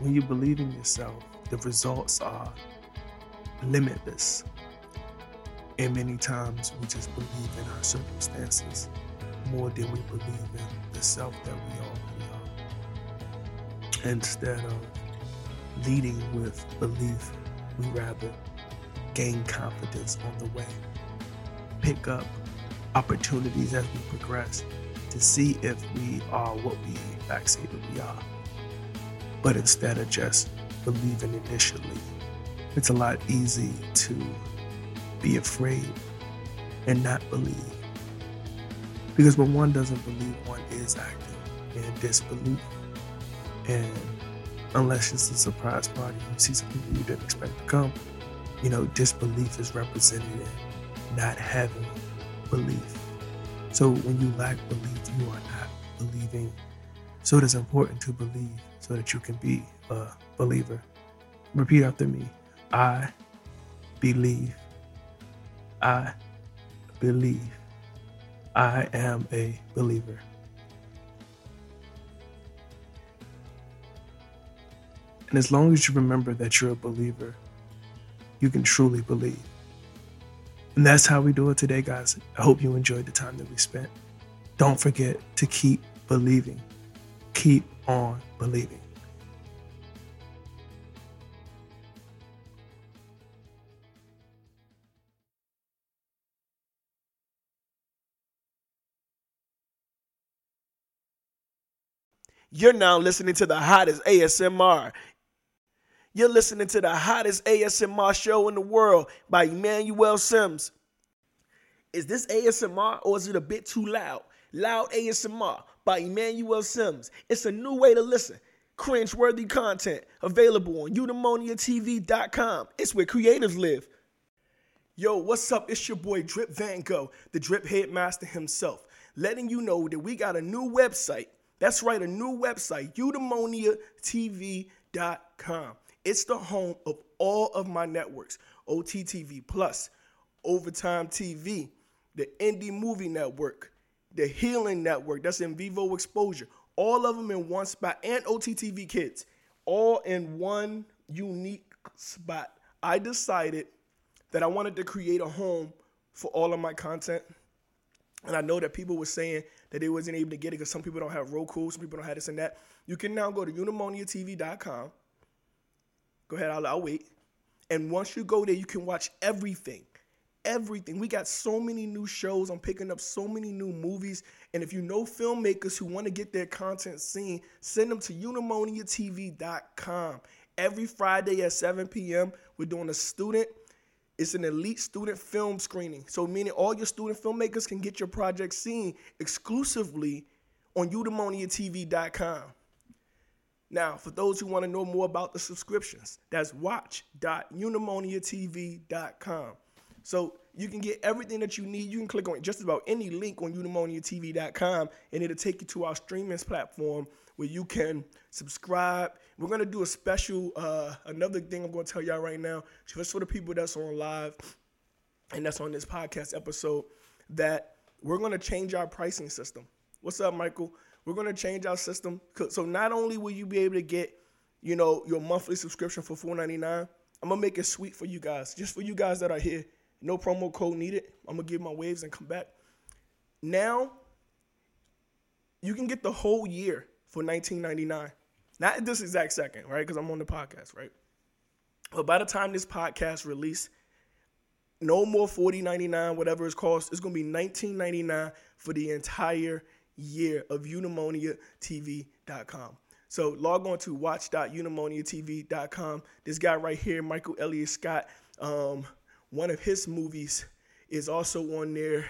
when 0.00 0.14
you 0.14 0.22
believe 0.22 0.60
in 0.60 0.70
yourself, 0.72 1.14
the 1.50 1.56
results 1.58 2.20
are 2.20 2.52
limitless. 3.64 4.44
And 5.78 5.94
many 5.94 6.16
times 6.16 6.72
we 6.80 6.86
just 6.86 7.12
believe 7.14 7.58
in 7.58 7.64
our 7.70 7.82
circumstances 7.82 8.88
more 9.50 9.70
than 9.70 9.90
we 9.92 10.00
believe 10.02 10.48
in 10.54 10.92
the 10.92 11.02
self 11.02 11.34
that 11.44 11.54
we 11.54 11.86
already 11.86 12.24
are. 14.04 14.10
Instead 14.10 14.64
of 14.64 14.76
leading 15.86 16.20
with 16.40 16.64
belief, 16.78 17.32
we 17.78 17.86
rather 17.88 18.32
gain 19.14 19.42
confidence 19.44 20.18
on 20.24 20.38
the 20.38 20.58
way, 20.58 20.66
pick 21.80 22.08
up 22.08 22.24
opportunities 22.94 23.74
as 23.74 23.84
we 23.84 24.18
progress 24.18 24.64
to 25.10 25.20
see 25.20 25.56
if 25.62 25.82
we 25.94 26.20
are 26.30 26.54
what 26.56 26.76
we 26.86 26.94
that 27.28 27.92
we 27.92 28.00
are. 28.00 28.37
But 29.42 29.56
instead 29.56 29.98
of 29.98 30.10
just 30.10 30.50
believing 30.84 31.34
initially, 31.46 31.98
it's 32.76 32.88
a 32.88 32.92
lot 32.92 33.18
easy 33.28 33.72
to 33.94 34.16
be 35.22 35.36
afraid 35.36 35.92
and 36.86 37.02
not 37.02 37.28
believe. 37.30 37.54
Because 39.16 39.36
when 39.36 39.52
one 39.52 39.72
doesn't 39.72 40.02
believe, 40.04 40.34
one 40.46 40.60
is 40.70 40.96
acting 40.96 41.34
in 41.74 42.00
disbelief. 42.00 42.60
And 43.68 43.92
unless 44.74 45.12
it's 45.12 45.30
a 45.30 45.34
surprise 45.34 45.88
party, 45.88 46.16
you 46.16 46.38
see 46.38 46.54
some 46.54 46.68
people 46.68 46.98
you 46.98 47.04
didn't 47.04 47.24
expect 47.24 47.56
to 47.58 47.64
come, 47.64 47.92
you 48.62 48.70
know, 48.70 48.86
disbelief 48.86 49.58
is 49.58 49.74
represented 49.74 50.30
in 50.32 51.16
not 51.16 51.36
having 51.36 51.86
belief. 52.50 52.98
So 53.72 53.90
when 53.90 54.20
you 54.20 54.32
lack 54.36 54.56
belief, 54.68 55.10
you 55.18 55.26
are 55.26 55.34
not 55.34 55.68
believing. 55.98 56.52
So 57.22 57.38
it 57.38 57.44
is 57.44 57.54
important 57.54 58.00
to 58.02 58.12
believe 58.12 58.60
so 58.88 58.94
that 58.94 59.12
you 59.12 59.20
can 59.20 59.36
be 59.36 59.62
a 59.90 60.08
believer. 60.36 60.82
Repeat 61.54 61.84
after 61.84 62.08
me 62.08 62.28
I 62.72 63.12
believe. 64.00 64.54
I 65.80 66.12
believe. 67.00 67.40
I 68.54 68.88
am 68.92 69.26
a 69.32 69.58
believer. 69.74 70.18
And 75.28 75.38
as 75.38 75.52
long 75.52 75.72
as 75.72 75.86
you 75.86 75.94
remember 75.94 76.34
that 76.34 76.60
you're 76.60 76.72
a 76.72 76.76
believer, 76.76 77.36
you 78.40 78.50
can 78.50 78.62
truly 78.62 79.02
believe. 79.02 79.38
And 80.74 80.86
that's 80.86 81.06
how 81.06 81.20
we 81.20 81.32
do 81.32 81.50
it 81.50 81.58
today, 81.58 81.82
guys. 81.82 82.16
I 82.38 82.42
hope 82.42 82.62
you 82.62 82.74
enjoyed 82.76 83.06
the 83.06 83.12
time 83.12 83.36
that 83.38 83.50
we 83.50 83.56
spent. 83.56 83.88
Don't 84.56 84.80
forget 84.80 85.18
to 85.36 85.46
keep 85.46 85.82
believing. 86.06 86.60
Keep 87.34 87.64
on 87.86 88.20
believing. 88.38 88.80
You're 102.50 102.72
now 102.72 102.98
listening 102.98 103.34
to 103.34 103.46
the 103.46 103.58
hottest 103.58 104.02
ASMR. 104.04 104.92
You're 106.14 106.30
listening 106.30 106.66
to 106.68 106.80
the 106.80 106.94
hottest 106.94 107.44
ASMR 107.44 108.14
show 108.20 108.48
in 108.48 108.54
the 108.54 108.60
world 108.60 109.08
by 109.28 109.44
Emmanuel 109.44 110.16
Simms. 110.16 110.72
Is 111.92 112.06
this 112.06 112.26
ASMR 112.26 113.00
or 113.02 113.16
is 113.16 113.28
it 113.28 113.36
a 113.36 113.40
bit 113.40 113.66
too 113.66 113.84
loud? 113.84 114.22
Loud 114.52 114.90
ASMR 114.92 115.62
by 115.88 115.98
Emmanuel 116.00 116.62
Simms. 116.62 117.10
It's 117.30 117.46
a 117.46 117.50
new 117.50 117.76
way 117.76 117.94
to 117.94 118.02
listen. 118.02 118.38
Cringe-worthy 118.76 119.46
content 119.46 120.04
available 120.20 120.82
on 120.82 120.94
eudaimoniatv.com. 120.94 122.68
It's 122.76 122.94
where 122.94 123.06
creatives 123.06 123.56
live. 123.56 123.88
Yo, 124.96 125.16
what's 125.16 125.50
up? 125.50 125.70
It's 125.70 125.88
your 125.88 125.96
boy 125.96 126.24
Drip 126.24 126.54
Van 126.54 126.82
Gogh, 126.82 127.10
the 127.32 127.40
Drip 127.40 127.66
Headmaster 127.66 128.26
himself, 128.26 128.86
letting 129.16 129.48
you 129.48 129.62
know 129.62 129.88
that 129.88 129.98
we 129.98 130.14
got 130.14 130.36
a 130.36 130.42
new 130.42 130.70
website 130.70 131.28
that's 131.58 131.82
right, 131.82 132.02
a 132.02 132.06
new 132.06 132.38
website, 132.38 132.94
eudaimoniatv.com. 132.94 135.72
It's 136.04 136.24
the 136.24 136.36
home 136.36 136.74
of 136.84 136.98
all 137.16 137.46
of 137.54 137.66
my 137.66 137.86
networks 137.86 138.36
OTTV 138.68 139.46
Plus, 139.46 139.88
Overtime 140.44 141.08
TV, 141.08 141.70
the 142.14 142.28
Indie 142.40 142.70
Movie 142.70 143.08
Network, 143.08 143.72
the 144.18 144.26
Healing 144.26 144.82
Network, 144.82 145.22
that's 145.22 145.40
in 145.40 145.54
Vivo 145.54 145.94
Exposure, 145.94 146.48
all 146.74 147.06
of 147.06 147.16
them 147.16 147.30
in 147.30 147.48
one 147.48 147.66
spot, 147.66 147.98
and 148.02 148.24
OTTV 148.24 148.88
Kids, 148.88 149.26
all 149.64 149.98
in 149.98 150.40
one 150.40 150.84
unique 151.08 151.72
spot. 151.94 152.50
I 152.82 152.98
decided 152.98 153.68
that 154.32 154.42
I 154.42 154.46
wanted 154.48 154.74
to 154.74 154.82
create 154.82 155.20
a 155.20 155.28
home 155.28 155.72
for 156.14 156.32
all 156.32 156.52
of 156.52 156.58
my 156.58 156.74
content. 156.74 157.22
And 158.26 158.34
I 158.34 158.40
know 158.40 158.58
that 158.58 158.74
people 158.74 158.96
were 158.96 159.06
saying 159.06 159.44
that 159.70 159.78
they 159.78 159.88
wasn't 159.88 160.16
able 160.16 160.30
to 160.30 160.36
get 160.36 160.48
it 160.48 160.58
because 160.58 160.70
some 160.70 160.82
people 160.82 160.98
don't 160.98 161.12
have 161.12 161.32
Roku, 161.32 161.70
some 161.70 161.80
people 161.80 161.98
don't 161.98 162.06
have 162.06 162.16
this 162.16 162.26
and 162.26 162.38
that. 162.40 162.58
You 162.86 162.96
can 162.96 163.14
now 163.14 163.30
go 163.30 163.44
to 163.44 163.52
eudaimoniatv.com. 163.52 164.90
Go 166.26 166.36
ahead, 166.36 166.50
I'll, 166.50 166.66
I'll 166.66 166.82
wait. 166.82 167.06
And 167.70 167.88
once 167.88 168.16
you 168.16 168.24
go 168.24 168.44
there, 168.44 168.56
you 168.56 168.66
can 168.66 168.84
watch 168.84 169.10
everything. 169.22 169.84
Everything. 170.48 170.98
We 170.98 171.06
got 171.08 171.28
so 171.28 171.60
many 171.60 171.84
new 171.84 172.06
shows. 172.06 172.48
I'm 172.48 172.58
picking 172.58 172.90
up 172.90 173.00
so 173.00 173.28
many 173.28 173.52
new 173.52 173.70
movies. 173.70 174.22
And 174.54 174.62
if 174.62 174.72
you 174.72 174.80
know 174.80 175.04
filmmakers 175.04 175.76
who 175.76 175.84
want 175.84 176.06
to 176.06 176.10
get 176.10 176.32
their 176.32 176.46
content 176.46 177.02
seen, 177.02 177.42
send 177.60 177.90
them 177.90 178.00
to 178.00 178.14
eudaimoniatv.com. 178.14 180.20
Every 180.56 180.86
Friday 180.86 181.42
at 181.42 181.52
7 181.52 181.86
p.m., 181.86 182.32
we're 182.56 182.64
doing 182.64 182.88
a 182.88 182.94
student 182.94 183.46
it's 184.18 184.34
an 184.34 184.44
elite 184.44 184.78
student 184.80 185.16
film 185.16 185.60
screening. 185.60 186.04
So 186.08 186.26
meaning 186.26 186.52
all 186.52 186.74
your 186.74 186.86
student 186.86 187.22
filmmakers 187.22 187.68
can 187.68 187.78
get 187.78 188.00
your 188.00 188.08
project 188.08 188.52
seen 188.52 188.96
exclusively 189.20 190.26
on 190.74 190.90
eudaimoniatv.com. 190.90 192.42
Now, 193.70 193.96
for 193.96 194.10
those 194.10 194.40
who 194.40 194.46
want 194.46 194.64
to 194.64 194.70
know 194.70 194.84
more 194.84 195.04
about 195.04 195.32
the 195.32 195.38
subscriptions, 195.38 196.18
that's 196.30 196.52
watch.eudaimoniatv.com. 196.54 199.52
So 200.08 200.38
you 200.56 200.68
can 200.68 200.80
get 200.80 201.00
everything 201.02 201.38
that 201.40 201.58
you 201.58 201.66
need. 201.66 201.90
You 201.90 201.98
can 201.98 202.08
click 202.08 202.30
on 202.30 202.40
just 202.40 202.62
about 202.62 202.80
any 202.86 203.10
link 203.10 203.42
on 203.42 203.52
eudaimoniatv.com 203.52 204.88
and 205.12 205.22
it'll 205.22 205.36
take 205.36 205.60
you 205.60 205.66
to 205.66 205.84
our 205.84 205.94
streaming 205.94 206.38
platform 206.38 207.06
where 207.36 207.46
you 207.46 207.66
can 207.66 208.02
subscribe. 208.30 209.10
We're 209.36 209.50
gonna 209.50 209.66
do 209.66 209.82
a 209.82 209.86
special, 209.86 210.52
uh, 210.56 210.94
another 211.04 211.40
thing 211.40 211.62
I'm 211.62 211.70
gonna 211.70 211.84
tell 211.84 212.00
y'all 212.00 212.20
right 212.20 212.40
now, 212.40 212.64
just 212.86 213.12
for 213.12 213.20
the 213.20 213.26
people 213.26 213.52
that's 213.52 213.76
on 213.76 213.98
live 213.98 214.34
and 215.34 215.44
that's 215.44 215.60
on 215.60 215.72
this 215.72 215.84
podcast 215.84 216.34
episode, 216.34 216.86
that 217.28 217.74
we're 218.02 218.16
gonna 218.16 218.38
change 218.38 218.72
our 218.72 218.86
pricing 218.86 219.28
system. 219.28 219.68
What's 220.00 220.22
up, 220.22 220.32
Michael? 220.32 220.72
We're 221.04 221.12
gonna 221.12 221.34
change 221.34 221.66
our 221.66 221.76
system. 221.76 222.18
So 222.48 222.64
not 222.64 222.92
only 222.92 223.18
will 223.18 223.32
you 223.32 223.44
be 223.44 223.58
able 223.58 223.74
to 223.74 223.82
get, 223.82 224.14
you 224.62 224.74
know, 224.74 225.02
your 225.06 225.20
monthly 225.20 225.54
subscription 225.54 226.02
for 226.02 226.16
$4.99, 226.16 226.88
I'm 227.22 227.28
gonna 227.28 227.38
make 227.38 227.58
it 227.58 227.64
sweet 227.64 227.94
for 227.94 228.06
you 228.06 228.20
guys, 228.20 228.54
just 228.54 228.74
for 228.74 228.80
you 228.80 228.94
guys 228.94 229.20
that 229.20 229.30
are 229.30 229.38
here. 229.38 229.66
No 230.00 230.18
promo 230.18 230.52
code 230.52 230.76
needed. 230.76 231.04
I'm 231.26 231.36
gonna 231.36 231.48
give 231.48 231.60
my 231.60 231.72
waves 231.72 232.02
and 232.02 232.12
come 232.12 232.26
back. 232.26 232.48
Now, 233.42 233.92
you 235.62 235.74
can 235.74 235.86
get 235.86 236.02
the 236.02 236.12
whole 236.12 236.46
year 236.46 236.86
for 237.08 237.22
19.99. 237.22 238.12
Not 238.60 238.76
at 238.76 238.84
this 238.84 239.00
exact 239.00 239.32
second, 239.32 239.66
right? 239.66 239.86
Because 239.86 239.96
I'm 239.96 240.10
on 240.10 240.18
the 240.18 240.24
podcast, 240.24 240.76
right? 240.76 240.90
But 241.90 242.06
by 242.06 242.18
the 242.18 242.24
time 242.24 242.52
this 242.52 242.66
podcast 242.66 243.24
release, 243.24 243.70
no 244.80 245.04
more 245.04 245.26
40.99, 245.26 246.16
whatever 246.16 246.46
it's 246.46 246.54
cost. 246.54 246.92
It's 246.92 247.00
gonna 247.00 247.14
be 247.14 247.24
19.99 247.24 248.32
for 248.56 248.72
the 248.72 248.90
entire 248.90 249.64
year 249.96 250.44
of 250.50 250.62
eudaimoniatv.com. 250.62 252.76
So 253.08 253.30
log 253.38 253.66
on 253.66 253.78
to 253.78 253.94
watch.eudaimoniatv.com. 253.94 256.02
This 256.24 256.38
guy 256.38 256.54
right 256.56 256.78
here, 256.78 257.02
Michael 257.02 257.36
Elliott 257.38 257.70
Scott, 257.70 258.06
um, 258.40 258.86
one 259.30 259.50
of 259.50 259.60
his 259.60 259.86
movies 259.88 260.46
is 260.88 261.08
also 261.08 261.42
on 261.60 261.74
there, 261.74 262.06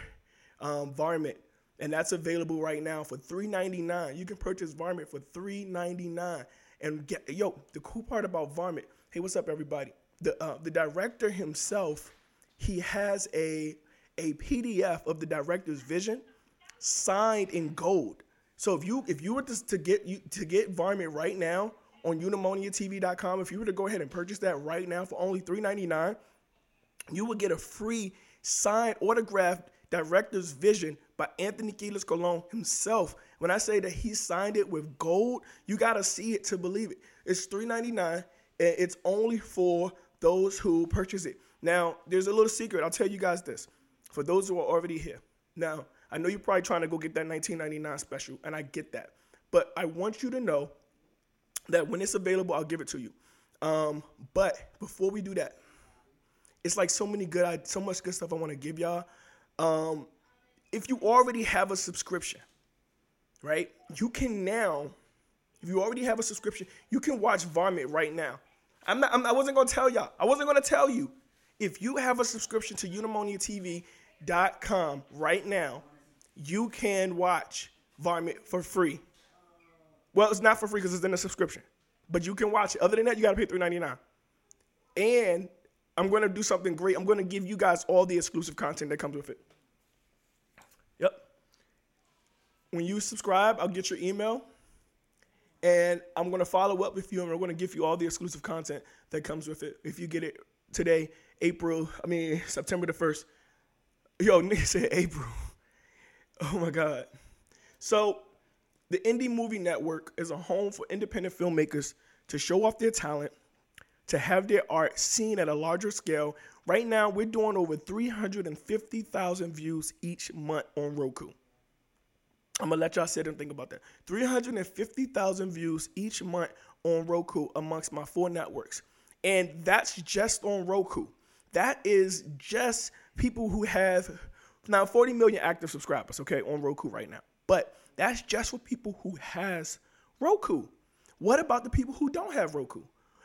um, 0.61 0.95
Varmint 0.95 1.37
and 1.81 1.93
that's 1.93 2.13
available 2.13 2.61
right 2.61 2.83
now 2.83 3.05
for 3.05 3.17
$3.99. 3.17 4.17
You 4.17 4.25
can 4.25 4.37
purchase 4.37 4.73
Varmint 4.73 5.09
for 5.09 5.21
$3.99. 5.21 6.45
And 6.81 7.07
get 7.07 7.29
yo, 7.29 7.61
the 7.73 7.81
cool 7.81 8.03
part 8.03 8.25
about 8.25 8.55
Varmint, 8.55 8.87
hey, 9.11 9.21
what's 9.21 9.37
up, 9.37 9.49
everybody? 9.49 9.93
The 10.21 10.41
uh, 10.43 10.59
the 10.63 10.71
director 10.71 11.29
himself, 11.29 12.15
he 12.57 12.81
has 12.81 13.29
a 13.35 13.77
a 14.17 14.35
PDF 14.35 15.05
of 15.07 15.21
the 15.21 15.27
director's 15.27 15.81
vision 15.81 16.23
signed 16.79 17.51
in 17.51 17.75
gold. 17.75 18.23
So 18.57 18.77
if 18.77 18.85
you 18.85 19.05
if 19.09 19.21
you 19.23 19.35
were 19.35 19.43
to, 19.43 19.67
to 19.67 19.79
get 19.79 20.07
you 20.07 20.21
to 20.31 20.45
get 20.45 20.71
Varmint 20.71 21.13
right 21.13 21.37
now 21.37 21.73
on 22.05 22.21
eudaimoniatv.com, 22.21 23.41
if 23.41 23.51
you 23.51 23.59
were 23.59 23.65
to 23.65 23.73
go 23.73 23.89
ahead 23.89 24.01
and 24.01 24.11
purchase 24.11 24.39
that 24.39 24.57
right 24.63 24.89
now 24.89 25.05
for 25.05 25.21
only 25.21 25.41
$3.99, 25.41 26.17
you 27.11 27.25
will 27.25 27.35
get 27.35 27.53
a 27.53 27.57
free 27.57 28.13
signed 28.43 28.97
autographed 29.01 29.71
director's 29.91 30.53
vision 30.53 30.97
by 31.17 31.29
Anthony 31.39 31.73
Quiles 31.73 32.05
Colon 32.05 32.43
himself 32.51 33.17
When 33.39 33.51
I 33.51 33.59
say 33.59 33.81
that 33.81 33.93
he 33.93 34.15
signed 34.15 34.57
it 34.57 34.69
with 34.69 34.99
gold, 34.99 35.43
you 35.67 35.77
gotta 35.77 36.05
see 36.05 36.35
it 36.35 36.45
to 36.45 36.59
believe 36.59 36.91
it. 36.91 36.99
It's 37.25 37.47
$3.99 37.47 38.17
and 38.17 38.25
it's 38.59 38.97
only 39.05 39.39
for 39.39 39.93
those 40.21 40.59
who 40.59 40.87
purchase 40.87 41.25
it. 41.25 41.39
Now, 41.63 41.97
there's 42.07 42.27
a 42.27 42.33
little 42.33 42.49
secret. 42.49 42.83
I'll 42.83 42.91
tell 42.91 43.07
you 43.09 43.19
guys 43.19 43.43
this. 43.43 43.69
For 44.11 44.23
those 44.23 44.49
who 44.49 44.59
are 44.59 44.67
already 44.67 44.99
here. 44.99 45.21
Now, 45.57 45.87
I 46.11 46.19
know 46.19 46.29
you're 46.29 46.39
probably 46.39 46.63
trying 46.63 46.81
to 46.83 46.89
go 46.89 46.99
get 46.99 47.15
that 47.15 47.27
1999 47.27 47.99
special, 47.99 48.39
and 48.45 48.55
I 48.55 48.63
get 48.63 48.93
that. 48.93 49.11
But 49.51 49.73
I 49.77 49.85
want 49.85 50.23
you 50.23 50.31
to 50.31 50.41
know 50.41 50.71
that 51.69 51.87
when 51.87 52.01
it's 52.01 52.15
available, 52.15 52.55
I'll 52.55 52.65
give 52.65 52.81
it 52.81 52.89
to 52.89 52.99
you. 52.99 53.13
Um, 53.61 54.03
but 54.35 54.73
before 54.79 55.11
we 55.11 55.21
do 55.21 55.35
that, 55.35 55.59
it's 56.65 56.77
like 56.77 56.91
so 56.91 57.07
many 57.07 57.25
good, 57.25 57.67
so 57.67 57.81
much 57.81 58.03
good 58.03 58.15
stuff 58.15 58.33
I 58.33 58.37
want 58.37 58.51
to 58.51 58.57
give 58.57 58.79
y'all. 58.79 59.05
Um, 59.59 60.07
if 60.73 60.89
you 60.89 60.99
already 61.03 61.43
have 61.45 61.71
a 61.71 61.77
subscription, 61.77 62.41
right? 63.43 63.71
You 63.97 64.11
can 64.11 64.45
now, 64.45 64.91
if 65.63 65.69
you 65.69 65.83
already 65.83 66.05
have 66.05 66.19
a 66.19 66.23
subscription, 66.23 66.67
you 66.91 67.01
can 67.01 67.21
watch 67.21 67.45
Varmint 67.45 67.91
right 67.91 68.15
now. 68.15 68.41
I'm 68.87 69.01
not, 69.01 69.13
I'm, 69.13 69.27
I 69.27 69.33
wasn't 69.33 69.57
gonna 69.57 69.69
tell 69.69 69.89
y'all. 69.89 70.13
I 70.19 70.25
wasn't 70.25 70.49
gonna 70.49 70.61
tell 70.61 70.89
you. 70.89 71.11
If 71.59 71.83
you 71.83 71.97
have 71.97 72.21
a 72.21 72.25
subscription 72.25 72.77
to 72.77 72.89
EudaimoniaTV.com 72.89 75.03
right 75.13 75.45
now, 75.45 75.83
you 76.37 76.69
can 76.69 77.17
watch 77.17 77.73
Varmint 77.99 78.47
for 78.47 78.63
free. 78.63 79.01
Well, 80.15 80.31
it's 80.31 80.41
not 80.41 80.61
for 80.61 80.69
free 80.69 80.81
because 80.81 80.95
it's 80.95 81.05
in 81.05 81.15
a 81.15 81.17
subscription, 81.17 81.63
but 82.11 82.25
you 82.25 82.35
can 82.35 82.53
watch 82.53 82.77
it. 82.77 82.81
Other 82.81 82.97
than 82.97 83.07
that, 83.07 83.17
you 83.17 83.23
gotta 83.23 83.37
pay 83.37 83.47
$3.99. 83.47 83.99
And 84.97 85.49
I'm 85.99 86.09
gonna 86.09 86.29
do 86.29 86.43
something 86.43 86.77
great. 86.77 86.97
I'm 86.97 87.05
gonna 87.05 87.25
give 87.25 87.47
you 87.47 87.57
guys 87.57 87.85
all 87.85 88.07
the 88.07 88.17
exclusive 88.17 88.57
content 88.57 88.91
that 88.91 88.99
comes 88.99 89.17
with 89.17 89.31
it. 89.31 89.41
Yep. 91.01 91.13
When 92.71 92.85
you 92.85 93.01
subscribe, 93.01 93.57
I'll 93.61 93.69
get 93.69 93.91
your 93.91 93.99
email 93.99 94.45
and 95.63 96.01
I'm 96.17 96.31
gonna 96.31 96.45
follow 96.45 96.83
up 96.83 96.95
with 96.95 97.13
you, 97.13 97.23
and 97.23 97.31
we're 97.31 97.39
gonna 97.39 97.55
give 97.55 97.75
you 97.75 97.85
all 97.85 97.97
the 97.97 98.07
exclusive 98.07 98.43
content 98.43 98.83
that 99.11 99.23
comes 99.23 99.49
with 99.49 99.63
it. 99.63 99.79
If 99.85 99.99
you 99.99 100.07
get 100.07 100.23
it 100.23 100.39
today, 100.73 101.11
April, 101.41 101.89
I 102.05 102.07
mean 102.07 102.43
September 102.47 102.87
the 102.87 102.93
first. 102.93 103.27
Yo, 104.21 104.41
nigga 104.43 104.67
said 104.67 104.89
April. 104.93 105.27
Oh 106.41 106.59
my 106.61 106.71
God. 106.71 107.07
So, 107.81 108.23
the 108.91 108.99
Indie 109.01 109.31
Movie 109.31 109.59
Network 109.59 110.13
is 110.17 110.31
a 110.31 110.37
home 110.37 110.71
for 110.71 110.87
independent 110.91 111.37
filmmakers 111.37 111.95
to 112.29 112.39
show 112.39 112.65
off 112.65 112.79
their 112.79 112.91
talent, 112.91 113.33
to 114.09 114.19
have 114.19 114.49
their 114.49 114.63
art 114.71 114.99
seen 114.99 115.39
at 115.39 115.49
a 115.49 115.55
larger 115.55 115.91
scale. 115.91 116.37
Right 116.67 116.87
now, 116.87 117.09
we're 117.09 117.27
doing 117.27 117.57
over 117.57 117.77
350,000 117.77 119.53
views 119.55 119.93
each 120.03 120.33
month 120.35 120.67
on 120.77 120.97
Roku. 120.97 121.31
I'm 122.61 122.71
gonna 122.71 122.81
let 122.81 122.97
y'all 122.97 123.07
sit 123.07 123.29
and 123.29 123.39
think 123.39 123.53
about 123.53 123.71
that. 123.71 123.81
350,000 124.07 125.51
views 125.51 125.89
each 125.95 126.23
month 126.23 126.51
on 126.83 127.07
Roku 127.07 127.47
amongst 127.55 127.93
my 127.93 128.05
four 128.05 128.29
networks. 128.29 128.83
And 129.23 129.65
that's 129.65 129.97
just 130.03 130.43
on 130.45 130.67
Roku. 130.67 131.07
That 131.53 131.81
is 131.85 132.25
just 132.37 132.91
people 133.17 133.49
who 133.49 133.63
have 133.65 134.11
now 134.67 134.85
40 134.85 135.13
million 135.13 135.43
active 135.43 135.71
subscribers, 135.71 136.21
okay, 136.21 136.43
on 136.43 136.61
Roku 136.61 136.89
right 136.89 137.09
now. 137.09 137.21
But 137.47 137.75
that's 137.97 138.23
just 138.23 138.51
for 138.51 138.59
people 138.59 138.99
who 139.03 139.17
has 139.17 139.79
Roku. 140.21 140.65
What 141.19 141.41
about 141.41 141.65
the 141.65 141.71
people 141.71 141.95
who 141.95 142.11
don't 142.11 142.35
have 142.35 142.55
Roku? 142.55 142.83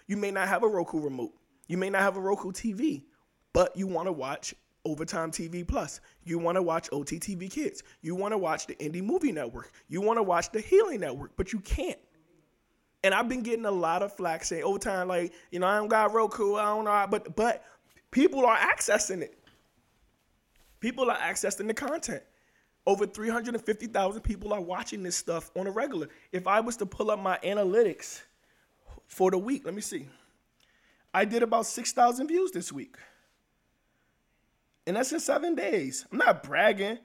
You 0.08 0.18
may 0.18 0.32
not 0.32 0.48
have 0.48 0.64
a 0.64 0.68
Roku 0.68 1.00
remote. 1.00 1.34
You 1.68 1.78
may 1.78 1.90
not 1.90 2.02
have 2.02 2.18
a 2.18 2.20
Roku 2.20 2.52
TV, 2.52 3.04
but 3.54 3.76
you 3.76 3.88
want 3.88 4.08
to 4.08 4.12
watch 4.12 4.54
Overtime 4.86 5.32
TV 5.32 5.66
Plus. 5.66 6.02
You 6.24 6.40
want 6.40 6.58
to 6.58 6.62
watch 6.62 6.90
OTTV 6.92 7.50
Kids. 7.50 7.84
You 8.02 8.16
want 8.16 8.34
to 8.34 8.38
watch 8.38 8.68
the 8.68 8.76
Indie 8.76 9.04
Movie 9.04 9.32
Network. 9.32 9.72
You 9.88 10.02
want 10.02 10.18
to 10.18 10.24
watch 10.24 10.52
the 10.52 10.60
Healing 10.60 11.00
Network, 11.00 11.32
but 11.38 11.54
you 11.54 11.60
can't. 11.60 12.00
And 13.04 13.14
I've 13.14 13.28
been 13.28 13.44
getting 13.44 13.66
a 13.66 13.72
lot 13.72 14.02
of 14.02 14.14
flack 14.14 14.44
saying 14.44 14.64
Overtime, 14.64 15.08
like, 15.08 15.34
you 15.52 15.60
know, 15.60 15.68
I 15.68 15.78
don't 15.78 15.90
got 15.90 16.14
Roku, 16.14 16.56
I 16.56 16.66
don't 16.66 16.86
know, 16.86 17.08
but 17.10 17.36
but 17.36 17.64
people 18.12 18.46
are 18.46 18.58
accessing 18.58 19.22
it. 19.22 19.38
People 20.80 21.10
are 21.10 21.18
accessing 21.18 21.68
the 21.68 21.74
content. 21.74 22.24
Over 22.86 23.06
350,000 23.06 24.22
people 24.22 24.52
are 24.52 24.60
watching 24.60 25.04
this 25.04 25.16
stuff 25.16 25.50
on 25.56 25.68
a 25.68 25.72
regular. 25.72 26.10
If 26.34 26.48
I 26.48 26.60
was 26.60 26.76
to 26.78 26.86
pull 26.86 27.10
up 27.10 27.20
my 27.20 27.40
analytics 27.44 28.22
for 29.14 29.32
the 29.32 29.38
week, 29.38 29.66
let 29.66 29.74
me 29.74 29.82
see. 29.82 30.08
I 31.14 31.26
did 31.26 31.44
about 31.44 31.68
6,000 31.68 32.28
views 32.28 32.52
this 32.52 32.72
week 32.72 32.98
and 34.86 34.96
that's 34.96 35.12
in 35.12 35.20
seven 35.20 35.56
days. 35.56 36.06
I'm 36.12 36.18
not 36.18 36.44
bragging, 36.44 37.00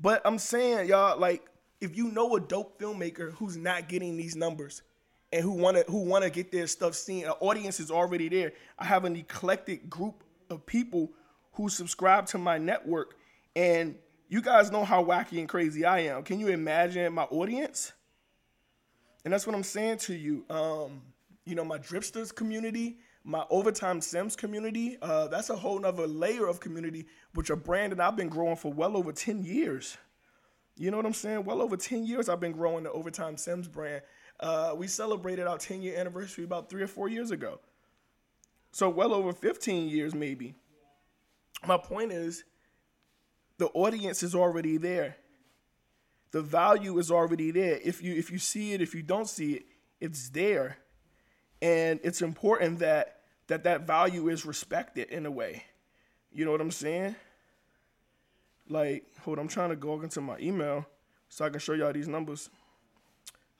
but 0.00 0.22
I'm 0.24 0.38
saying, 0.38 0.88
y'all, 0.88 1.18
like, 1.18 1.42
if 1.80 1.96
you 1.96 2.10
know 2.10 2.36
a 2.36 2.40
dope 2.40 2.80
filmmaker 2.80 3.32
who's 3.34 3.56
not 3.56 3.88
getting 3.88 4.16
these 4.16 4.36
numbers 4.36 4.82
and 5.32 5.42
who 5.42 5.52
wanna 5.52 5.84
who 5.86 5.98
wanna 5.98 6.28
get 6.28 6.50
their 6.52 6.66
stuff 6.66 6.94
seen, 6.94 7.24
an 7.24 7.32
audience 7.40 7.80
is 7.80 7.90
already 7.90 8.28
there. 8.28 8.52
I 8.78 8.84
have 8.84 9.04
an 9.04 9.16
eclectic 9.16 9.88
group 9.88 10.24
of 10.50 10.66
people 10.66 11.10
who 11.52 11.68
subscribe 11.68 12.26
to 12.26 12.38
my 12.38 12.58
network, 12.58 13.16
and 13.54 13.94
you 14.28 14.42
guys 14.42 14.70
know 14.70 14.84
how 14.84 15.02
wacky 15.04 15.38
and 15.38 15.48
crazy 15.48 15.84
I 15.84 16.00
am. 16.00 16.22
Can 16.22 16.40
you 16.40 16.48
imagine 16.48 17.12
my 17.12 17.24
audience? 17.24 17.92
And 19.24 19.32
that's 19.32 19.46
what 19.46 19.54
I'm 19.54 19.62
saying 19.62 19.98
to 19.98 20.14
you. 20.14 20.44
Um, 20.48 21.02
you 21.44 21.54
know, 21.54 21.64
my 21.64 21.78
Dripsters 21.78 22.34
community, 22.34 22.98
my 23.24 23.44
overtime 23.50 24.00
Simms 24.00 24.34
community 24.34 24.96
uh, 25.02 25.28
that's 25.28 25.50
a 25.50 25.56
whole 25.56 25.78
nother 25.78 26.06
layer 26.06 26.46
of 26.46 26.60
community 26.60 27.06
which 27.34 27.50
a 27.50 27.56
brand 27.56 27.92
that 27.92 28.00
i've 28.00 28.16
been 28.16 28.28
growing 28.28 28.56
for 28.56 28.72
well 28.72 28.96
over 28.96 29.12
10 29.12 29.42
years. 29.42 29.96
You 30.76 30.90
know 30.90 30.96
what 30.96 31.06
i'm 31.06 31.12
saying? 31.12 31.44
Well 31.44 31.60
over 31.60 31.76
10 31.76 32.06
years 32.06 32.28
i've 32.28 32.40
been 32.40 32.52
growing 32.52 32.84
the 32.84 32.92
overtime 32.92 33.36
Simms 33.36 33.68
brand. 33.68 34.02
Uh, 34.38 34.74
we 34.76 34.86
celebrated 34.86 35.46
our 35.46 35.58
10 35.58 35.82
year 35.82 35.98
anniversary 35.98 36.44
about 36.44 36.70
three 36.70 36.82
or 36.82 36.86
four 36.86 37.08
years 37.08 37.30
ago. 37.30 37.60
So 38.72 38.88
well 38.88 39.12
over 39.12 39.32
15 39.32 39.88
years 39.88 40.14
maybe. 40.14 40.54
My 41.66 41.76
point 41.76 42.12
is 42.12 42.44
the 43.58 43.66
audience 43.68 44.22
is 44.22 44.34
already 44.34 44.78
there. 44.78 45.16
The 46.30 46.40
value 46.40 46.96
is 46.98 47.10
already 47.10 47.50
there. 47.50 47.78
If 47.84 48.02
you 48.02 48.14
if 48.14 48.30
you 48.30 48.38
see 48.38 48.72
it 48.72 48.80
if 48.80 48.94
you 48.94 49.02
don't 49.02 49.28
see 49.28 49.54
it 49.54 49.64
it's 50.00 50.30
there 50.30 50.78
and 51.62 52.00
it's 52.02 52.22
important 52.22 52.78
that 52.78 53.20
that 53.48 53.64
that 53.64 53.86
value 53.86 54.28
is 54.28 54.46
respected 54.46 55.08
in 55.10 55.26
a 55.26 55.30
way. 55.30 55.64
You 56.32 56.44
know 56.44 56.52
what 56.52 56.60
i'm 56.60 56.70
saying? 56.70 57.16
Like 58.68 59.04
hold 59.22 59.38
on, 59.38 59.44
i'm 59.44 59.48
trying 59.48 59.70
to 59.70 59.76
go 59.76 60.00
into 60.00 60.20
my 60.20 60.38
email 60.38 60.86
so 61.28 61.44
i 61.44 61.50
can 61.50 61.60
show 61.60 61.72
y'all 61.72 61.92
these 61.92 62.08
numbers 62.08 62.50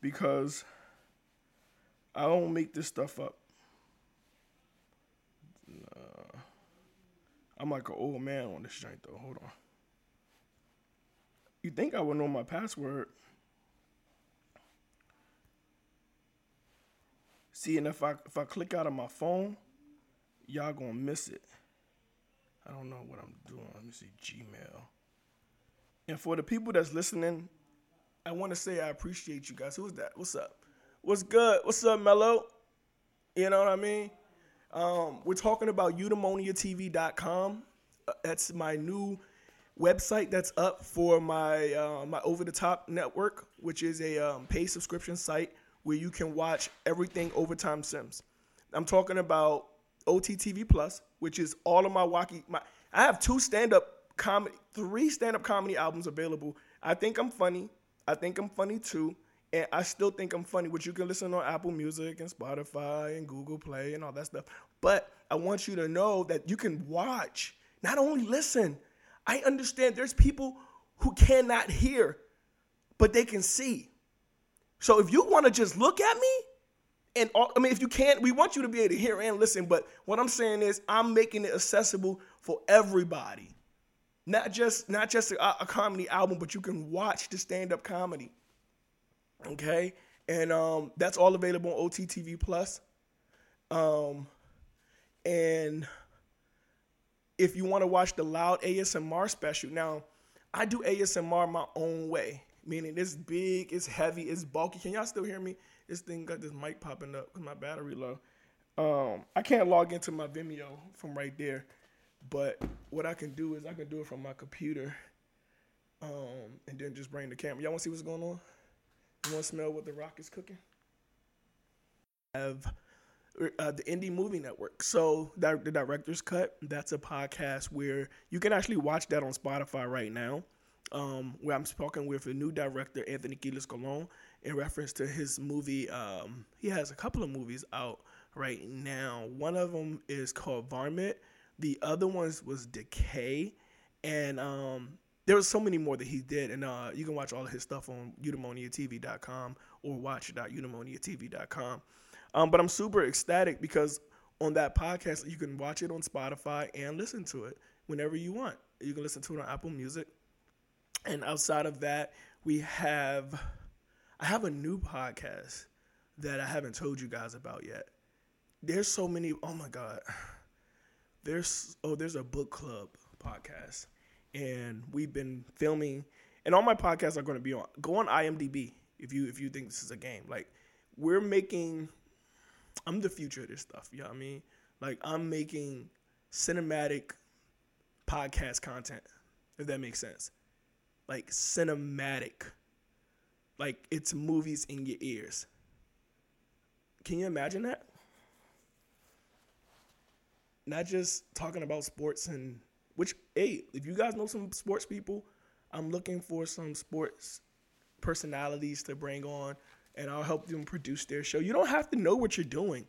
because 0.00 0.64
i 2.14 2.22
don't 2.22 2.52
make 2.52 2.72
this 2.72 2.86
stuff 2.86 3.18
up. 3.18 3.34
Uh, 5.96 6.38
i'm 7.58 7.70
like 7.70 7.88
an 7.88 7.96
old 7.98 8.22
man 8.22 8.46
on 8.46 8.62
this 8.62 8.74
joint 8.74 9.02
though. 9.02 9.18
Hold 9.18 9.38
on. 9.42 9.50
You 11.62 11.70
think 11.70 11.94
i 11.94 12.00
would 12.00 12.16
know 12.16 12.28
my 12.28 12.44
password 12.44 13.08
See, 17.60 17.76
and 17.76 17.86
if 17.86 18.02
I 18.02 18.12
if 18.24 18.38
I 18.38 18.44
click 18.44 18.72
out 18.72 18.86
of 18.86 18.94
my 18.94 19.06
phone, 19.06 19.54
y'all 20.46 20.72
gonna 20.72 20.94
miss 20.94 21.28
it. 21.28 21.42
I 22.66 22.72
don't 22.72 22.88
know 22.88 23.02
what 23.06 23.18
I'm 23.18 23.34
doing. 23.46 23.68
Let 23.74 23.84
me 23.84 23.92
see 23.92 24.06
Gmail. 24.22 24.80
And 26.08 26.18
for 26.18 26.36
the 26.36 26.42
people 26.42 26.72
that's 26.72 26.94
listening, 26.94 27.50
I 28.24 28.32
want 28.32 28.48
to 28.52 28.56
say 28.56 28.80
I 28.80 28.88
appreciate 28.88 29.50
you 29.50 29.56
guys. 29.56 29.76
Who's 29.76 29.92
that? 29.92 30.12
What's 30.14 30.34
up? 30.36 30.56
What's 31.02 31.22
good? 31.22 31.60
What's 31.64 31.84
up, 31.84 32.00
Mello? 32.00 32.44
You 33.36 33.50
know 33.50 33.58
what 33.58 33.68
I 33.68 33.76
mean? 33.76 34.10
Um, 34.72 35.18
we're 35.26 35.34
talking 35.34 35.68
about 35.68 35.98
eudaimoniatv.com. 35.98 37.62
Uh, 38.08 38.12
that's 38.24 38.54
my 38.54 38.76
new 38.76 39.18
website 39.78 40.30
that's 40.30 40.54
up 40.56 40.82
for 40.82 41.20
my 41.20 41.74
uh, 41.74 42.06
my 42.06 42.22
over 42.22 42.42
the 42.42 42.52
top 42.52 42.88
network, 42.88 43.48
which 43.58 43.82
is 43.82 44.00
a 44.00 44.16
um, 44.16 44.46
paid 44.46 44.70
subscription 44.70 45.14
site 45.14 45.52
where 45.82 45.96
you 45.96 46.10
can 46.10 46.34
watch 46.34 46.70
everything 46.86 47.30
Overtime 47.34 47.82
Simms. 47.82 48.22
I'm 48.72 48.84
talking 48.84 49.18
about 49.18 49.66
OTTV 50.06 50.68
Plus, 50.68 51.00
which 51.18 51.38
is 51.38 51.56
all 51.64 51.86
of 51.86 51.92
my 51.92 52.04
wacky. 52.04 52.42
My 52.48 52.60
I 52.92 53.02
have 53.02 53.20
two 53.20 53.38
stand 53.40 53.72
up 53.72 53.86
comedy, 54.16 54.54
three 54.74 55.10
stand 55.10 55.36
up 55.36 55.42
comedy 55.42 55.76
albums 55.76 56.06
available. 56.06 56.56
I 56.82 56.94
think 56.94 57.18
I'm 57.18 57.30
funny. 57.30 57.68
I 58.06 58.14
think 58.14 58.38
I'm 58.38 58.48
funny 58.48 58.78
too. 58.78 59.14
And 59.52 59.66
I 59.72 59.82
still 59.82 60.10
think 60.10 60.32
I'm 60.32 60.44
funny, 60.44 60.68
which 60.68 60.86
you 60.86 60.92
can 60.92 61.08
listen 61.08 61.34
on 61.34 61.44
Apple 61.44 61.72
Music 61.72 62.20
and 62.20 62.30
Spotify 62.30 63.18
and 63.18 63.26
Google 63.26 63.58
Play 63.58 63.94
and 63.94 64.04
all 64.04 64.12
that 64.12 64.26
stuff. 64.26 64.44
But 64.80 65.10
I 65.30 65.34
want 65.34 65.66
you 65.66 65.74
to 65.76 65.88
know 65.88 66.22
that 66.24 66.48
you 66.48 66.56
can 66.56 66.86
watch, 66.88 67.56
not 67.82 67.98
only 67.98 68.24
listen. 68.24 68.78
I 69.26 69.38
understand 69.44 69.96
there's 69.96 70.14
people 70.14 70.56
who 70.98 71.12
cannot 71.14 71.70
hear, 71.70 72.18
but 72.98 73.12
they 73.12 73.24
can 73.24 73.42
see. 73.42 73.89
So 74.80 74.98
if 74.98 75.12
you 75.12 75.24
want 75.24 75.44
to 75.46 75.50
just 75.50 75.76
look 75.76 76.00
at 76.00 76.16
me, 76.16 76.28
and 77.16 77.30
all, 77.34 77.52
I 77.56 77.60
mean, 77.60 77.72
if 77.72 77.80
you 77.80 77.88
can't, 77.88 78.22
we 78.22 78.32
want 78.32 78.56
you 78.56 78.62
to 78.62 78.68
be 78.68 78.80
able 78.80 78.94
to 78.94 79.00
hear 79.00 79.20
and 79.20 79.38
listen. 79.38 79.66
But 79.66 79.86
what 80.04 80.18
I'm 80.18 80.28
saying 80.28 80.62
is, 80.62 80.80
I'm 80.88 81.12
making 81.12 81.44
it 81.44 81.54
accessible 81.54 82.20
for 82.40 82.60
everybody, 82.68 83.50
not 84.26 84.52
just 84.52 84.88
not 84.88 85.10
just 85.10 85.32
a, 85.32 85.62
a 85.62 85.66
comedy 85.66 86.08
album, 86.08 86.38
but 86.38 86.54
you 86.54 86.60
can 86.60 86.90
watch 86.90 87.28
the 87.28 87.38
stand 87.38 87.72
up 87.72 87.82
comedy. 87.82 88.32
Okay, 89.46 89.92
and 90.28 90.52
um, 90.52 90.92
that's 90.96 91.16
all 91.16 91.34
available 91.34 91.72
on 91.72 91.90
OTTV 91.90 92.38
Plus. 92.38 92.80
Um, 93.70 94.26
and 95.24 95.86
if 97.38 97.56
you 97.56 97.64
want 97.64 97.82
to 97.82 97.86
watch 97.86 98.14
the 98.14 98.22
loud 98.22 98.60
ASMR 98.62 99.28
special, 99.28 99.70
now 99.70 100.04
I 100.52 100.64
do 100.64 100.82
ASMR 100.86 101.50
my 101.50 101.64
own 101.74 102.08
way, 102.08 102.42
meaning 102.66 102.94
it's 102.96 103.16
big, 103.16 103.72
it's 103.72 103.86
heavy, 103.86 104.22
it's 104.22 104.44
bulky. 104.44 104.78
Can 104.78 104.92
y'all 104.92 105.06
still 105.06 105.24
hear 105.24 105.40
me? 105.40 105.56
This 105.88 106.00
thing 106.00 106.24
got 106.24 106.40
this 106.40 106.52
mic 106.52 106.80
popping 106.80 107.14
up 107.14 107.26
because 107.32 107.44
my 107.44 107.54
battery 107.54 107.94
low. 107.94 108.20
Um, 108.78 109.24
I 109.36 109.42
can't 109.42 109.68
log 109.68 109.92
into 109.92 110.10
my 110.10 110.26
Vimeo 110.26 110.78
from 110.94 111.16
right 111.16 111.36
there, 111.36 111.66
but 112.30 112.62
what 112.90 113.06
I 113.06 113.14
can 113.14 113.32
do 113.32 113.54
is 113.54 113.66
I 113.66 113.72
can 113.72 113.88
do 113.88 114.00
it 114.00 114.06
from 114.06 114.22
my 114.22 114.32
computer, 114.32 114.94
um, 116.02 116.58
and 116.68 116.78
then 116.78 116.94
just 116.94 117.10
bring 117.10 117.28
the 117.28 117.36
camera. 117.36 117.62
Y'all 117.62 117.72
want 117.72 117.80
to 117.80 117.84
see 117.84 117.90
what's 117.90 118.02
going 118.02 118.22
on? 118.22 118.40
You 119.26 119.32
want 119.32 119.42
to 119.44 119.48
smell 119.48 119.72
what 119.72 119.84
the 119.84 119.92
rock 119.92 120.18
is 120.18 120.30
cooking? 120.30 120.58
Have 122.34 122.64
uh, 123.58 123.72
the 123.72 123.82
Indie 123.84 124.12
Movie 124.12 124.38
Network. 124.38 124.82
So 124.82 125.32
that, 125.36 125.64
the 125.64 125.70
director's 125.70 126.22
cut. 126.22 126.56
That's 126.62 126.92
a 126.92 126.98
podcast 126.98 127.66
where 127.66 128.08
you 128.30 128.40
can 128.40 128.52
actually 128.52 128.76
watch 128.76 129.08
that 129.08 129.22
on 129.22 129.32
Spotify 129.32 129.88
right 129.90 130.12
now. 130.12 130.42
Um, 130.92 131.36
where 131.40 131.54
I'm 131.54 131.62
talking 131.62 132.06
with 132.06 132.24
the 132.24 132.34
new 132.34 132.50
director, 132.50 133.04
Anthony 133.08 133.36
Quiles 133.36 133.64
Colon, 133.64 134.08
in 134.42 134.56
reference 134.56 134.92
to 134.94 135.06
his 135.06 135.38
movie. 135.38 135.88
Um, 135.88 136.44
he 136.58 136.68
has 136.68 136.90
a 136.90 136.96
couple 136.96 137.22
of 137.22 137.30
movies 137.30 137.64
out 137.72 138.00
right 138.34 138.68
now. 138.68 139.28
One 139.36 139.56
of 139.56 139.72
them 139.72 140.00
is 140.08 140.32
called 140.32 140.68
Varmint. 140.68 141.16
The 141.60 141.78
other 141.82 142.08
ones 142.08 142.42
was 142.42 142.66
Decay, 142.66 143.54
and 144.02 144.40
um, 144.40 144.98
there 145.26 145.36
was 145.36 145.46
so 145.46 145.60
many 145.60 145.78
more 145.78 145.96
that 145.96 146.06
he 146.06 146.22
did. 146.22 146.50
And 146.50 146.64
uh, 146.64 146.90
you 146.92 147.04
can 147.04 147.14
watch 147.14 147.32
all 147.32 147.44
of 147.44 147.50
his 147.50 147.62
stuff 147.62 147.88
on 147.88 148.12
eudaimoniatv.com 148.22 149.56
or 149.82 149.94
watch.eudaimoniatv.com. 149.96 151.82
Um, 152.34 152.50
but 152.50 152.60
I'm 152.60 152.68
super 152.68 153.04
ecstatic 153.04 153.60
because 153.60 154.00
on 154.40 154.54
that 154.54 154.74
podcast, 154.74 155.28
you 155.30 155.36
can 155.36 155.58
watch 155.58 155.82
it 155.82 155.90
on 155.90 156.00
Spotify 156.00 156.68
and 156.74 156.96
listen 156.96 157.24
to 157.24 157.44
it 157.44 157.58
whenever 157.86 158.16
you 158.16 158.32
want. 158.32 158.56
You 158.80 158.94
can 158.94 159.02
listen 159.02 159.22
to 159.22 159.38
it 159.38 159.42
on 159.42 159.48
Apple 159.48 159.70
Music. 159.70 160.08
And 161.04 161.24
outside 161.24 161.66
of 161.66 161.80
that, 161.80 162.12
we 162.44 162.60
have 162.60 163.40
I 164.18 164.26
have 164.26 164.44
a 164.44 164.50
new 164.50 164.78
podcast 164.78 165.64
that 166.18 166.40
I 166.40 166.46
haven't 166.46 166.74
told 166.74 167.00
you 167.00 167.08
guys 167.08 167.34
about 167.34 167.64
yet. 167.66 167.84
There's 168.62 168.88
so 168.88 169.08
many. 169.08 169.32
Oh 169.42 169.54
my 169.54 169.68
god. 169.68 170.00
There's 171.22 171.76
oh 171.84 171.94
there's 171.94 172.16
a 172.16 172.22
book 172.22 172.50
club 172.50 172.88
podcast, 173.22 173.86
and 174.34 174.82
we've 174.90 175.12
been 175.12 175.44
filming. 175.56 176.04
And 176.46 176.54
all 176.54 176.62
my 176.62 176.74
podcasts 176.74 177.18
are 177.18 177.22
going 177.22 177.36
to 177.36 177.42
be 177.42 177.52
on. 177.52 177.66
Go 177.82 177.96
on 177.96 178.06
IMDb 178.06 178.72
if 178.98 179.12
you 179.12 179.26
if 179.28 179.38
you 179.38 179.50
think 179.50 179.66
this 179.66 179.82
is 179.82 179.90
a 179.90 179.96
game. 179.96 180.22
Like 180.28 180.50
we're 180.96 181.20
making 181.20 181.90
I'm 182.86 183.00
the 183.00 183.10
future 183.10 183.42
of 183.42 183.48
this 183.48 183.60
stuff. 183.60 183.88
You 183.92 183.98
know 183.98 184.04
what 184.04 184.14
I 184.14 184.18
mean? 184.18 184.42
Like 184.80 184.98
I'm 185.02 185.28
making 185.28 185.90
cinematic 186.32 187.10
podcast 188.06 188.62
content, 188.62 189.02
if 189.58 189.66
that 189.66 189.80
makes 189.80 189.98
sense. 189.98 190.30
Like 191.10 191.32
cinematic. 191.32 192.44
Like 193.58 193.84
it's 193.90 194.14
movies 194.14 194.64
in 194.66 194.86
your 194.86 194.96
ears. 195.00 195.46
Can 197.04 197.18
you 197.18 197.26
imagine 197.26 197.62
that? 197.62 197.82
Not 200.66 200.86
just 200.86 201.24
talking 201.34 201.64
about 201.64 201.82
sports 201.82 202.28
and 202.28 202.60
which 202.94 203.16
hey, 203.34 203.64
if 203.74 203.84
you 203.84 203.92
guys 203.92 204.14
know 204.14 204.26
some 204.26 204.52
sports 204.52 204.86
people, 204.86 205.24
I'm 205.72 205.90
looking 205.90 206.20
for 206.20 206.46
some 206.46 206.76
sports 206.76 207.40
personalities 208.00 208.84
to 208.84 208.94
bring 208.94 209.24
on 209.24 209.56
and 209.96 210.08
I'll 210.08 210.22
help 210.22 210.46
them 210.46 210.62
produce 210.62 211.06
their 211.06 211.24
show. 211.24 211.40
You 211.40 211.52
don't 211.52 211.68
have 211.68 211.90
to 211.90 211.98
know 211.98 212.14
what 212.14 212.36
you're 212.36 212.44
doing. 212.44 212.86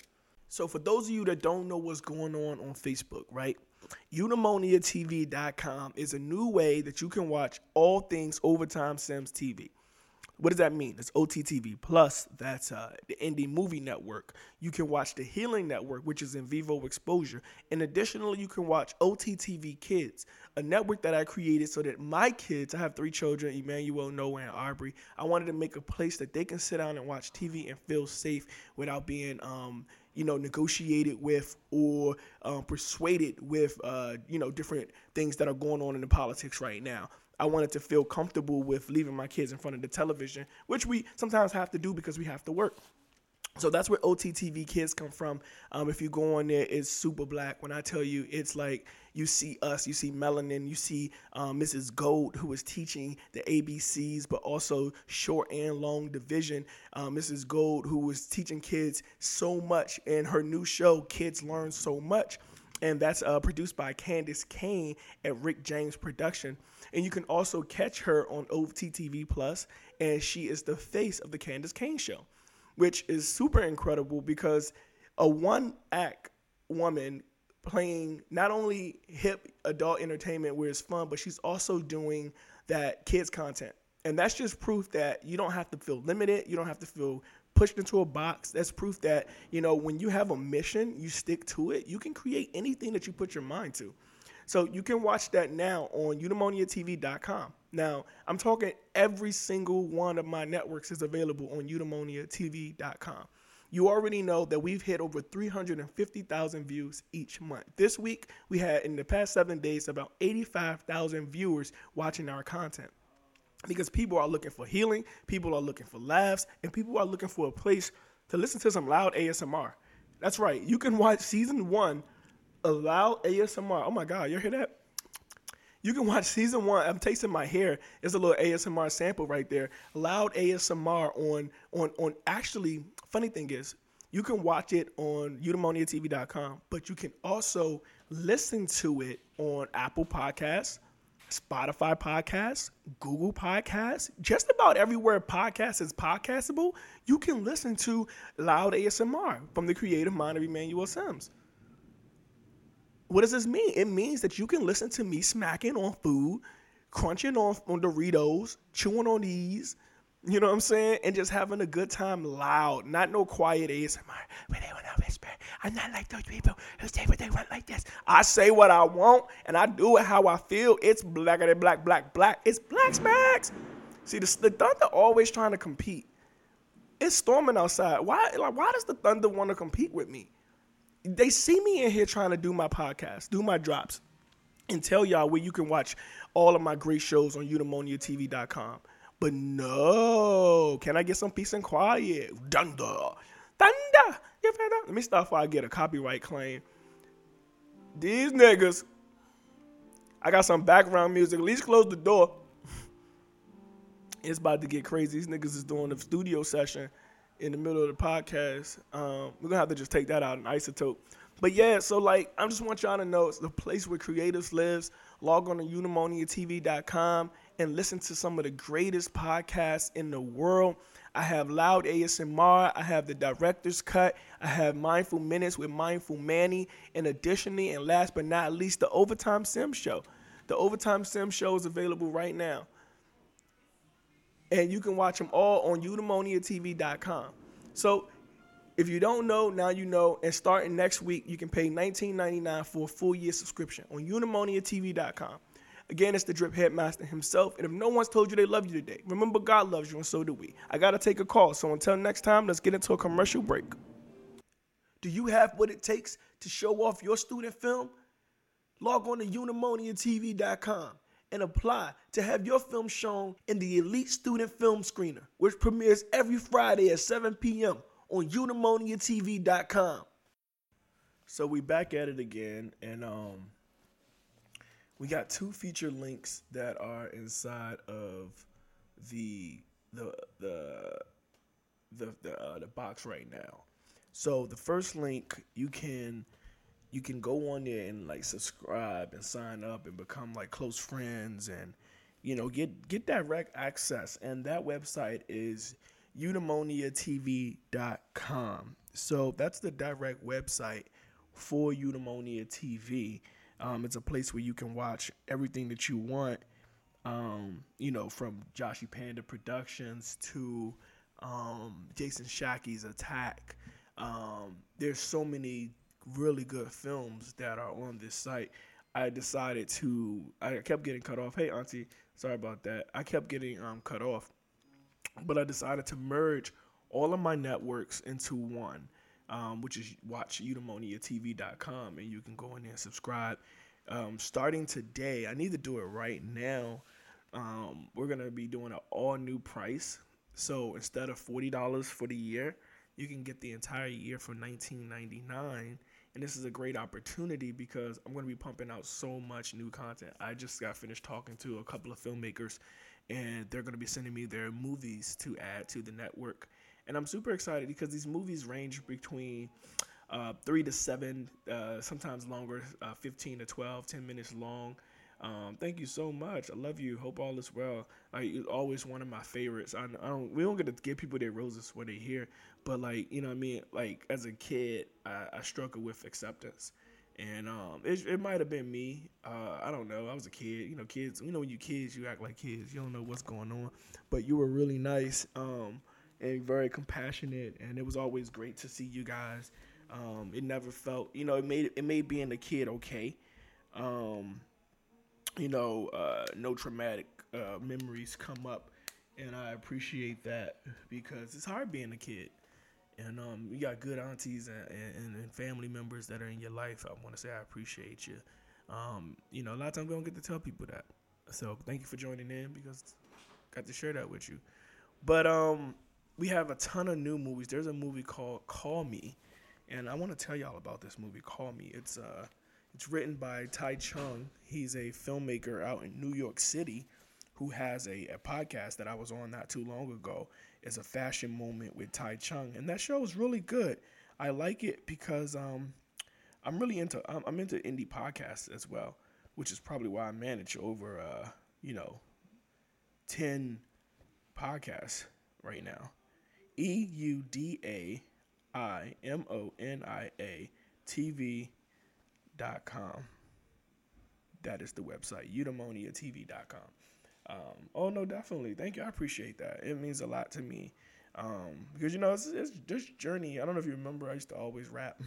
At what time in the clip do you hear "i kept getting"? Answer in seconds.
320.42-321.02, 322.94-323.62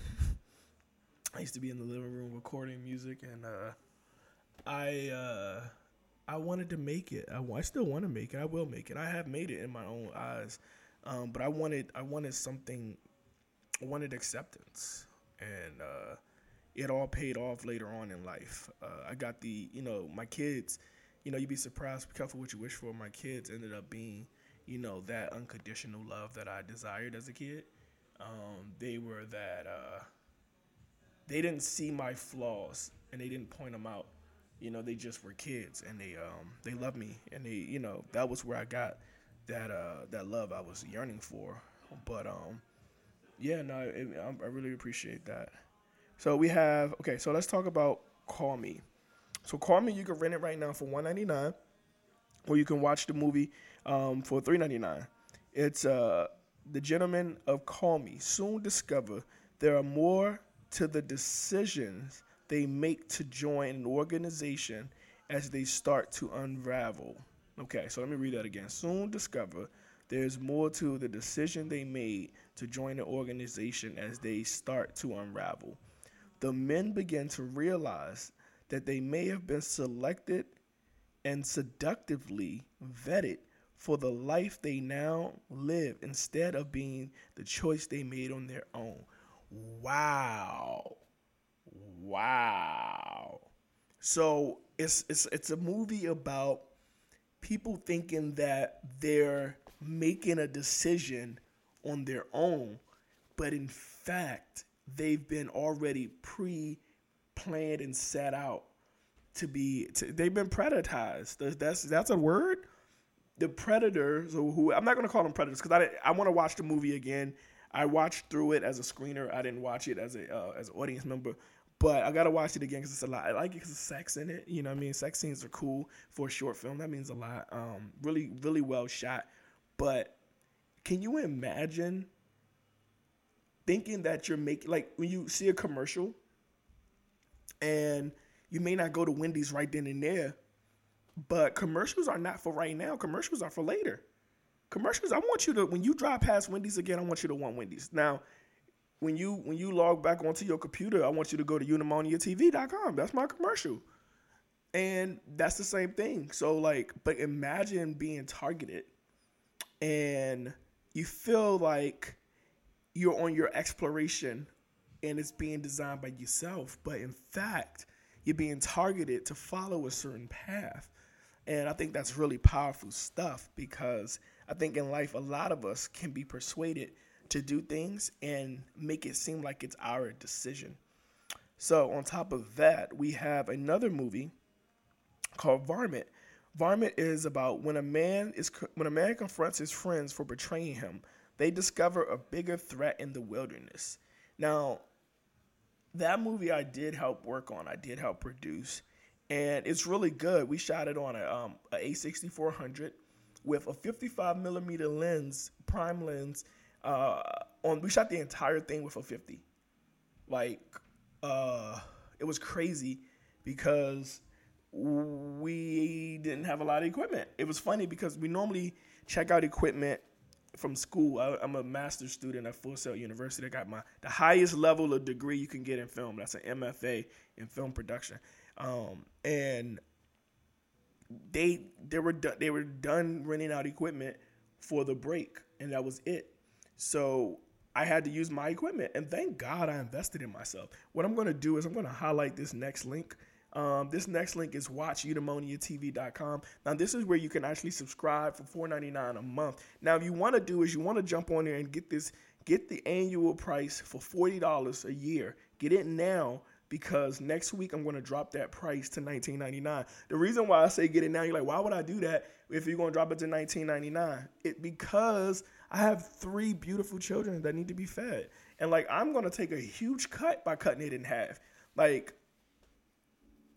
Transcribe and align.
I 1.34 1.40
used 1.40 1.54
to 1.54 1.60
be 1.60 1.70
in 1.70 1.78
the 1.78 1.84
living 1.84 2.12
room 2.12 2.32
recording 2.32 2.82
music, 2.82 3.18
and 3.22 3.44
uh, 3.44 3.72
I. 4.66 5.10
Uh, 5.10 5.60
I 6.26 6.36
wanted 6.36 6.70
to 6.70 6.78
make 6.78 7.12
it. 7.12 7.28
I, 7.30 7.42
I 7.52 7.60
still 7.60 7.84
want 7.84 8.02
to 8.04 8.08
make 8.08 8.32
it. 8.32 8.38
I 8.38 8.46
will 8.46 8.64
make 8.64 8.88
it. 8.88 8.96
I 8.96 9.04
have 9.04 9.26
made 9.26 9.50
it 9.50 9.62
in 9.62 9.70
my 9.70 9.84
own 9.84 10.08
eyes. 10.16 10.58
Um, 11.06 11.30
but 11.32 11.42
I 11.42 11.48
wanted 11.48 11.90
I 11.94 12.02
wanted 12.02 12.34
something, 12.34 12.96
I 13.82 13.86
wanted 13.86 14.12
acceptance, 14.12 15.06
and 15.40 15.80
uh, 15.82 16.16
it 16.74 16.90
all 16.90 17.06
paid 17.06 17.36
off 17.36 17.64
later 17.64 17.88
on 17.88 18.10
in 18.10 18.24
life. 18.24 18.70
Uh, 18.82 19.08
I 19.08 19.14
got 19.14 19.40
the 19.40 19.68
you 19.72 19.82
know 19.82 20.08
my 20.14 20.24
kids, 20.26 20.78
you 21.24 21.32
know 21.32 21.38
you'd 21.38 21.48
be 21.48 21.56
surprised. 21.56 22.08
Be 22.08 22.16
careful 22.16 22.40
what 22.40 22.52
you 22.52 22.58
wish 22.58 22.74
for. 22.74 22.92
My 22.94 23.10
kids 23.10 23.50
ended 23.50 23.74
up 23.74 23.90
being 23.90 24.26
you 24.66 24.78
know 24.78 25.02
that 25.06 25.32
unconditional 25.32 26.00
love 26.08 26.32
that 26.34 26.48
I 26.48 26.62
desired 26.66 27.14
as 27.14 27.28
a 27.28 27.32
kid. 27.32 27.64
Um, 28.20 28.72
they 28.78 28.98
were 28.98 29.26
that 29.26 29.66
uh, 29.66 30.02
they 31.26 31.42
didn't 31.42 31.62
see 31.62 31.90
my 31.90 32.14
flaws 32.14 32.90
and 33.12 33.20
they 33.20 33.28
didn't 33.28 33.50
point 33.50 33.72
them 33.72 33.86
out. 33.86 34.06
You 34.60 34.70
know, 34.70 34.82
they 34.82 34.94
just 34.94 35.24
were 35.24 35.32
kids 35.32 35.82
and 35.88 36.00
they 36.00 36.16
um, 36.16 36.50
they 36.62 36.72
loved 36.72 36.96
me 36.96 37.18
and 37.32 37.44
they 37.44 37.50
you 37.50 37.78
know 37.78 38.04
that 38.12 38.28
was 38.28 38.44
where 38.44 38.56
I 38.58 38.64
got 38.64 38.98
that 39.46 39.70
uh, 39.70 40.06
that 40.10 40.26
love 40.26 40.52
I 40.52 40.60
was 40.60 40.84
yearning 40.90 41.20
for. 41.20 41.60
But 42.04 42.26
um, 42.26 42.60
yeah, 43.38 43.62
no, 43.62 43.80
it, 43.80 44.08
I 44.18 44.46
really 44.46 44.72
appreciate 44.72 45.24
that. 45.26 45.50
So 46.16 46.36
we 46.36 46.48
have 46.48 46.94
okay. 47.00 47.18
So 47.18 47.32
let's 47.32 47.46
talk 47.46 47.66
about 47.66 48.00
Call 48.26 48.56
Me. 48.56 48.80
So 49.44 49.58
Call 49.58 49.80
Me, 49.80 49.92
you 49.92 50.04
can 50.04 50.14
rent 50.14 50.34
it 50.34 50.40
right 50.40 50.58
now 50.58 50.72
for 50.72 50.86
one 50.86 51.04
ninety 51.04 51.24
nine, 51.24 51.54
or 52.48 52.56
you 52.56 52.64
can 52.64 52.80
watch 52.80 53.06
the 53.06 53.14
movie 53.14 53.50
um, 53.86 54.22
for 54.22 54.40
three 54.40 54.58
ninety 54.58 54.78
nine. 54.78 55.06
It's 55.52 55.84
uh, 55.84 56.28
the 56.72 56.80
gentlemen 56.80 57.36
of 57.46 57.66
Call 57.66 57.98
Me 57.98 58.18
soon 58.18 58.62
discover 58.62 59.22
there 59.58 59.76
are 59.76 59.82
more 59.82 60.40
to 60.72 60.88
the 60.88 61.02
decisions 61.02 62.22
they 62.48 62.66
make 62.66 63.08
to 63.08 63.24
join 63.24 63.76
an 63.76 63.86
organization 63.86 64.88
as 65.30 65.50
they 65.50 65.64
start 65.64 66.12
to 66.12 66.30
unravel. 66.34 67.16
Okay, 67.60 67.86
so 67.88 68.00
let 68.00 68.10
me 68.10 68.16
read 68.16 68.34
that 68.34 68.44
again. 68.46 68.68
Soon 68.68 69.10
discover 69.10 69.68
there's 70.08 70.38
more 70.38 70.70
to 70.70 70.98
the 70.98 71.08
decision 71.08 71.68
they 71.68 71.82
made 71.84 72.32
to 72.56 72.66
join 72.66 72.96
the 72.96 73.04
organization 73.04 73.98
as 73.98 74.18
they 74.18 74.42
start 74.44 74.94
to 74.96 75.16
unravel. 75.18 75.76
The 76.40 76.52
men 76.52 76.92
begin 76.92 77.28
to 77.30 77.44
realize 77.44 78.32
that 78.68 78.86
they 78.86 79.00
may 79.00 79.26
have 79.28 79.46
been 79.46 79.62
selected 79.62 80.46
and 81.24 81.46
seductively 81.46 82.64
vetted 82.84 83.38
for 83.76 83.98
the 83.98 84.10
life 84.10 84.60
they 84.62 84.80
now 84.80 85.34
live 85.50 85.98
instead 86.02 86.54
of 86.54 86.72
being 86.72 87.12
the 87.36 87.44
choice 87.44 87.86
they 87.86 88.04
made 88.04 88.32
on 88.32 88.46
their 88.46 88.64
own. 88.74 89.04
Wow. 89.50 90.96
Wow. 92.00 93.40
So 94.00 94.60
it's 94.78 95.04
it's 95.08 95.26
it's 95.32 95.50
a 95.50 95.56
movie 95.56 96.06
about 96.06 96.62
people 97.44 97.76
thinking 97.76 98.34
that 98.34 98.80
they're 99.00 99.58
making 99.80 100.38
a 100.38 100.46
decision 100.46 101.38
on 101.84 102.06
their 102.06 102.24
own, 102.32 102.78
but 103.36 103.52
in 103.52 103.68
fact, 103.68 104.64
they've 104.96 105.28
been 105.28 105.50
already 105.50 106.08
pre-planned 106.22 107.82
and 107.82 107.94
set 107.94 108.32
out 108.32 108.64
to 109.34 109.46
be 109.46 109.88
to, 109.94 110.10
they've 110.10 110.32
been 110.32 110.48
predatized. 110.48 111.58
That's 111.58 111.82
that's 111.82 112.10
a 112.10 112.16
word 112.16 112.58
the 113.38 113.48
predators, 113.48 114.32
who 114.32 114.72
I'm 114.72 114.84
not 114.84 114.94
going 114.94 115.06
to 115.06 115.12
call 115.12 115.22
them 115.22 115.32
predators 115.32 115.60
because 115.60 115.72
I 115.72 115.90
I 116.08 116.12
want 116.12 116.28
to 116.28 116.32
watch 116.32 116.56
the 116.56 116.62
movie 116.62 116.96
again. 116.96 117.34
I 117.72 117.84
watched 117.86 118.30
through 118.30 118.52
it 118.52 118.62
as 118.62 118.78
a 118.78 118.82
screener. 118.82 119.32
I 119.34 119.42
didn't 119.42 119.60
watch 119.60 119.88
it 119.88 119.98
as 119.98 120.14
a 120.14 120.32
uh, 120.34 120.52
as 120.58 120.68
an 120.68 120.76
audience 120.76 121.04
member, 121.04 121.36
but 121.84 122.02
I 122.02 122.12
gotta 122.12 122.30
watch 122.30 122.56
it 122.56 122.62
again 122.62 122.80
because 122.80 122.92
it's 122.92 123.02
a 123.02 123.06
lot. 123.06 123.26
I 123.26 123.32
like 123.32 123.50
it 123.50 123.60
because 123.60 123.76
sex 123.76 124.16
in 124.16 124.30
it. 124.30 124.44
You 124.46 124.62
know, 124.62 124.70
what 124.70 124.78
I 124.78 124.80
mean, 124.80 124.94
sex 124.94 125.18
scenes 125.18 125.44
are 125.44 125.50
cool 125.50 125.90
for 126.12 126.28
a 126.28 126.30
short 126.30 126.56
film. 126.56 126.78
That 126.78 126.88
means 126.88 127.10
a 127.10 127.14
lot. 127.14 127.46
Um, 127.52 127.92
really, 128.00 128.30
really 128.40 128.62
well 128.62 128.86
shot. 128.86 129.26
But 129.76 130.16
can 130.84 131.02
you 131.02 131.18
imagine 131.18 132.06
thinking 133.66 134.02
that 134.04 134.28
you're 134.28 134.38
making 134.38 134.70
like 134.70 134.92
when 134.96 135.10
you 135.10 135.28
see 135.28 135.50
a 135.50 135.52
commercial 135.52 136.14
and 137.60 138.12
you 138.48 138.60
may 138.60 138.74
not 138.74 138.94
go 138.94 139.04
to 139.04 139.12
Wendy's 139.12 139.52
right 139.52 139.70
then 139.70 139.86
and 139.86 140.02
there, 140.02 140.38
but 141.28 141.54
commercials 141.54 142.08
are 142.08 142.16
not 142.16 142.40
for 142.40 142.54
right 142.54 142.74
now. 142.74 142.96
Commercials 142.96 143.42
are 143.42 143.50
for 143.50 143.62
later. 143.62 144.00
Commercials, 144.70 145.12
I 145.12 145.18
want 145.18 145.46
you 145.46 145.52
to 145.52 145.66
when 145.66 145.84
you 145.84 145.92
drive 145.92 146.22
past 146.22 146.48
Wendy's 146.48 146.78
again, 146.78 146.98
I 146.98 147.02
want 147.02 147.22
you 147.22 147.28
to 147.28 147.34
want 147.34 147.56
Wendy's. 147.56 147.90
Now, 147.92 148.22
when 149.04 149.16
you 149.16 149.34
when 149.34 149.56
you 149.58 149.70
log 149.70 150.02
back 150.02 150.24
onto 150.24 150.44
your 150.44 150.58
computer, 150.58 151.04
I 151.04 151.08
want 151.08 151.30
you 151.30 151.38
to 151.38 151.44
go 151.44 151.58
to 151.58 151.64
eudaimoniatv.com. 151.64 152.96
That's 152.96 153.14
my 153.14 153.26
commercial. 153.26 153.80
And 154.72 155.20
that's 155.36 155.56
the 155.56 155.64
same 155.64 155.92
thing. 155.92 156.32
So 156.32 156.58
like, 156.58 156.92
but 157.04 157.18
imagine 157.18 157.94
being 157.94 158.26
targeted 158.26 158.84
and 159.80 160.52
you 160.94 161.04
feel 161.04 161.58
like 161.58 162.16
you're 162.94 163.20
on 163.22 163.34
your 163.34 163.50
exploration 163.54 164.48
and 165.02 165.18
it's 165.18 165.30
being 165.30 165.60
designed 165.60 166.00
by 166.00 166.08
yourself, 166.08 166.78
but 166.82 166.96
in 166.96 167.14
fact, 167.30 167.86
you're 168.24 168.34
being 168.34 168.58
targeted 168.58 169.26
to 169.26 169.34
follow 169.34 169.86
a 169.86 169.90
certain 169.90 170.28
path. 170.28 170.90
And 171.46 171.68
I 171.68 171.74
think 171.74 171.92
that's 171.92 172.16
really 172.16 172.38
powerful 172.38 172.90
stuff 172.90 173.50
because 173.54 174.18
I 174.48 174.54
think 174.54 174.76
in 174.76 174.90
life, 174.90 175.14
a 175.14 175.18
lot 175.18 175.52
of 175.52 175.66
us 175.66 175.88
can 175.88 176.10
be 176.10 176.24
persuaded 176.24 176.92
to 177.34 177.42
do 177.42 177.60
things 177.60 178.12
and 178.22 178.62
make 178.76 179.06
it 179.06 179.16
seem 179.16 179.42
like 179.42 179.64
it's 179.64 179.74
our 179.80 180.12
decision. 180.12 180.76
So, 181.58 181.90
on 181.90 182.04
top 182.04 182.32
of 182.32 182.54
that, 182.54 182.96
we 182.96 183.10
have 183.12 183.48
another 183.48 183.90
movie 183.90 184.30
called 185.36 185.66
Varmint. 185.66 186.06
Varmint 186.54 186.94
is 186.96 187.26
about 187.26 187.60
when 187.60 187.76
a 187.76 187.82
man 187.82 188.32
is 188.36 188.52
when 188.76 188.86
a 188.86 188.90
man 188.90 189.16
confronts 189.16 189.58
his 189.58 189.72
friends 189.72 190.12
for 190.12 190.24
betraying 190.24 190.76
him, 190.76 191.02
they 191.36 191.50
discover 191.50 192.04
a 192.04 192.16
bigger 192.16 192.56
threat 192.56 192.94
in 193.00 193.12
the 193.12 193.20
wilderness. 193.20 193.98
Now, 194.38 194.78
that 195.94 196.20
movie 196.20 196.52
I 196.52 196.62
did 196.62 196.94
help 196.94 197.24
work 197.24 197.50
on. 197.50 197.66
I 197.66 197.74
did 197.74 197.98
help 197.98 198.20
produce 198.20 198.82
and 199.28 199.66
it's 199.66 199.86
really 199.86 200.10
good. 200.10 200.48
We 200.48 200.58
shot 200.58 200.86
it 200.86 200.96
on 200.96 201.16
a 201.16 201.24
um, 201.24 201.56
a 201.72 201.78
A6400 201.78 202.92
with 203.44 203.66
a 203.66 203.74
55 203.74 204.38
millimeter 204.38 204.86
lens, 204.86 205.50
prime 205.66 206.04
lens. 206.04 206.44
Uh, 206.84 207.22
on 207.62 207.80
we 207.80 207.90
shot 207.90 208.10
the 208.10 208.20
entire 208.20 208.60
thing 208.60 208.84
with 208.84 208.96
a 208.96 209.02
50. 209.02 209.40
Like, 210.28 210.60
uh, 211.22 211.80
it 212.18 212.24
was 212.24 212.38
crazy 212.38 213.00
because 213.44 214.20
we 214.72 216.18
didn't 216.22 216.44
have 216.44 216.60
a 216.60 216.64
lot 216.64 216.82
of 216.82 216.88
equipment. 216.88 217.28
It 217.38 217.46
was 217.46 217.58
funny 217.58 217.86
because 217.86 218.18
we 218.18 218.28
normally 218.28 218.74
check 219.06 219.30
out 219.30 219.44
equipment 219.44 220.00
from 220.56 220.76
school. 220.76 221.20
I, 221.20 221.36
am 221.42 221.56
a 221.56 221.62
master's 221.62 222.12
student 222.12 222.46
at 222.46 222.54
Full 222.54 222.76
Sail 222.76 222.96
University. 222.96 223.46
I 223.46 223.50
got 223.50 223.68
my 223.68 223.80
the 224.00 224.08
highest 224.08 224.54
level 224.54 224.92
of 224.92 225.04
degree 225.04 225.38
you 225.38 225.46
can 225.46 225.62
get 225.62 225.78
in 225.78 225.86
film. 225.86 226.16
That's 226.16 226.34
an 226.34 226.60
MFA 226.60 227.04
in 227.36 227.46
film 227.46 227.72
production. 227.72 228.18
Um, 228.58 229.06
and 229.24 229.80
they 231.32 231.66
they 231.88 231.98
were 231.98 232.12
do- 232.12 232.34
they 232.38 232.50
were 232.50 232.64
done 232.64 233.24
renting 233.24 233.52
out 233.52 233.66
equipment 233.66 234.16
for 234.60 234.84
the 234.84 234.94
break, 234.94 235.38
and 235.60 235.72
that 235.72 235.84
was 235.84 236.00
it. 236.04 236.33
So 236.76 237.38
I 237.74 237.84
had 237.84 238.04
to 238.04 238.10
use 238.10 238.30
my 238.30 238.48
equipment, 238.48 238.92
and 238.94 239.10
thank 239.10 239.38
God 239.38 239.68
I 239.68 239.78
invested 239.78 240.22
in 240.22 240.32
myself. 240.32 240.70
What 240.92 241.04
I'm 241.04 241.14
going 241.14 241.26
to 241.26 241.34
do 241.34 241.56
is 241.56 241.66
I'm 241.66 241.72
going 241.72 241.86
to 241.86 241.92
highlight 241.92 242.36
this 242.36 242.54
next 242.54 242.84
link. 242.84 243.16
Um, 243.52 243.88
this 243.90 244.08
next 244.08 244.36
link 244.36 244.54
is 244.54 244.68
watcheudaimoniatv.com. 244.68 246.42
Now, 246.66 246.74
this 246.74 246.94
is 246.94 247.04
where 247.04 247.18
you 247.18 247.28
can 247.28 247.44
actually 247.44 247.70
subscribe 247.70 248.36
for 248.36 248.68
$4.99 248.68 249.18
a 249.18 249.22
month. 249.22 249.64
Now, 249.80 249.96
if 249.96 250.02
you 250.02 250.12
want 250.12 250.34
to 250.34 250.40
do 250.40 250.62
is 250.62 250.74
you 250.74 250.80
want 250.80 250.98
to 250.98 251.02
jump 251.02 251.30
on 251.30 251.44
there 251.44 251.54
and 251.56 251.70
get 251.70 251.88
this, 251.88 252.12
get 252.44 252.68
the 252.68 252.84
annual 252.86 253.34
price 253.34 253.80
for 253.80 253.98
$40 253.98 254.84
a 254.84 254.92
year. 254.92 255.36
Get 255.58 255.72
it 255.72 255.86
now 255.86 256.42
because 256.68 257.20
next 257.20 257.52
week 257.52 257.72
I'm 257.72 257.84
going 257.84 257.94
to 257.94 258.00
drop 258.00 258.32
that 258.32 258.50
price 258.50 258.88
to 258.90 259.00
19.99. 259.00 259.86
The 260.08 260.16
reason 260.16 260.48
why 260.48 260.64
I 260.64 260.68
say 260.68 260.88
get 260.88 261.04
it 261.04 261.10
now, 261.10 261.22
you're 261.22 261.34
like, 261.34 261.44
why 261.44 261.60
would 261.60 261.72
I 261.72 261.82
do 261.82 262.00
that 262.00 262.30
if 262.50 262.66
you're 262.66 262.76
going 262.76 262.88
to 262.88 262.92
drop 262.92 263.12
it 263.12 263.18
to 263.20 263.26
19.99? 263.26 264.28
It 264.42 264.62
because 264.62 265.44
I 265.74 265.78
have 265.78 266.06
three 266.06 266.54
beautiful 266.54 266.98
children 266.98 267.42
that 267.42 267.54
need 267.54 267.68
to 267.68 267.74
be 267.74 267.84
fed, 267.84 268.28
and 268.60 268.70
like 268.70 268.86
I'm 268.90 269.12
to 269.12 269.30
take 269.30 269.52
a 269.52 269.60
huge 269.60 270.08
cut 270.08 270.44
by 270.44 270.56
cutting 270.56 270.86
it 270.86 270.92
in 270.92 271.04
half. 271.04 271.40
Like 271.76 272.14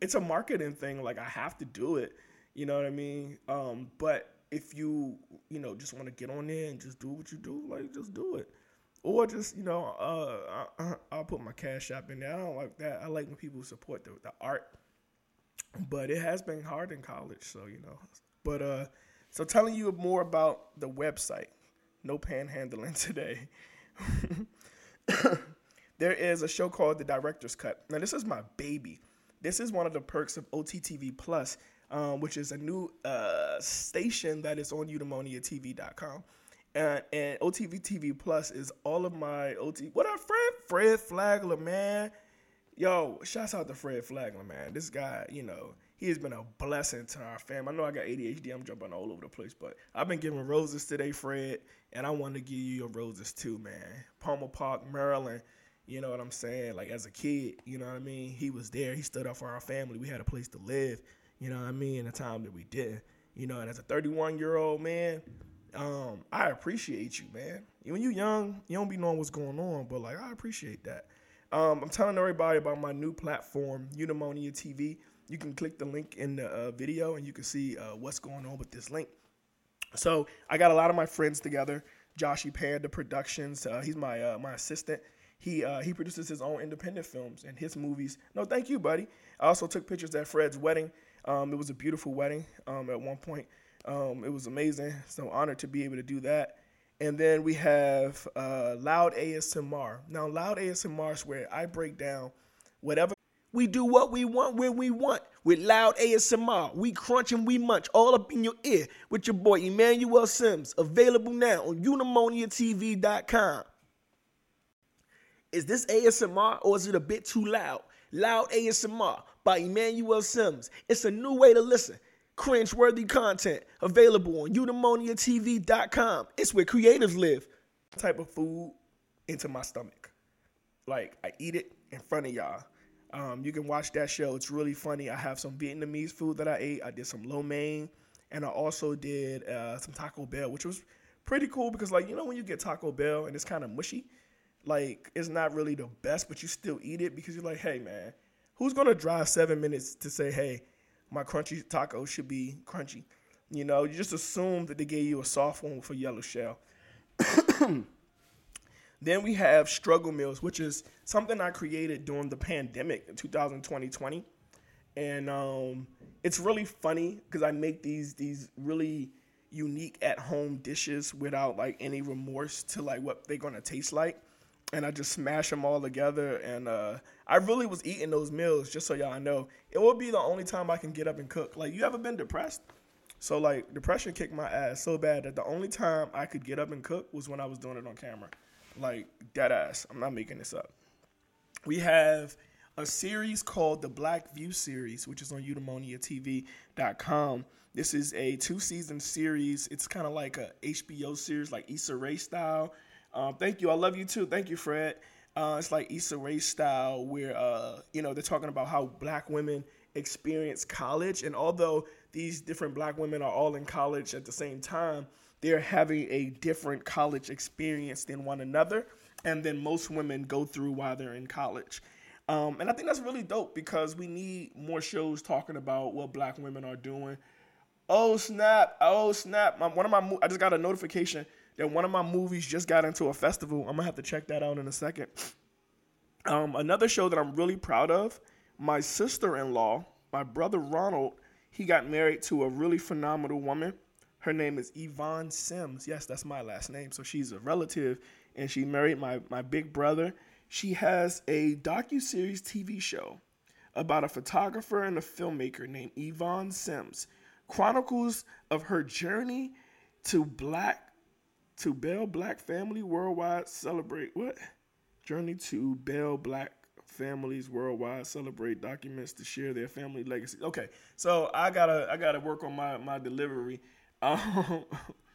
it's 0.02 0.16
a 0.16 0.22
marketing 0.22 0.74
thing. 0.74 1.04
Like 1.04 1.20
I 1.20 1.26
have 1.26 1.58
to 1.60 1.66
do 1.66 1.98
it. 1.98 2.14
You 2.56 2.66
know 2.66 2.76
what 2.76 2.86
I 2.86 2.90
mean? 2.90 3.38
Um, 3.48 3.92
but 4.00 4.34
if 4.52 4.74
you 4.74 5.18
you 5.50 5.60
know 5.60 5.76
just 5.76 5.94
want 5.94 6.08
to 6.08 6.12
get 6.12 6.36
on 6.36 6.48
there 6.48 6.70
and 6.70 6.82
just 6.82 7.00
do 7.00 7.10
what 7.10 7.32
you 7.32 7.38
do, 7.38 7.64
like 7.70 7.94
just 7.94 8.14
do 8.14 8.36
it 8.36 8.50
or 9.04 9.28
just 9.28 9.56
you 9.56 9.64
know, 9.64 9.96
uh, 10.00 10.66
I, 11.12 11.18
will 11.18 11.24
put 11.24 11.42
my 11.42 11.52
cash 11.52 11.92
app 11.92 12.10
in 12.10 12.20
there. 12.20 12.34
I 12.34 12.40
don't 12.40 12.56
like 12.56 12.78
that. 12.78 13.02
I 13.02 13.08
like 13.08 13.28
when 13.28 13.36
people 13.36 13.64
support 13.64 14.04
the, 14.04 14.12
the 14.24 14.32
art, 14.42 14.68
but 15.90 16.10
it 16.10 16.22
has 16.22 16.42
been 16.42 16.62
hard 16.62 16.92
in 16.92 17.02
college, 17.02 17.44
so 17.44 17.68
you 17.68 17.80
know. 17.80 17.98
But 18.44 18.62
uh, 18.62 18.86
so 19.30 19.44
telling 19.44 19.76
you 19.76 19.92
more 19.92 20.22
about 20.22 20.80
the 20.80 20.90
website. 20.90 21.48
No 22.08 22.18
panhandling 22.18 22.98
today. 22.98 23.50
there 26.00 26.14
is 26.14 26.42
a 26.42 26.48
show 26.48 26.70
called 26.70 27.00
The 27.00 27.04
Director's 27.04 27.54
Cut. 27.54 27.84
Now 27.90 28.00
this 28.00 28.14
is 28.14 28.24
my 28.24 28.44
baby. 28.56 29.02
This 29.42 29.60
is 29.60 29.74
one 29.74 29.86
of 29.86 29.92
the 29.92 30.00
perks 30.00 30.38
of 30.38 30.50
OTTV 30.52 31.18
Plus, 31.18 31.58
um, 31.92 32.22
which 32.22 32.38
is 32.38 32.54
a 32.54 32.58
new 32.58 32.90
uh, 33.04 33.60
station 33.60 34.42
that 34.44 34.58
is 34.58 34.72
on 34.72 34.88
eudaimoniatv.com 34.88 36.24
And, 36.76 37.04
and 37.12 38.20
Plus 38.20 38.52
is 38.52 38.72
all 38.86 39.06
of 39.06 39.14
my 39.14 39.56
OT. 39.56 39.90
What 39.92 40.06
up, 40.06 40.22
Fred? 40.22 40.54
Fred 40.66 41.00
Flagler, 41.02 41.58
man. 41.58 42.12
Yo, 42.78 43.20
shouts 43.26 43.54
out 43.54 43.68
to 43.68 43.74
Fred 43.76 44.06
Flagler, 44.06 44.46
man. 44.46 44.72
This 44.72 44.90
guy, 44.90 45.26
you 45.30 45.44
know, 45.44 45.74
he 45.98 46.08
has 46.10 46.20
been 46.20 46.34
a 46.34 46.44
blessing 46.60 47.08
to 47.08 47.20
our 47.20 47.40
family. 47.40 47.74
I 47.74 47.76
know 47.76 47.84
I 47.84 47.92
got 47.92 48.06
ADHD. 48.06 48.54
I'm 48.54 48.64
jumping 48.64 48.94
all 48.94 49.12
over 49.12 49.22
the 49.22 49.28
place, 49.28 49.56
but 49.60 49.76
I've 49.96 50.08
been 50.08 50.20
giving 50.20 50.46
roses 50.46 50.86
today, 50.86 51.12
Fred, 51.12 51.60
and 51.92 52.06
I 52.06 52.12
want 52.12 52.36
to 52.36 52.40
give 52.40 52.58
you 52.58 52.76
your 52.76 52.88
roses 52.88 53.34
too, 53.34 53.58
man. 53.58 54.04
Palmer 54.20 54.48
Park, 54.48 54.84
Maryland. 54.92 55.42
You 55.88 56.02
know 56.02 56.12
what 56.12 56.20
I'm 56.20 56.32
saying? 56.32 56.76
Like 56.76 56.90
as 56.90 57.06
a 57.08 57.12
kid, 57.12 57.56
you 57.66 57.80
know 57.80 57.86
what 57.86 57.96
I 57.96 58.00
mean? 58.00 58.30
He 58.30 58.52
was 58.52 58.70
there. 58.70 58.94
He 58.94 59.02
stood 59.02 59.26
up 59.26 59.38
for 59.38 59.50
our 59.50 59.62
family. 59.62 59.98
We 59.98 60.08
had 60.08 60.22
a 60.22 60.26
place 60.26 60.48
to 60.50 60.60
live. 60.60 61.02
You 61.40 61.50
know 61.50 61.56
what 61.56 61.68
I 61.68 61.72
mean? 61.72 62.02
In 62.02 62.08
a 62.08 62.12
time 62.12 62.44
that 62.44 62.54
we 62.54 62.66
didn't. 62.66 63.02
You 63.36 63.48
know, 63.48 63.60
and 63.62 63.70
as 63.70 63.80
a 63.80 63.84
31 63.84 64.38
year 64.38 64.58
old 64.58 64.82
man, 64.82 65.22
um, 65.76 66.26
I 66.32 66.50
appreciate 66.50 67.20
you, 67.20 67.26
man. 67.34 67.64
When 67.84 68.02
you 68.02 68.10
young, 68.10 68.62
you 68.68 68.78
don't 68.78 68.90
be 68.90 68.98
knowing 68.98 69.18
what's 69.18 69.30
going 69.30 69.60
on, 69.60 69.88
but 69.90 70.02
like 70.02 70.20
I 70.20 70.32
appreciate 70.32 70.84
that. 70.84 71.06
Um, 71.52 71.82
I'm 71.82 71.90
telling 71.90 72.18
everybody 72.18 72.58
about 72.58 72.80
my 72.82 72.92
new 72.92 73.14
platform, 73.14 73.88
Eudaimonia 73.96 74.52
TV. 74.52 74.98
You 75.30 75.38
can 75.38 75.54
click 75.54 75.78
the 75.78 75.86
link 75.86 76.16
in 76.16 76.36
the 76.36 76.46
uh, 76.46 76.72
video 76.72 77.16
and 77.16 77.26
you 77.26 77.34
can 77.34 77.44
see 77.44 77.78
uh, 77.78 77.96
what's 77.96 78.20
going 78.20 78.46
on 78.46 78.58
with 78.58 78.72
this 78.72 78.90
link. 78.90 79.08
So 79.96 80.28
I 80.50 80.58
got 80.58 80.72
a 80.72 80.74
lot 80.74 80.90
of 80.90 80.96
my 80.96 81.06
friends 81.06 81.40
together. 81.40 81.84
Joshy 82.20 82.54
Panda 82.54 82.90
Productions, 82.90 83.66
uh, 83.66 83.82
he's 83.84 83.96
my 83.96 84.22
uh, 84.22 84.38
my 84.40 84.54
assistant. 84.54 85.02
He 85.40 85.64
uh, 85.64 85.82
he 85.82 85.94
produces 85.94 86.28
his 86.28 86.42
own 86.42 86.62
independent 86.62 87.06
films 87.06 87.44
and 87.48 87.58
his 87.58 87.76
movies. 87.76 88.18
No, 88.36 88.44
thank 88.44 88.70
you, 88.70 88.80
buddy. 88.80 89.08
I 89.40 89.48
also 89.48 89.68
took 89.68 89.88
pictures 89.88 90.16
at 90.16 90.28
Fred's 90.28 90.58
wedding. 90.58 90.92
Um, 91.26 91.54
it 91.54 91.58
was 91.58 91.70
a 91.70 91.74
beautiful 91.74 92.14
wedding. 92.14 92.46
Um, 92.66 92.90
at 92.90 93.00
one 93.00 93.18
point, 93.18 93.46
um, 93.86 94.24
it 94.24 94.32
was 94.32 94.48
amazing. 94.48 94.94
So 95.08 95.30
honored 95.30 95.60
to 95.60 95.68
be 95.68 95.84
able 95.84 95.98
to 95.98 96.04
do 96.04 96.20
that. 96.22 96.56
And 97.00 97.18
then 97.18 97.44
we 97.44 97.54
have 97.56 98.28
uh, 98.36 98.76
Loud 98.80 99.14
ASMR. 99.14 100.00
Now, 100.10 100.28
Loud 100.28 100.58
ASMR 100.58 101.14
is 101.14 101.26
where 101.26 101.54
I 101.54 101.68
break 101.68 101.98
down 101.98 102.32
whatever. 102.82 103.17
We 103.58 103.66
do 103.66 103.86
what 103.86 104.12
we 104.12 104.24
want 104.24 104.56
when 104.56 104.76
we 104.76 104.92
want 104.92 105.24
with 105.44 105.58
Loud 105.58 105.98
ASMR. 105.98 106.76
We 106.76 106.92
crunch 106.92 107.32
and 107.32 107.48
we 107.48 107.58
munch 107.58 107.88
all 107.92 108.14
up 108.14 108.32
in 108.32 108.44
your 108.44 108.54
ear 108.64 108.86
with 109.10 109.26
your 109.26 109.34
boy 109.34 109.62
Emmanuel 109.62 110.28
Simms. 110.28 110.76
Available 110.78 111.32
now 111.32 111.64
on 111.64 111.84
eudaimoniatv.com. 111.84 113.64
Is 115.52 115.66
this 115.66 115.88
ASMR 115.88 116.60
or 116.62 116.76
is 116.76 116.86
it 116.86 116.94
a 116.94 117.00
bit 117.00 117.26
too 117.26 117.46
loud? 117.46 117.82
Loud 118.12 118.52
ASMR 118.52 119.24
by 119.44 119.58
Emmanuel 119.58 120.22
Simms. 120.22 120.70
It's 120.88 121.06
a 121.06 121.10
new 121.10 121.34
way 121.34 121.56
to 121.56 121.62
listen. 121.62 121.98
Cringe-worthy 122.36 123.06
content 123.06 123.64
available 123.82 124.44
on 124.44 124.54
eudaimoniatv.com. 124.54 126.28
It's 126.38 126.54
where 126.54 126.64
creatives 126.64 127.18
live. 127.18 127.48
Type 127.98 128.20
of 128.20 128.30
food 128.30 128.76
into 129.28 129.48
my 129.48 129.64
stomach. 129.64 130.12
Like 130.86 131.18
I 131.24 131.32
eat 131.40 131.56
it 131.56 131.72
in 131.90 132.02
front 132.02 132.28
of 132.28 132.34
y'all. 132.34 132.62
Um, 133.18 133.44
you 133.44 133.52
can 133.52 133.66
watch 133.66 133.92
that 133.94 134.10
show. 134.12 134.36
It's 134.36 134.52
really 134.52 134.76
funny. 134.76 135.10
I 135.10 135.16
have 135.16 135.40
some 135.40 135.54
Vietnamese 135.54 136.12
food 136.12 136.38
that 136.38 136.48
I 136.48 136.58
ate. 136.60 136.82
I 136.86 136.92
did 136.92 137.08
some 137.08 137.24
lo 137.24 137.42
mein, 137.42 137.90
and 138.32 138.46
I 138.46 138.50
also 138.50 138.94
did 138.94 139.44
uh, 139.46 139.80
some 139.80 139.94
Taco 139.94 140.28
Bell, 140.28 140.52
which 140.52 140.66
was 140.66 140.84
pretty 141.26 141.48
cool 141.48 141.72
because, 141.72 141.92
like, 141.92 142.08
you 142.08 142.16
know, 142.16 142.26
when 142.26 142.38
you 142.38 142.44
get 142.44 142.60
Taco 142.60 142.92
Bell 142.92 143.26
and 143.26 143.36
it's 143.36 143.44
kind 143.44 143.64
of 143.64 143.72
mushy, 143.72 144.06
like 144.66 145.12
it's 145.16 145.30
not 145.30 145.54
really 145.56 145.74
the 145.74 145.88
best, 146.04 146.28
but 146.30 146.44
you 146.44 146.48
still 146.48 146.80
eat 146.84 147.02
it 147.02 147.16
because 147.16 147.36
you're 147.36 147.44
like, 147.44 147.58
hey 147.58 147.80
man, 147.80 148.14
who's 148.56 148.74
gonna 148.74 148.94
drive 148.94 149.28
seven 149.30 149.60
minutes 149.60 149.96
to 149.96 150.10
say, 150.10 150.32
hey, 150.32 150.62
my 151.10 151.24
crunchy 151.24 151.68
taco 151.68 152.06
should 152.06 152.28
be 152.28 152.58
crunchy? 152.66 153.06
You 153.50 153.64
know, 153.64 153.86
you 153.86 153.94
just 153.94 154.14
assume 154.14 154.66
that 154.66 154.78
they 154.78 154.86
gave 154.86 155.06
you 155.06 155.22
a 155.22 155.26
soft 155.26 155.64
one 155.64 155.82
a 155.90 155.94
yellow 155.96 156.22
shell. 156.22 156.60
then 159.02 159.24
we 159.24 159.34
have 159.36 159.70
struggle 159.70 160.12
meals, 160.12 160.42
which 160.42 160.60
is 160.60 160.84
something 161.06 161.40
I 161.40 161.52
created 161.52 162.06
during 162.06 162.30
the 162.30 162.38
pandemic 162.38 163.06
in 163.08 163.16
2020, 163.16 164.26
and 164.96 165.30
um, 165.30 165.88
it's 166.24 166.40
really 166.40 166.66
funny 166.66 167.22
because 167.26 167.44
I 167.44 167.52
make 167.52 167.84
these 167.84 168.14
these 168.14 168.50
really 168.58 169.10
unique 169.50 169.98
at 170.02 170.20
home 170.20 170.58
dishes 170.58 171.14
without 171.14 171.58
like 171.58 171.78
any 171.80 172.02
remorse 172.02 172.64
to 172.64 172.82
like 172.82 173.02
what 173.02 173.28
they're 173.28 173.38
gonna 173.38 173.62
taste 173.62 173.94
like 173.94 174.22
and 174.74 174.86
I 174.86 174.92
just 174.92 175.12
smash 175.12 175.50
them 175.50 175.64
all 175.64 175.80
together. 175.80 176.38
And 176.38 176.68
uh, 176.68 176.98
I 177.26 177.38
really 177.38 177.66
was 177.66 177.86
eating 177.86 178.10
those 178.10 178.32
meals, 178.32 178.70
just 178.70 178.88
so 178.88 178.94
y'all 178.94 179.20
know. 179.20 179.48
It 179.72 179.80
will 179.80 179.94
be 179.94 180.12
the 180.12 180.20
only 180.20 180.44
time 180.44 180.70
I 180.70 180.78
can 180.78 180.92
get 180.92 181.08
up 181.08 181.20
and 181.20 181.30
cook. 181.30 181.56
Like, 181.56 181.74
you 181.74 181.84
ever 181.86 181.98
been 181.98 182.18
depressed? 182.18 182.62
So, 183.20 183.38
like, 183.38 183.74
depression 183.74 184.14
kicked 184.14 184.34
my 184.34 184.48
ass 184.48 184.82
so 184.82 184.98
bad 184.98 185.24
that 185.24 185.36
the 185.36 185.46
only 185.46 185.68
time 185.68 186.10
I 186.14 186.26
could 186.26 186.46
get 186.46 186.60
up 186.60 186.72
and 186.72 186.84
cook 186.84 187.12
was 187.14 187.30
when 187.30 187.40
I 187.40 187.46
was 187.46 187.58
doing 187.58 187.78
it 187.78 187.88
on 187.88 187.96
camera. 187.96 188.30
Like, 188.80 189.08
dead 189.34 189.52
ass. 189.52 189.86
I'm 189.90 190.00
not 190.00 190.14
making 190.14 190.38
this 190.38 190.54
up. 190.54 190.72
We 191.66 191.80
have 191.80 192.36
a 192.78 192.86
series 192.86 193.44
called 193.44 193.82
the 193.82 193.90
Black 193.90 194.34
View 194.34 194.52
series, 194.52 195.08
which 195.08 195.22
is 195.22 195.32
on 195.32 195.44
eudaimoniatv.com. 195.44 197.46
This 197.74 197.94
is 197.94 198.14
a 198.14 198.38
two 198.38 198.60
season 198.60 199.00
series. 199.00 199.68
It's 199.70 199.88
kind 199.88 200.08
of 200.08 200.14
like 200.14 200.38
a 200.38 200.52
HBO 200.64 201.18
series, 201.18 201.52
like 201.52 201.70
Issa 201.70 201.96
Rae 201.96 202.16
style 202.16 202.74
um, 203.14 203.36
thank 203.36 203.62
you. 203.62 203.70
I 203.70 203.74
love 203.74 203.98
you 203.98 204.06
too. 204.06 204.26
Thank 204.26 204.50
you, 204.50 204.58
Fred. 204.58 204.96
Uh, 205.36 205.56
it's 205.58 205.72
like 205.72 205.92
Issa 205.92 206.18
Rae 206.18 206.40
style, 206.40 207.06
where 207.06 207.36
uh, 207.36 207.80
you 207.94 208.02
know 208.02 208.14
they're 208.14 208.24
talking 208.24 208.50
about 208.50 208.68
how 208.68 208.88
black 209.00 209.30
women 209.30 209.64
experience 209.96 210.66
college, 210.66 211.24
and 211.24 211.36
although 211.36 211.88
these 212.12 212.42
different 212.42 212.74
black 212.74 212.98
women 212.98 213.22
are 213.22 213.32
all 213.32 213.56
in 213.56 213.66
college 213.66 214.14
at 214.14 214.26
the 214.26 214.32
same 214.32 214.60
time, 214.60 215.08
they're 215.42 215.60
having 215.60 216.08
a 216.10 216.32
different 216.42 216.84
college 216.86 217.30
experience 217.30 218.06
than 218.06 218.26
one 218.26 218.42
another, 218.42 218.88
and 219.26 219.44
then 219.44 219.58
most 219.58 219.90
women 219.90 220.24
go 220.24 220.46
through 220.46 220.72
while 220.72 220.96
they're 220.96 221.14
in 221.14 221.28
college. 221.28 221.82
Um, 222.30 222.60
and 222.60 222.70
I 222.70 222.74
think 222.74 222.88
that's 222.88 223.00
really 223.00 223.24
dope 223.24 223.56
because 223.56 223.96
we 223.96 224.08
need 224.08 224.56
more 224.56 224.82
shows 224.82 225.22
talking 225.22 225.56
about 225.56 225.94
what 225.94 226.12
black 226.12 226.38
women 226.38 226.66
are 226.66 226.76
doing. 226.76 227.18
Oh 227.90 228.18
snap! 228.18 228.76
Oh 228.82 229.14
snap! 229.14 229.60
My, 229.60 229.68
one 229.68 229.86
of 229.86 229.92
my 229.92 230.18
I 230.22 230.28
just 230.28 230.40
got 230.40 230.54
a 230.54 230.58
notification 230.58 231.26
that 231.56 231.72
one 231.72 231.86
of 231.86 231.92
my 231.92 232.04
movies 232.04 232.46
just 232.46 232.68
got 232.68 232.84
into 232.84 233.06
a 233.06 233.14
festival. 233.14 233.62
I'm 233.62 233.78
gonna 233.78 233.84
have 233.84 233.96
to 233.96 234.02
check 234.02 234.28
that 234.28 234.44
out 234.44 234.58
in 234.58 234.68
a 234.68 234.72
second. 234.72 235.08
Um, 236.26 236.58
another 236.58 236.90
show 236.90 237.08
that 237.08 237.18
I'm 237.18 237.36
really 237.36 237.56
proud 237.56 237.90
of. 237.90 238.20
My 238.60 238.82
sister-in-law, 238.82 239.86
my 240.12 240.24
brother 240.24 240.60
Ronald, 240.60 241.14
he 241.52 241.64
got 241.64 241.88
married 241.88 242.22
to 242.24 242.44
a 242.44 242.50
really 242.50 242.78
phenomenal 242.78 243.40
woman. 243.40 243.74
Her 244.28 244.34
name 244.34 244.60
is 244.60 244.74
Yvonne 244.76 245.32
Simms. 245.32 245.88
Yes, 245.88 246.06
that's 246.06 246.26
my 246.26 246.42
last 246.42 246.70
name. 246.70 246.92
So 246.92 247.02
she's 247.02 247.32
a 247.32 247.40
relative, 247.40 248.00
and 248.36 248.52
she 248.52 248.66
married 248.66 249.00
my 249.00 249.22
my 249.30 249.42
big 249.42 249.72
brother. 249.72 250.14
She 250.50 250.74
has 250.74 251.22
a 251.30 251.56
docu 251.56 252.02
series 252.02 252.42
TV 252.42 252.82
show 252.82 253.22
about 253.74 254.04
a 254.04 254.10
photographer 254.10 254.84
and 254.84 254.98
a 254.98 255.02
filmmaker 255.02 255.66
named 255.66 255.92
Yvonne 255.96 256.52
Simms. 256.52 257.08
Chronicles 257.48 258.26
of 258.52 258.64
her 258.64 258.84
journey 258.84 259.54
to 260.04 260.26
black 260.26 260.90
to 261.60 261.74
Bell 261.74 262.06
Black 262.06 262.38
Family 262.38 262.84
Worldwide 262.84 263.48
celebrate 263.48 264.10
what? 264.14 264.38
Journey 265.04 265.36
to 265.36 265.76
Bell 265.76 266.18
Black 266.18 266.52
Families 266.84 267.50
Worldwide 267.50 268.06
celebrate 268.06 268.60
documents 268.60 269.14
to 269.14 269.24
share 269.24 269.54
their 269.54 269.70
family 269.70 270.04
legacy. 270.04 270.38
Okay, 270.44 270.68
so 270.98 271.32
I 271.34 271.50
gotta 271.50 271.88
I 271.90 271.96
gotta 271.96 272.20
work 272.20 272.44
on 272.44 272.58
my 272.58 272.76
my 272.76 273.00
delivery. 273.00 273.62
Um, 274.02 274.66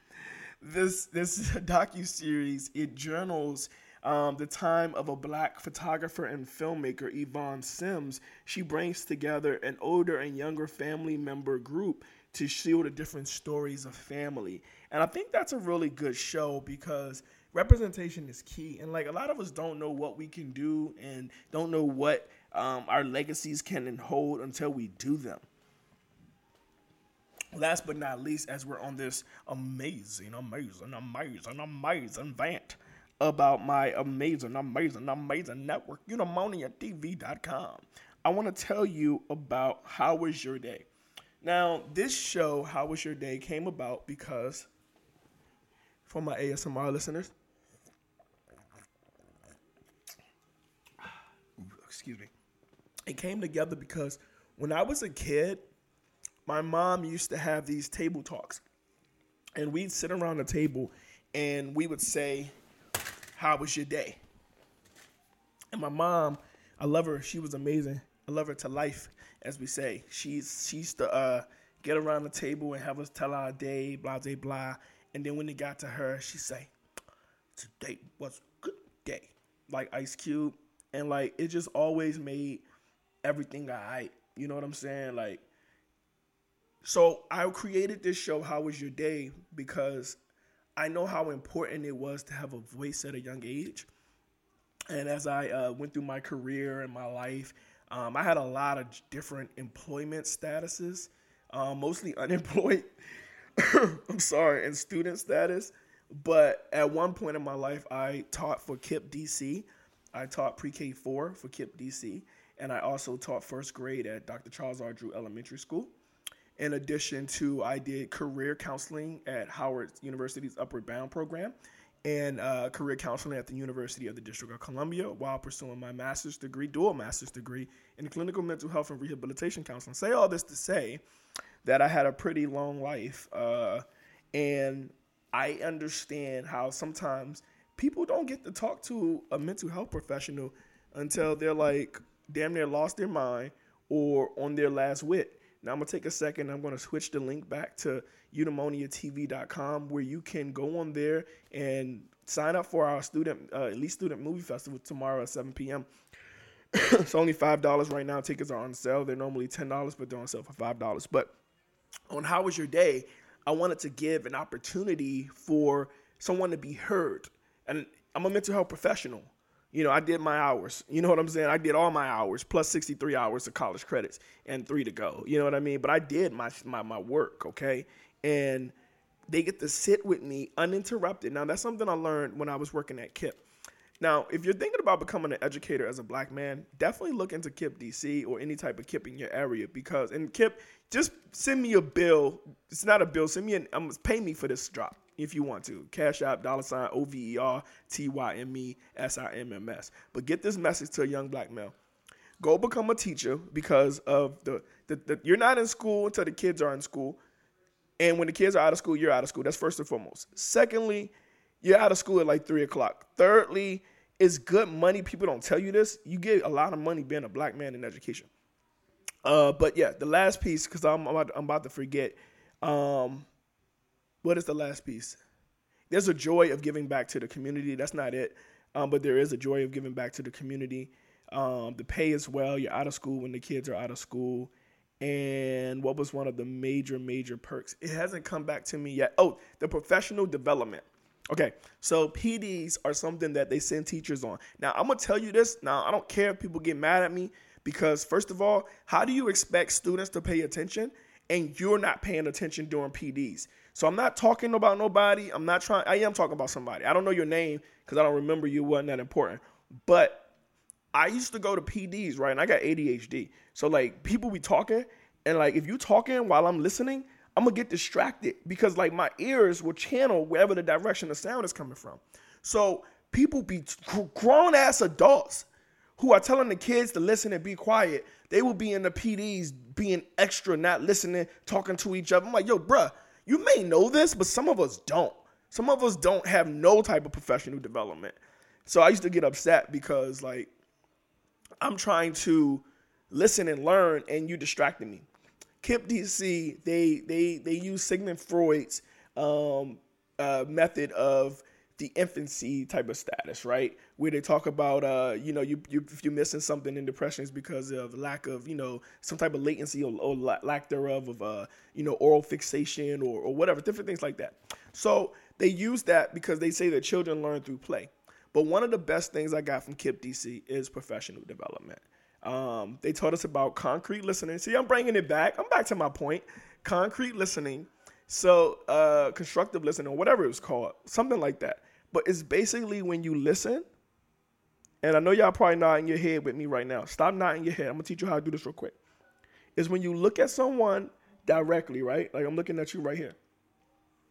this 0.63 1.07
this 1.07 1.51
docu 1.51 2.07
series 2.07 2.71
it 2.75 2.95
journals 2.95 3.69
um, 4.03 4.37
the 4.37 4.47
time 4.47 4.95
of 4.97 5.09
a 5.09 5.17
black 5.17 5.61
photographer 5.61 6.25
and 6.25 6.47
filmmaker, 6.47 7.09
Yvonne 7.15 7.63
Simms. 7.63 8.21
She 8.45 8.63
brings 8.63 9.05
together 9.05 9.55
an 9.57 9.77
older 9.81 10.19
and 10.19 10.37
younger 10.37 10.67
family 10.67 11.17
member 11.17 11.59
group 11.59 12.05
to 12.33 12.49
show 12.49 12.83
the 12.83 12.91
different 12.91 13.29
stories 13.29 13.85
of 13.85 13.95
family. 13.95 14.63
And 14.91 15.03
I 15.03 15.07
think 15.07 15.31
that's 15.31 15.53
a 15.53 15.59
really 15.59 15.89
good 15.89 16.17
show 16.17 16.61
because 16.63 17.23
representation 17.53 18.29
is 18.29 18.43
key. 18.43 18.79
And 18.81 18.93
like 18.93 19.07
a 19.07 19.13
lot 19.13 19.31
of 19.31 19.39
us 19.39 19.53
don't 19.53 19.79
know 19.79 19.91
what 19.91 20.19
we 20.19 20.27
can 20.27 20.51
do 20.51 20.95
and 21.01 21.31
don't 21.53 21.71
know 21.71 21.85
what 21.85 22.29
um, 22.55 22.85
our 22.89 23.05
legacies 23.05 23.63
can 23.63 23.97
hold 23.99 24.41
until 24.41 24.71
we 24.71 24.89
do 24.99 25.17
them. 25.17 25.39
Last 27.55 27.87
but 27.87 27.97
not 27.97 28.23
least, 28.23 28.49
as 28.49 28.65
we're 28.65 28.81
on 28.81 28.97
this 28.97 29.25
amazing, 29.47 30.35
amazing, 30.35 30.95
amazing, 30.95 31.61
amazing 31.61 32.35
vent 32.35 32.77
about 33.21 33.65
my 33.65 33.93
amazing, 33.93 34.57
amazing, 34.57 35.09
amazing 35.09 35.67
network, 35.67 36.01
eudaimoniatv.com, 36.09 37.77
I 38.25 38.29
want 38.31 38.55
to 38.55 38.65
tell 38.65 38.87
you 38.87 39.23
about 39.29 39.81
how 39.85 40.15
was 40.15 40.43
your 40.45 40.59
day. 40.59 40.87
Now, 41.45 41.83
this 41.93 42.17
show, 42.17 42.63
How 42.63 42.87
Was 42.87 43.05
Your 43.05 43.17
Day, 43.17 43.37
came 43.39 43.67
about 43.67 44.07
because, 44.07 44.69
for 46.05 46.23
my 46.23 46.39
ASMR 46.39 46.93
listeners, 46.93 47.33
excuse 51.85 52.21
me, 52.21 52.27
it 53.07 53.17
came 53.17 53.41
together 53.41 53.75
because 53.75 54.21
when 54.57 54.71
I 54.71 54.83
was 54.83 55.03
a 55.03 55.09
kid, 55.09 55.59
my 56.47 56.61
mom 56.61 57.05
used 57.05 57.31
to 57.31 57.37
have 57.37 57.67
these 57.67 57.89
table 57.89 58.23
talks. 58.23 58.61
And 59.55 59.73
we'd 59.73 59.93
sit 59.93 60.11
around 60.11 60.39
the 60.39 60.45
table 60.45 60.91
and 61.35 61.75
we 61.75 61.87
would 61.87 62.01
say, 62.01 62.51
"How 63.37 63.57
was 63.57 63.77
your 63.77 63.87
day?" 63.87 64.17
And 65.73 65.81
my 65.81 65.89
mom, 65.89 66.39
I 66.79 66.87
love 66.87 67.07
her. 67.07 67.21
She 67.23 67.39
was 67.39 67.55
amazing. 67.55 68.01
I 68.29 68.33
love 68.33 68.47
her 68.47 68.55
to 68.55 68.69
life, 68.69 69.09
as 69.43 69.59
we 69.59 69.67
say. 69.67 70.05
She's 70.11 70.67
she 70.69 70.79
used 70.79 70.99
to 70.99 71.13
uh, 71.13 71.43
get 71.83 71.97
around 71.97 72.25
the 72.25 72.31
table 72.31 72.75
and 72.75 72.83
have 72.83 72.99
us 72.99 73.11
tell 73.11 73.35
our 73.35 73.53
day, 73.53 73.97
blah 73.97 74.19
blah 74.19 74.35
blah. 74.35 74.77
And 75.15 75.25
then 75.25 75.37
when 75.37 75.49
it 75.49 75.57
got 75.57 75.79
to 75.81 75.87
her, 75.87 76.21
she 76.21 76.39
say, 76.39 76.69
"Today 77.57 77.99
was 78.19 78.39
a 78.39 78.67
good 78.67 78.75
day," 79.05 79.29
like 79.71 79.89
Ice 79.95 80.17
Cube, 80.17 80.55
and 80.93 81.09
like 81.09 81.35
it 81.39 81.49
just 81.49 81.69
always 81.75 82.19
made 82.19 82.61
everything 83.25 83.71
alright. 83.71 84.13
You 84.37 84.49
know 84.49 84.55
what 84.55 84.65
I'm 84.65 84.73
saying? 84.73 85.15
Like, 85.15 85.41
so 86.85 87.25
I 87.31 87.49
created 87.51 88.03
this 88.03 88.17
show, 88.17 88.43
How 88.43 88.61
Was 88.63 88.81
Your 88.81 88.91
Day? 88.91 89.31
because 89.55 90.17
I 90.77 90.89
know 90.89 91.07
how 91.07 91.31
important 91.31 91.85
it 91.85 91.97
was 91.97 92.23
to 92.25 92.35
have 92.35 92.55
a 92.55 92.59
voice 92.59 93.05
at 93.05 93.15
a 93.15 93.21
young 93.21 93.43
age. 93.45 93.87
And 94.89 95.09
as 95.09 95.27
I 95.27 95.49
uh, 95.49 95.73
went 95.73 95.95
through 95.95 96.03
my 96.03 96.21
career 96.21 96.81
and 96.81 96.93
my 96.93 97.07
life, 97.07 97.53
um, 97.91 98.17
I 98.17 98.23
had 98.23 98.37
a 98.37 98.45
lot 98.45 98.79
of 98.79 98.87
different 99.11 99.51
employment 99.57 100.25
statuses, 100.25 101.11
uh, 101.51 101.75
mostly 101.75 102.15
unemployed. 102.17 102.85
I'm 103.75 104.19
sorry, 104.19 104.65
and 104.65 104.77
student 104.77 105.19
status. 105.19 105.73
But 106.25 106.67
at 106.73 106.91
one 106.91 107.15
point 107.15 107.37
in 107.37 107.45
my 107.45 107.55
life, 107.55 107.85
I 107.91 108.25
taught 108.31 108.63
for 108.63 108.77
KIPP 108.77 109.11
DC. 109.11 109.65
I 110.15 110.27
taught 110.27 110.57
pre 110.57 110.71
K 110.71 110.93
4 110.93 111.35
for 111.35 111.49
KIPP 111.49 111.77
DC. 111.77 112.23
And 112.59 112.73
I 112.73 112.81
also 112.81 113.17
taught 113.17 113.45
first 113.45 113.75
grade 113.75 114.07
at 114.07 114.27
Dr. 114.27 114.51
Charles 114.51 114.81
R. 114.81 114.93
Drew 114.93 115.13
Elementary 115.15 115.59
School. 115.59 115.89
In 116.63 116.75
addition 116.75 117.27
to, 117.27 117.65
I 117.65 117.81
did 117.81 118.13
career 118.13 118.55
counseling 118.55 119.19
at 119.27 119.49
Howard 119.49 119.91
University's 120.01 120.57
Upward 120.57 120.87
Bound 120.87 121.11
program 121.11 121.55
and 122.05 122.39
uh, 122.39 122.71
career 122.71 122.95
counseling 122.95 123.37
at 123.37 123.49
the 123.49 123.55
University 123.57 124.07
of 124.07 124.15
the 124.15 124.21
District 124.21 124.55
of 124.55 124.61
Columbia 124.61 125.11
while 125.11 125.41
pursuing 125.41 125.81
my 125.81 125.91
master's 125.91 126.37
degree, 126.37 126.69
dual 126.69 126.95
master's 126.95 127.33
degree 127.33 127.67
in 127.99 128.07
clinical 128.07 128.45
mental 128.45 128.69
health 128.69 128.93
and 128.93 129.01
rehabilitation 129.01 129.65
counseling. 129.65 129.95
Say 129.95 130.13
all 130.13 130.29
this 130.29 130.45
to 130.45 130.55
say 130.55 131.01
that 131.65 131.83
I 131.83 131.89
had 131.89 132.07
a 132.07 132.13
pretty 132.13 132.47
long 132.47 132.81
life, 132.81 133.29
uh, 133.33 133.81
and 134.33 134.89
I 135.33 135.55
understand 135.65 136.47
how 136.47 136.71
sometimes 136.71 137.43
people 137.77 138.05
don't 138.05 138.27
get 138.27 138.45
to 138.45 138.53
talk 138.53 138.83
to 138.83 139.21
a 139.33 139.39
mental 139.39 139.69
health 139.69 139.91
professional 139.91 140.55
until 140.95 141.35
they're 141.35 141.55
like 141.55 142.01
damn 142.31 142.55
near 142.55 142.69
lost 142.69 142.99
their 142.99 143.09
mind 143.09 143.51
or 143.89 144.31
on 144.39 144.55
their 144.55 144.71
last 144.71 145.03
wit. 145.03 145.41
Now 145.63 145.73
I'm 145.73 145.79
gonna 145.79 145.87
take 145.87 146.07
a 146.07 146.11
second. 146.11 146.51
I'm 146.51 146.61
gonna 146.61 146.79
switch 146.79 147.11
the 147.11 147.21
link 147.21 147.49
back 147.49 147.77
to 147.79 148.03
eudaimoniatv.com 148.35 149.89
where 149.89 150.03
you 150.03 150.21
can 150.21 150.53
go 150.53 150.79
on 150.79 150.93
there 150.93 151.25
and 151.53 152.03
sign 152.25 152.57
up 152.57 152.67
for 152.67 152.87
our 152.87 153.03
student 153.03 153.51
uh, 153.55 153.67
elite 153.67 153.93
student 153.93 154.21
movie 154.21 154.41
festival 154.41 154.79
tomorrow 154.83 155.23
at 155.23 155.29
7 155.29 155.53
p.m. 155.53 155.85
it's 156.75 157.15
only 157.15 157.33
five 157.33 157.61
dollars 157.61 157.91
right 157.91 158.07
now. 158.07 158.21
Tickets 158.21 158.51
are 158.51 158.59
on 158.59 158.73
sale. 158.73 159.05
They're 159.05 159.15
normally 159.15 159.47
ten 159.47 159.69
dollars, 159.69 159.95
but 159.95 160.09
they're 160.09 160.19
on 160.19 160.27
sale 160.27 160.43
for 160.43 160.55
five 160.55 160.79
dollars. 160.79 161.07
But 161.07 161.35
on 162.11 162.25
how 162.25 162.43
was 162.43 162.57
your 162.57 162.67
day? 162.67 163.05
I 163.47 163.51
wanted 163.51 163.81
to 163.81 163.91
give 163.91 164.25
an 164.25 164.35
opportunity 164.35 165.29
for 165.35 165.89
someone 166.19 166.51
to 166.51 166.57
be 166.57 166.73
heard, 166.73 167.29
and 167.67 167.85
I'm 168.15 168.25
a 168.25 168.31
mental 168.31 168.55
health 168.55 168.69
professional. 168.69 169.23
You 169.73 169.85
know, 169.85 169.91
I 169.91 170.01
did 170.01 170.21
my 170.21 170.37
hours. 170.37 170.85
You 170.89 171.01
know 171.01 171.09
what 171.09 171.19
I'm 171.19 171.29
saying? 171.29 171.49
I 171.49 171.57
did 171.57 171.75
all 171.75 171.91
my 171.91 172.07
hours 172.07 172.45
plus 172.45 172.69
63 172.69 173.17
hours 173.17 173.47
of 173.47 173.55
college 173.55 173.87
credits 173.87 174.19
and 174.47 174.69
three 174.69 174.85
to 174.85 174.93
go. 174.93 175.25
You 175.27 175.39
know 175.39 175.45
what 175.45 175.55
I 175.55 175.61
mean? 175.61 175.81
But 175.81 175.91
I 175.91 175.99
did 175.99 176.33
my 176.33 176.51
my, 176.65 176.83
my 176.83 176.99
work, 176.99 177.47
okay? 177.47 177.87
And 178.23 178.71
they 179.29 179.43
get 179.43 179.59
to 179.61 179.69
sit 179.69 180.05
with 180.05 180.23
me 180.23 180.51
uninterrupted. 180.59 181.33
Now 181.33 181.47
that's 181.47 181.63
something 181.63 181.89
I 181.89 181.95
learned 181.95 182.39
when 182.39 182.51
I 182.51 182.57
was 182.57 182.75
working 182.75 182.99
at 182.99 183.15
KIPP. 183.15 183.33
Now, 184.01 184.27
if 184.33 184.45
you're 184.45 184.53
thinking 184.53 184.81
about 184.81 184.99
becoming 184.99 185.31
an 185.31 185.39
educator 185.43 185.87
as 185.87 186.01
a 186.01 186.03
black 186.03 186.33
man, 186.33 186.67
definitely 186.79 187.17
look 187.17 187.33
into 187.33 187.51
KIPP 187.51 187.79
DC 187.79 188.27
or 188.27 188.41
any 188.41 188.57
type 188.57 188.81
of 188.81 188.87
KIPP 188.87 189.07
in 189.07 189.17
your 189.17 189.33
area 189.33 189.69
because 189.69 190.11
in 190.11 190.29
KIPP, 190.29 190.55
just 190.91 191.13
send 191.31 191.63
me 191.63 191.75
a 191.75 191.81
bill. 191.81 192.41
It's 192.71 192.85
not 192.85 193.01
a 193.01 193.07
bill. 193.07 193.29
Send 193.29 193.47
me 193.47 193.55
an 193.55 193.69
um, 193.73 193.91
pay 194.03 194.19
me 194.21 194.35
for 194.35 194.49
this 194.49 194.69
drop 194.69 194.97
if 195.19 195.35
you 195.35 195.43
want 195.43 195.65
to. 195.65 195.87
Cash 195.91 196.23
App, 196.23 196.43
dollar 196.43 196.63
sign, 196.63 196.89
O 196.93 197.05
V 197.05 197.35
E 197.35 197.39
R 197.39 197.63
T 197.91 198.09
Y 198.09 198.37
M 198.37 198.57
E 198.57 198.77
S 198.97 199.19
I 199.19 199.33
M 199.35 199.53
M 199.53 199.69
S. 199.69 199.91
But 200.13 200.27
get 200.27 200.43
this 200.43 200.57
message 200.57 200.91
to 200.91 201.03
a 201.03 201.07
young 201.07 201.29
black 201.29 201.51
male. 201.51 201.75
Go 202.41 202.59
become 202.59 202.91
a 202.91 202.95
teacher 202.95 203.37
because 203.37 204.01
of 204.01 204.43
the, 204.45 204.63
the, 204.89 204.97
the, 204.97 205.21
you're 205.23 205.37
not 205.37 205.59
in 205.59 205.67
school 205.67 206.07
until 206.07 206.25
the 206.25 206.33
kids 206.33 206.61
are 206.61 206.75
in 206.75 206.83
school. 206.83 207.19
And 208.01 208.19
when 208.19 208.27
the 208.27 208.33
kids 208.33 208.57
are 208.57 208.67
out 208.67 208.73
of 208.73 208.79
school, 208.79 208.97
you're 208.97 209.13
out 209.13 209.23
of 209.23 209.29
school. 209.29 209.45
That's 209.45 209.57
first 209.57 209.79
and 209.79 209.87
foremost. 209.87 210.27
Secondly, 210.35 211.13
you're 211.61 211.79
out 211.79 211.93
of 211.93 211.99
school 211.99 212.19
at 212.19 212.27
like 212.27 212.47
three 212.47 212.65
o'clock. 212.65 213.07
Thirdly, 213.17 213.85
it's 214.19 214.39
good 214.39 214.69
money. 214.69 215.03
People 215.03 215.27
don't 215.27 215.43
tell 215.43 215.59
you 215.59 215.71
this. 215.71 215.99
You 216.05 216.19
get 216.19 216.45
a 216.45 216.49
lot 216.49 216.73
of 216.73 216.81
money 216.81 217.05
being 217.05 217.25
a 217.25 217.29
black 217.29 217.57
man 217.57 217.77
in 217.77 217.85
education. 217.85 218.27
Uh, 219.25 219.53
but 219.53 219.77
yeah, 219.77 219.93
the 219.97 220.07
last 220.07 220.41
piece, 220.41 220.67
because 220.67 220.85
I'm, 220.85 221.07
I'm, 221.07 221.17
I'm 221.17 221.45
about 221.45 221.63
to 221.63 221.69
forget. 221.69 222.15
Um, 222.61 223.25
what 224.23 224.39
is 224.39 224.45
the 224.45 224.55
last 224.55 224.85
piece? 224.85 225.17
There's 225.91 226.09
a 226.09 226.15
joy 226.15 226.53
of 226.53 226.63
giving 226.63 226.87
back 226.87 227.09
to 227.09 227.21
the 227.21 227.29
community. 227.29 227.75
That's 227.75 227.95
not 227.95 228.15
it. 228.15 228.37
Um, 228.75 228.89
but 228.89 229.03
there 229.03 229.19
is 229.19 229.33
a 229.33 229.37
joy 229.37 229.63
of 229.63 229.73
giving 229.73 229.93
back 229.93 230.13
to 230.15 230.23
the 230.23 230.31
community. 230.31 230.91
Um, 231.31 231.75
the 231.77 231.85
pay 231.85 232.13
as 232.13 232.29
well. 232.29 232.59
You're 232.59 232.73
out 232.73 232.87
of 232.87 232.95
school 232.95 233.21
when 233.21 233.33
the 233.33 233.41
kids 233.41 233.69
are 233.69 233.75
out 233.75 233.91
of 233.91 233.99
school. 233.99 234.51
And 235.01 235.83
what 235.83 235.97
was 235.97 236.15
one 236.15 236.29
of 236.29 236.37
the 236.37 236.45
major, 236.45 236.99
major 236.99 237.37
perks? 237.37 237.75
It 237.81 237.91
hasn't 237.91 238.25
come 238.25 238.45
back 238.45 238.65
to 238.67 238.79
me 238.79 238.93
yet. 238.93 239.15
Oh, 239.19 239.39
the 239.59 239.69
professional 239.69 240.27
development. 240.27 240.85
Okay, 241.31 241.53
so 241.81 242.09
PDs 242.09 242.79
are 242.85 242.93
something 242.93 243.33
that 243.33 243.49
they 243.49 243.59
send 243.59 243.87
teachers 243.87 244.25
on. 244.25 244.39
Now, 244.59 244.73
I'm 244.77 244.87
gonna 244.87 244.99
tell 244.99 245.19
you 245.19 245.33
this. 245.33 245.57
Now, 245.63 245.85
I 245.85 245.91
don't 245.91 246.09
care 246.09 246.31
if 246.31 246.41
people 246.41 246.61
get 246.61 246.77
mad 246.77 247.03
at 247.03 247.13
me 247.13 247.31
because, 247.65 248.05
first 248.05 248.31
of 248.31 248.43
all, 248.43 248.69
how 248.87 249.05
do 249.05 249.13
you 249.13 249.29
expect 249.29 249.73
students 249.73 250.11
to 250.11 250.21
pay 250.21 250.41
attention 250.41 250.91
and 251.31 251.59
you're 251.59 251.79
not 251.79 252.03
paying 252.03 252.27
attention 252.27 252.67
during 252.67 252.91
PDs? 252.91 253.47
So 253.75 253.87
I'm 253.87 253.97
not 253.97 254.17
talking 254.17 254.55
about 254.55 254.79
nobody. 254.79 255.31
I'm 255.33 255.45
not 255.45 255.63
trying. 255.63 255.85
I 255.87 255.97
am 255.97 256.13
talking 256.13 256.35
about 256.35 256.51
somebody. 256.51 256.85
I 256.85 256.93
don't 256.93 257.05
know 257.05 257.11
your 257.11 257.27
name 257.27 257.61
because 257.85 257.99
I 257.99 258.03
don't 258.03 258.15
remember 258.15 258.47
you. 258.47 258.63
wasn't 258.65 258.89
that 258.89 259.01
important. 259.01 259.41
But 259.87 260.31
I 260.95 261.07
used 261.07 261.33
to 261.33 261.39
go 261.39 261.57
to 261.57 261.63
PDs, 261.63 262.19
right? 262.19 262.33
And 262.33 262.41
I 262.41 262.47
got 262.47 262.61
ADHD. 262.61 263.31
So 263.55 263.69
like 263.69 264.03
people 264.03 264.31
be 264.31 264.41
talking, 264.41 264.85
and 265.25 265.39
like 265.39 265.55
if 265.55 265.67
you 265.67 265.79
talking 265.79 266.29
while 266.29 266.47
I'm 266.47 266.63
listening, 266.63 267.05
I'm 267.37 267.45
gonna 267.45 267.55
get 267.55 267.71
distracted 267.71 268.37
because 268.47 268.77
like 268.77 268.93
my 268.93 269.11
ears 269.19 269.63
will 269.63 269.73
channel 269.73 270.27
wherever 270.27 270.55
the 270.55 270.63
direction 270.63 271.09
the 271.09 271.15
sound 271.15 271.45
is 271.45 271.53
coming 271.53 271.75
from. 271.75 271.99
So 272.43 272.85
people 273.11 273.43
be 273.43 273.65
grown 274.15 274.55
ass 274.55 274.83
adults 274.83 275.47
who 275.97 276.13
are 276.13 276.21
telling 276.21 276.49
the 276.49 276.57
kids 276.57 276.93
to 276.93 277.01
listen 277.01 277.33
and 277.33 277.43
be 277.43 277.55
quiet. 277.55 278.07
They 278.29 278.43
will 278.43 278.55
be 278.55 278.73
in 278.73 278.83
the 278.83 278.91
PDs 278.91 279.53
being 279.75 280.03
extra, 280.19 280.57
not 280.57 280.83
listening, 280.83 281.27
talking 281.47 281.77
to 281.77 281.95
each 281.95 282.13
other. 282.13 282.27
I'm 282.27 282.33
like, 282.33 282.49
yo, 282.49 282.59
bruh, 282.59 282.91
you 283.27 283.45
may 283.45 283.63
know 283.63 283.89
this, 283.89 284.15
but 284.15 284.27
some 284.27 284.49
of 284.49 284.61
us 284.61 284.79
don't. 284.87 285.13
Some 285.49 285.69
of 285.69 285.85
us 285.85 285.97
don't 285.97 286.27
have 286.27 286.49
no 286.49 286.83
type 286.83 287.05
of 287.05 287.13
professional 287.13 287.59
development. 287.59 288.15
So 288.65 288.81
I 288.81 288.89
used 288.89 289.03
to 289.03 289.11
get 289.11 289.25
upset 289.25 289.71
because 289.71 290.23
like 290.23 290.49
I'm 291.61 291.77
trying 291.77 292.15
to 292.15 292.63
listen 293.11 293.49
and 293.49 293.65
learn 293.65 294.03
and 294.09 294.29
you 294.29 294.37
distracting 294.37 294.91
me. 294.91 295.03
KIPP 295.63 295.89
DC, 295.89 296.65
they 296.65 297.03
they 297.07 297.39
they 297.39 297.53
use 297.53 297.85
Sigmund 297.85 298.21
Freud's 298.21 298.83
um, 299.17 299.79
uh, 300.19 300.45
method 300.49 300.91
of 300.93 301.43
the 301.83 301.91
infancy 301.97 302.65
type 302.65 302.89
of 302.89 302.97
status, 302.97 303.45
right? 303.45 303.77
Where 303.97 304.13
they 304.13 304.21
talk 304.21 304.47
about, 304.47 304.85
uh, 304.85 305.17
you 305.21 305.33
know, 305.33 305.41
you, 305.41 305.61
you 305.69 305.85
if 305.91 306.05
you're 306.05 306.13
missing 306.13 306.39
something 306.39 306.77
in 306.77 306.87
depression, 306.87 307.23
it's 307.23 307.33
because 307.33 307.73
of 307.73 307.99
lack 307.99 308.29
of, 308.29 308.47
you 308.47 308.55
know, 308.55 308.83
some 309.01 309.19
type 309.19 309.35
of 309.35 309.43
latency 309.43 309.83
or, 309.83 309.93
or 309.99 310.15
lack 310.15 310.69
thereof 310.69 311.09
of, 311.09 311.21
uh, 311.21 311.47
you 311.75 311.83
know, 311.83 311.95
oral 311.95 312.23
fixation 312.23 313.03
or, 313.03 313.21
or 313.21 313.35
whatever, 313.35 313.61
different 313.61 313.89
things 313.89 314.01
like 314.01 314.17
that. 314.19 314.35
So 314.73 315.13
they 315.39 315.49
use 315.49 315.83
that 315.85 316.15
because 316.15 316.39
they 316.39 316.53
say 316.53 316.69
that 316.69 316.83
children 316.83 317.21
learn 317.21 317.41
through 317.41 317.59
play. 317.59 317.89
But 318.33 318.47
one 318.47 318.63
of 318.63 318.71
the 318.71 318.79
best 318.79 319.13
things 319.13 319.35
I 319.35 319.41
got 319.41 319.65
from 319.65 319.75
KIPP 319.75 320.03
DC 320.03 320.43
is 320.47 320.69
professional 320.69 321.23
development. 321.27 321.81
Um, 322.23 322.79
they 322.81 322.93
taught 322.93 323.13
us 323.13 323.25
about 323.25 323.57
concrete 323.57 324.05
listening. 324.05 324.39
See, 324.39 324.55
I'm 324.55 324.67
bringing 324.67 324.95
it 324.95 325.09
back. 325.09 325.35
I'm 325.37 325.49
back 325.49 325.67
to 325.67 325.75
my 325.75 325.89
point. 325.89 326.23
Concrete 326.63 327.17
listening. 327.17 327.67
So, 328.07 328.59
uh, 328.69 329.11
constructive 329.13 329.65
listening, 329.65 329.89
or 329.89 329.97
whatever 329.97 330.23
it 330.23 330.29
was 330.29 330.39
called, 330.39 330.73
something 330.85 331.19
like 331.19 331.41
that. 331.41 331.61
But 331.93 332.05
it's 332.07 332.23
basically 332.23 332.83
when 332.83 333.05
you 333.05 333.15
listen, 333.15 333.65
and 334.83 334.97
I 334.97 335.01
know 335.01 335.11
y'all 335.11 335.33
probably 335.33 335.57
nodding 335.57 335.87
your 335.87 335.99
head 335.99 336.25
with 336.25 336.35
me 336.35 336.47
right 336.47 336.67
now. 336.67 336.85
Stop 336.85 337.15
nodding 337.15 337.45
your 337.45 337.55
head. 337.55 337.67
I'm 337.67 337.75
gonna 337.75 337.85
teach 337.85 338.03
you 338.03 338.09
how 338.09 338.17
to 338.17 338.21
do 338.21 338.31
this 338.31 338.47
real 338.47 338.53
quick. 338.53 338.75
Is 339.57 339.69
when 339.69 339.83
you 339.83 339.95
look 339.95 340.19
at 340.19 340.31
someone 340.31 340.91
directly, 341.27 341.83
right? 341.83 342.13
Like 342.15 342.27
I'm 342.27 342.35
looking 342.35 342.59
at 342.59 342.73
you 342.75 342.81
right 342.81 342.97
here. 342.97 343.15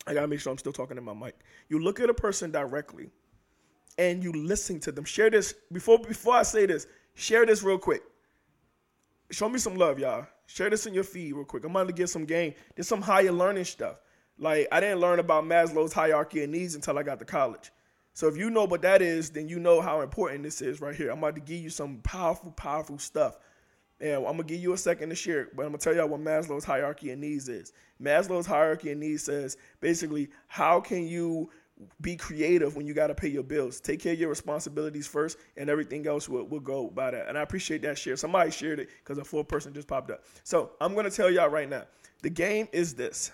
I 0.07 0.13
gotta 0.13 0.27
make 0.27 0.39
sure 0.39 0.51
I'm 0.51 0.57
still 0.57 0.73
talking 0.73 0.95
to 0.95 1.01
my 1.01 1.13
mic. 1.13 1.35
You 1.69 1.79
look 1.79 1.99
at 1.99 2.09
a 2.09 2.13
person 2.13 2.51
directly, 2.51 3.09
and 3.97 4.23
you 4.23 4.31
listen 4.31 4.79
to 4.81 4.91
them. 4.91 5.05
Share 5.05 5.29
this 5.29 5.53
before 5.71 5.99
before 5.99 6.35
I 6.35 6.43
say 6.43 6.65
this. 6.65 6.87
Share 7.15 7.45
this 7.45 7.63
real 7.63 7.77
quick. 7.77 8.03
Show 9.31 9.49
me 9.49 9.59
some 9.59 9.75
love, 9.75 9.99
y'all. 9.99 10.27
Share 10.45 10.69
this 10.69 10.85
in 10.85 10.93
your 10.93 11.03
feed 11.03 11.33
real 11.33 11.45
quick. 11.45 11.63
I'm 11.63 11.71
about 11.71 11.87
to 11.87 11.93
get 11.93 12.09
some 12.09 12.25
game. 12.25 12.53
There's 12.75 12.87
some 12.87 13.01
higher 13.01 13.31
learning 13.31 13.65
stuff. 13.65 13.97
Like 14.41 14.67
I 14.71 14.79
didn't 14.79 14.99
learn 14.99 15.19
about 15.19 15.45
Maslow's 15.45 15.93
hierarchy 15.93 16.43
of 16.43 16.49
needs 16.49 16.75
until 16.75 16.97
I 16.97 17.03
got 17.03 17.19
to 17.19 17.25
college. 17.25 17.71
So 18.13 18.27
if 18.27 18.35
you 18.35 18.49
know 18.49 18.65
what 18.65 18.81
that 18.81 19.01
is, 19.01 19.29
then 19.29 19.47
you 19.47 19.59
know 19.59 19.79
how 19.79 20.01
important 20.01 20.43
this 20.43 20.61
is 20.61 20.81
right 20.81 20.95
here. 20.95 21.11
I'm 21.11 21.19
about 21.19 21.35
to 21.35 21.41
give 21.41 21.61
you 21.61 21.69
some 21.69 21.99
powerful, 21.99 22.51
powerful 22.51 22.97
stuff. 22.97 23.37
And 24.01 24.15
I'm 24.15 24.23
gonna 24.23 24.43
give 24.43 24.59
you 24.59 24.73
a 24.73 24.77
second 24.77 25.09
to 25.09 25.15
share 25.15 25.41
it, 25.41 25.55
but 25.55 25.61
I'm 25.61 25.69
gonna 25.69 25.77
tell 25.77 25.95
y'all 25.95 26.09
what 26.09 26.19
Maslow's 26.19 26.65
hierarchy 26.65 27.11
of 27.11 27.19
needs 27.19 27.47
is. 27.47 27.71
Maslow's 28.01 28.47
hierarchy 28.47 28.91
of 28.91 28.97
needs 28.97 29.23
says 29.23 29.57
basically 29.79 30.29
how 30.47 30.81
can 30.81 31.07
you 31.07 31.51
be 32.01 32.15
creative 32.15 32.75
when 32.75 32.85
you 32.85 32.93
got 32.93 33.07
to 33.07 33.15
pay 33.15 33.27
your 33.27 33.43
bills. 33.43 33.79
Take 33.79 33.99
care 33.99 34.13
of 34.13 34.19
your 34.19 34.29
responsibilities 34.29 35.07
first, 35.07 35.37
and 35.57 35.69
everything 35.69 36.05
else 36.07 36.29
will, 36.29 36.43
will 36.43 36.59
go 36.59 36.89
by 36.89 37.11
that. 37.11 37.27
And 37.27 37.37
I 37.37 37.41
appreciate 37.41 37.81
that 37.83 37.97
share. 37.97 38.15
Somebody 38.15 38.51
shared 38.51 38.79
it 38.79 38.89
because 38.99 39.17
a 39.17 39.23
full 39.23 39.43
person 39.43 39.73
just 39.73 39.87
popped 39.87 40.11
up. 40.11 40.23
So 40.43 40.71
I'm 40.79 40.93
to 40.95 41.09
tell 41.09 41.31
y'all 41.31 41.49
right 41.49 41.69
now 41.69 41.83
the 42.21 42.29
game 42.29 42.67
is 42.71 42.93
this. 42.93 43.31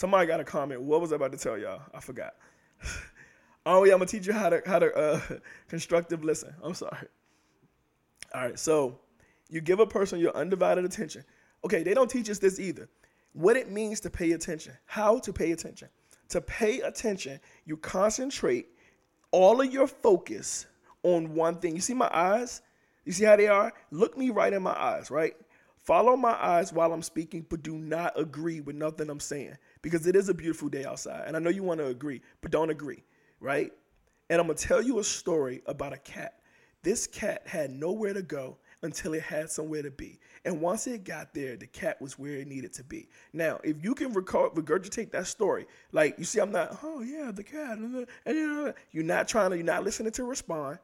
Somebody 0.00 0.26
got 0.26 0.40
a 0.40 0.44
comment. 0.44 0.80
What 0.80 1.02
was 1.02 1.12
I 1.12 1.16
about 1.16 1.32
to 1.32 1.36
tell 1.36 1.58
y'all? 1.58 1.82
I 1.92 2.00
forgot. 2.00 2.32
oh, 3.66 3.84
yeah, 3.84 3.92
I'm 3.92 4.00
to 4.00 4.06
teach 4.06 4.26
you 4.26 4.32
how 4.32 4.48
to, 4.48 4.62
how 4.64 4.78
to 4.78 4.90
uh, 4.94 5.20
constructive 5.68 6.24
listen. 6.24 6.54
I'm 6.62 6.72
sorry. 6.72 7.06
All 8.34 8.40
right, 8.40 8.58
so 8.58 8.98
you 9.50 9.60
give 9.60 9.78
a 9.78 9.86
person 9.86 10.18
your 10.18 10.34
undivided 10.34 10.86
attention. 10.86 11.22
Okay, 11.66 11.82
they 11.82 11.92
don't 11.92 12.08
teach 12.08 12.30
us 12.30 12.38
this 12.38 12.58
either. 12.58 12.88
What 13.34 13.58
it 13.58 13.70
means 13.70 14.00
to 14.00 14.08
pay 14.08 14.32
attention, 14.32 14.72
how 14.86 15.18
to 15.18 15.34
pay 15.34 15.52
attention 15.52 15.88
to 16.30 16.40
pay 16.40 16.80
attention, 16.80 17.38
you 17.66 17.76
concentrate 17.76 18.68
all 19.32 19.60
of 19.60 19.70
your 19.70 19.86
focus 19.86 20.64
on 21.02 21.34
one 21.34 21.56
thing. 21.56 21.74
You 21.74 21.82
see 21.82 21.92
my 21.92 22.08
eyes? 22.10 22.62
You 23.04 23.12
see 23.12 23.24
how 23.24 23.36
they 23.36 23.48
are? 23.48 23.72
Look 23.90 24.16
me 24.16 24.30
right 24.30 24.52
in 24.52 24.62
my 24.62 24.72
eyes, 24.72 25.10
right? 25.10 25.34
Follow 25.76 26.16
my 26.16 26.32
eyes 26.32 26.72
while 26.72 26.92
I'm 26.92 27.02
speaking, 27.02 27.44
but 27.48 27.62
do 27.62 27.76
not 27.76 28.18
agree 28.18 28.60
with 28.60 28.76
nothing 28.76 29.10
I'm 29.10 29.20
saying 29.20 29.56
because 29.82 30.06
it 30.06 30.16
is 30.16 30.28
a 30.28 30.34
beautiful 30.34 30.68
day 30.68 30.84
outside. 30.84 31.24
And 31.26 31.36
I 31.36 31.40
know 31.40 31.50
you 31.50 31.62
want 31.62 31.80
to 31.80 31.86
agree, 31.86 32.20
but 32.40 32.50
don't 32.50 32.70
agree, 32.70 33.02
right? 33.40 33.72
And 34.28 34.40
I'm 34.40 34.46
going 34.46 34.56
to 34.56 34.64
tell 34.64 34.82
you 34.82 34.98
a 34.98 35.04
story 35.04 35.62
about 35.66 35.92
a 35.92 35.98
cat. 35.98 36.34
This 36.82 37.06
cat 37.06 37.42
had 37.46 37.70
nowhere 37.70 38.14
to 38.14 38.22
go 38.22 38.56
until 38.82 39.12
it 39.12 39.22
had 39.22 39.50
somewhere 39.50 39.82
to 39.82 39.90
be. 39.90 40.18
And 40.46 40.62
once 40.62 40.86
it 40.86 41.04
got 41.04 41.34
there, 41.34 41.56
the 41.56 41.66
cat 41.66 42.00
was 42.00 42.18
where 42.18 42.36
it 42.36 42.46
needed 42.46 42.72
to 42.74 42.84
be. 42.84 43.08
Now, 43.34 43.60
if 43.62 43.84
you 43.84 43.94
can 43.94 44.14
recall, 44.14 44.48
regurgitate 44.50 45.10
that 45.10 45.26
story, 45.26 45.66
like 45.92 46.18
you 46.18 46.24
see, 46.24 46.40
I'm 46.40 46.52
not, 46.52 46.78
oh 46.82 47.02
yeah, 47.02 47.30
the 47.30 47.42
cat, 47.42 47.76
and 47.76 48.06
you're 48.92 49.04
not 49.04 49.28
trying 49.28 49.50
to, 49.50 49.56
you're 49.56 49.66
not 49.66 49.84
listening 49.84 50.12
to 50.12 50.24
respond. 50.24 50.78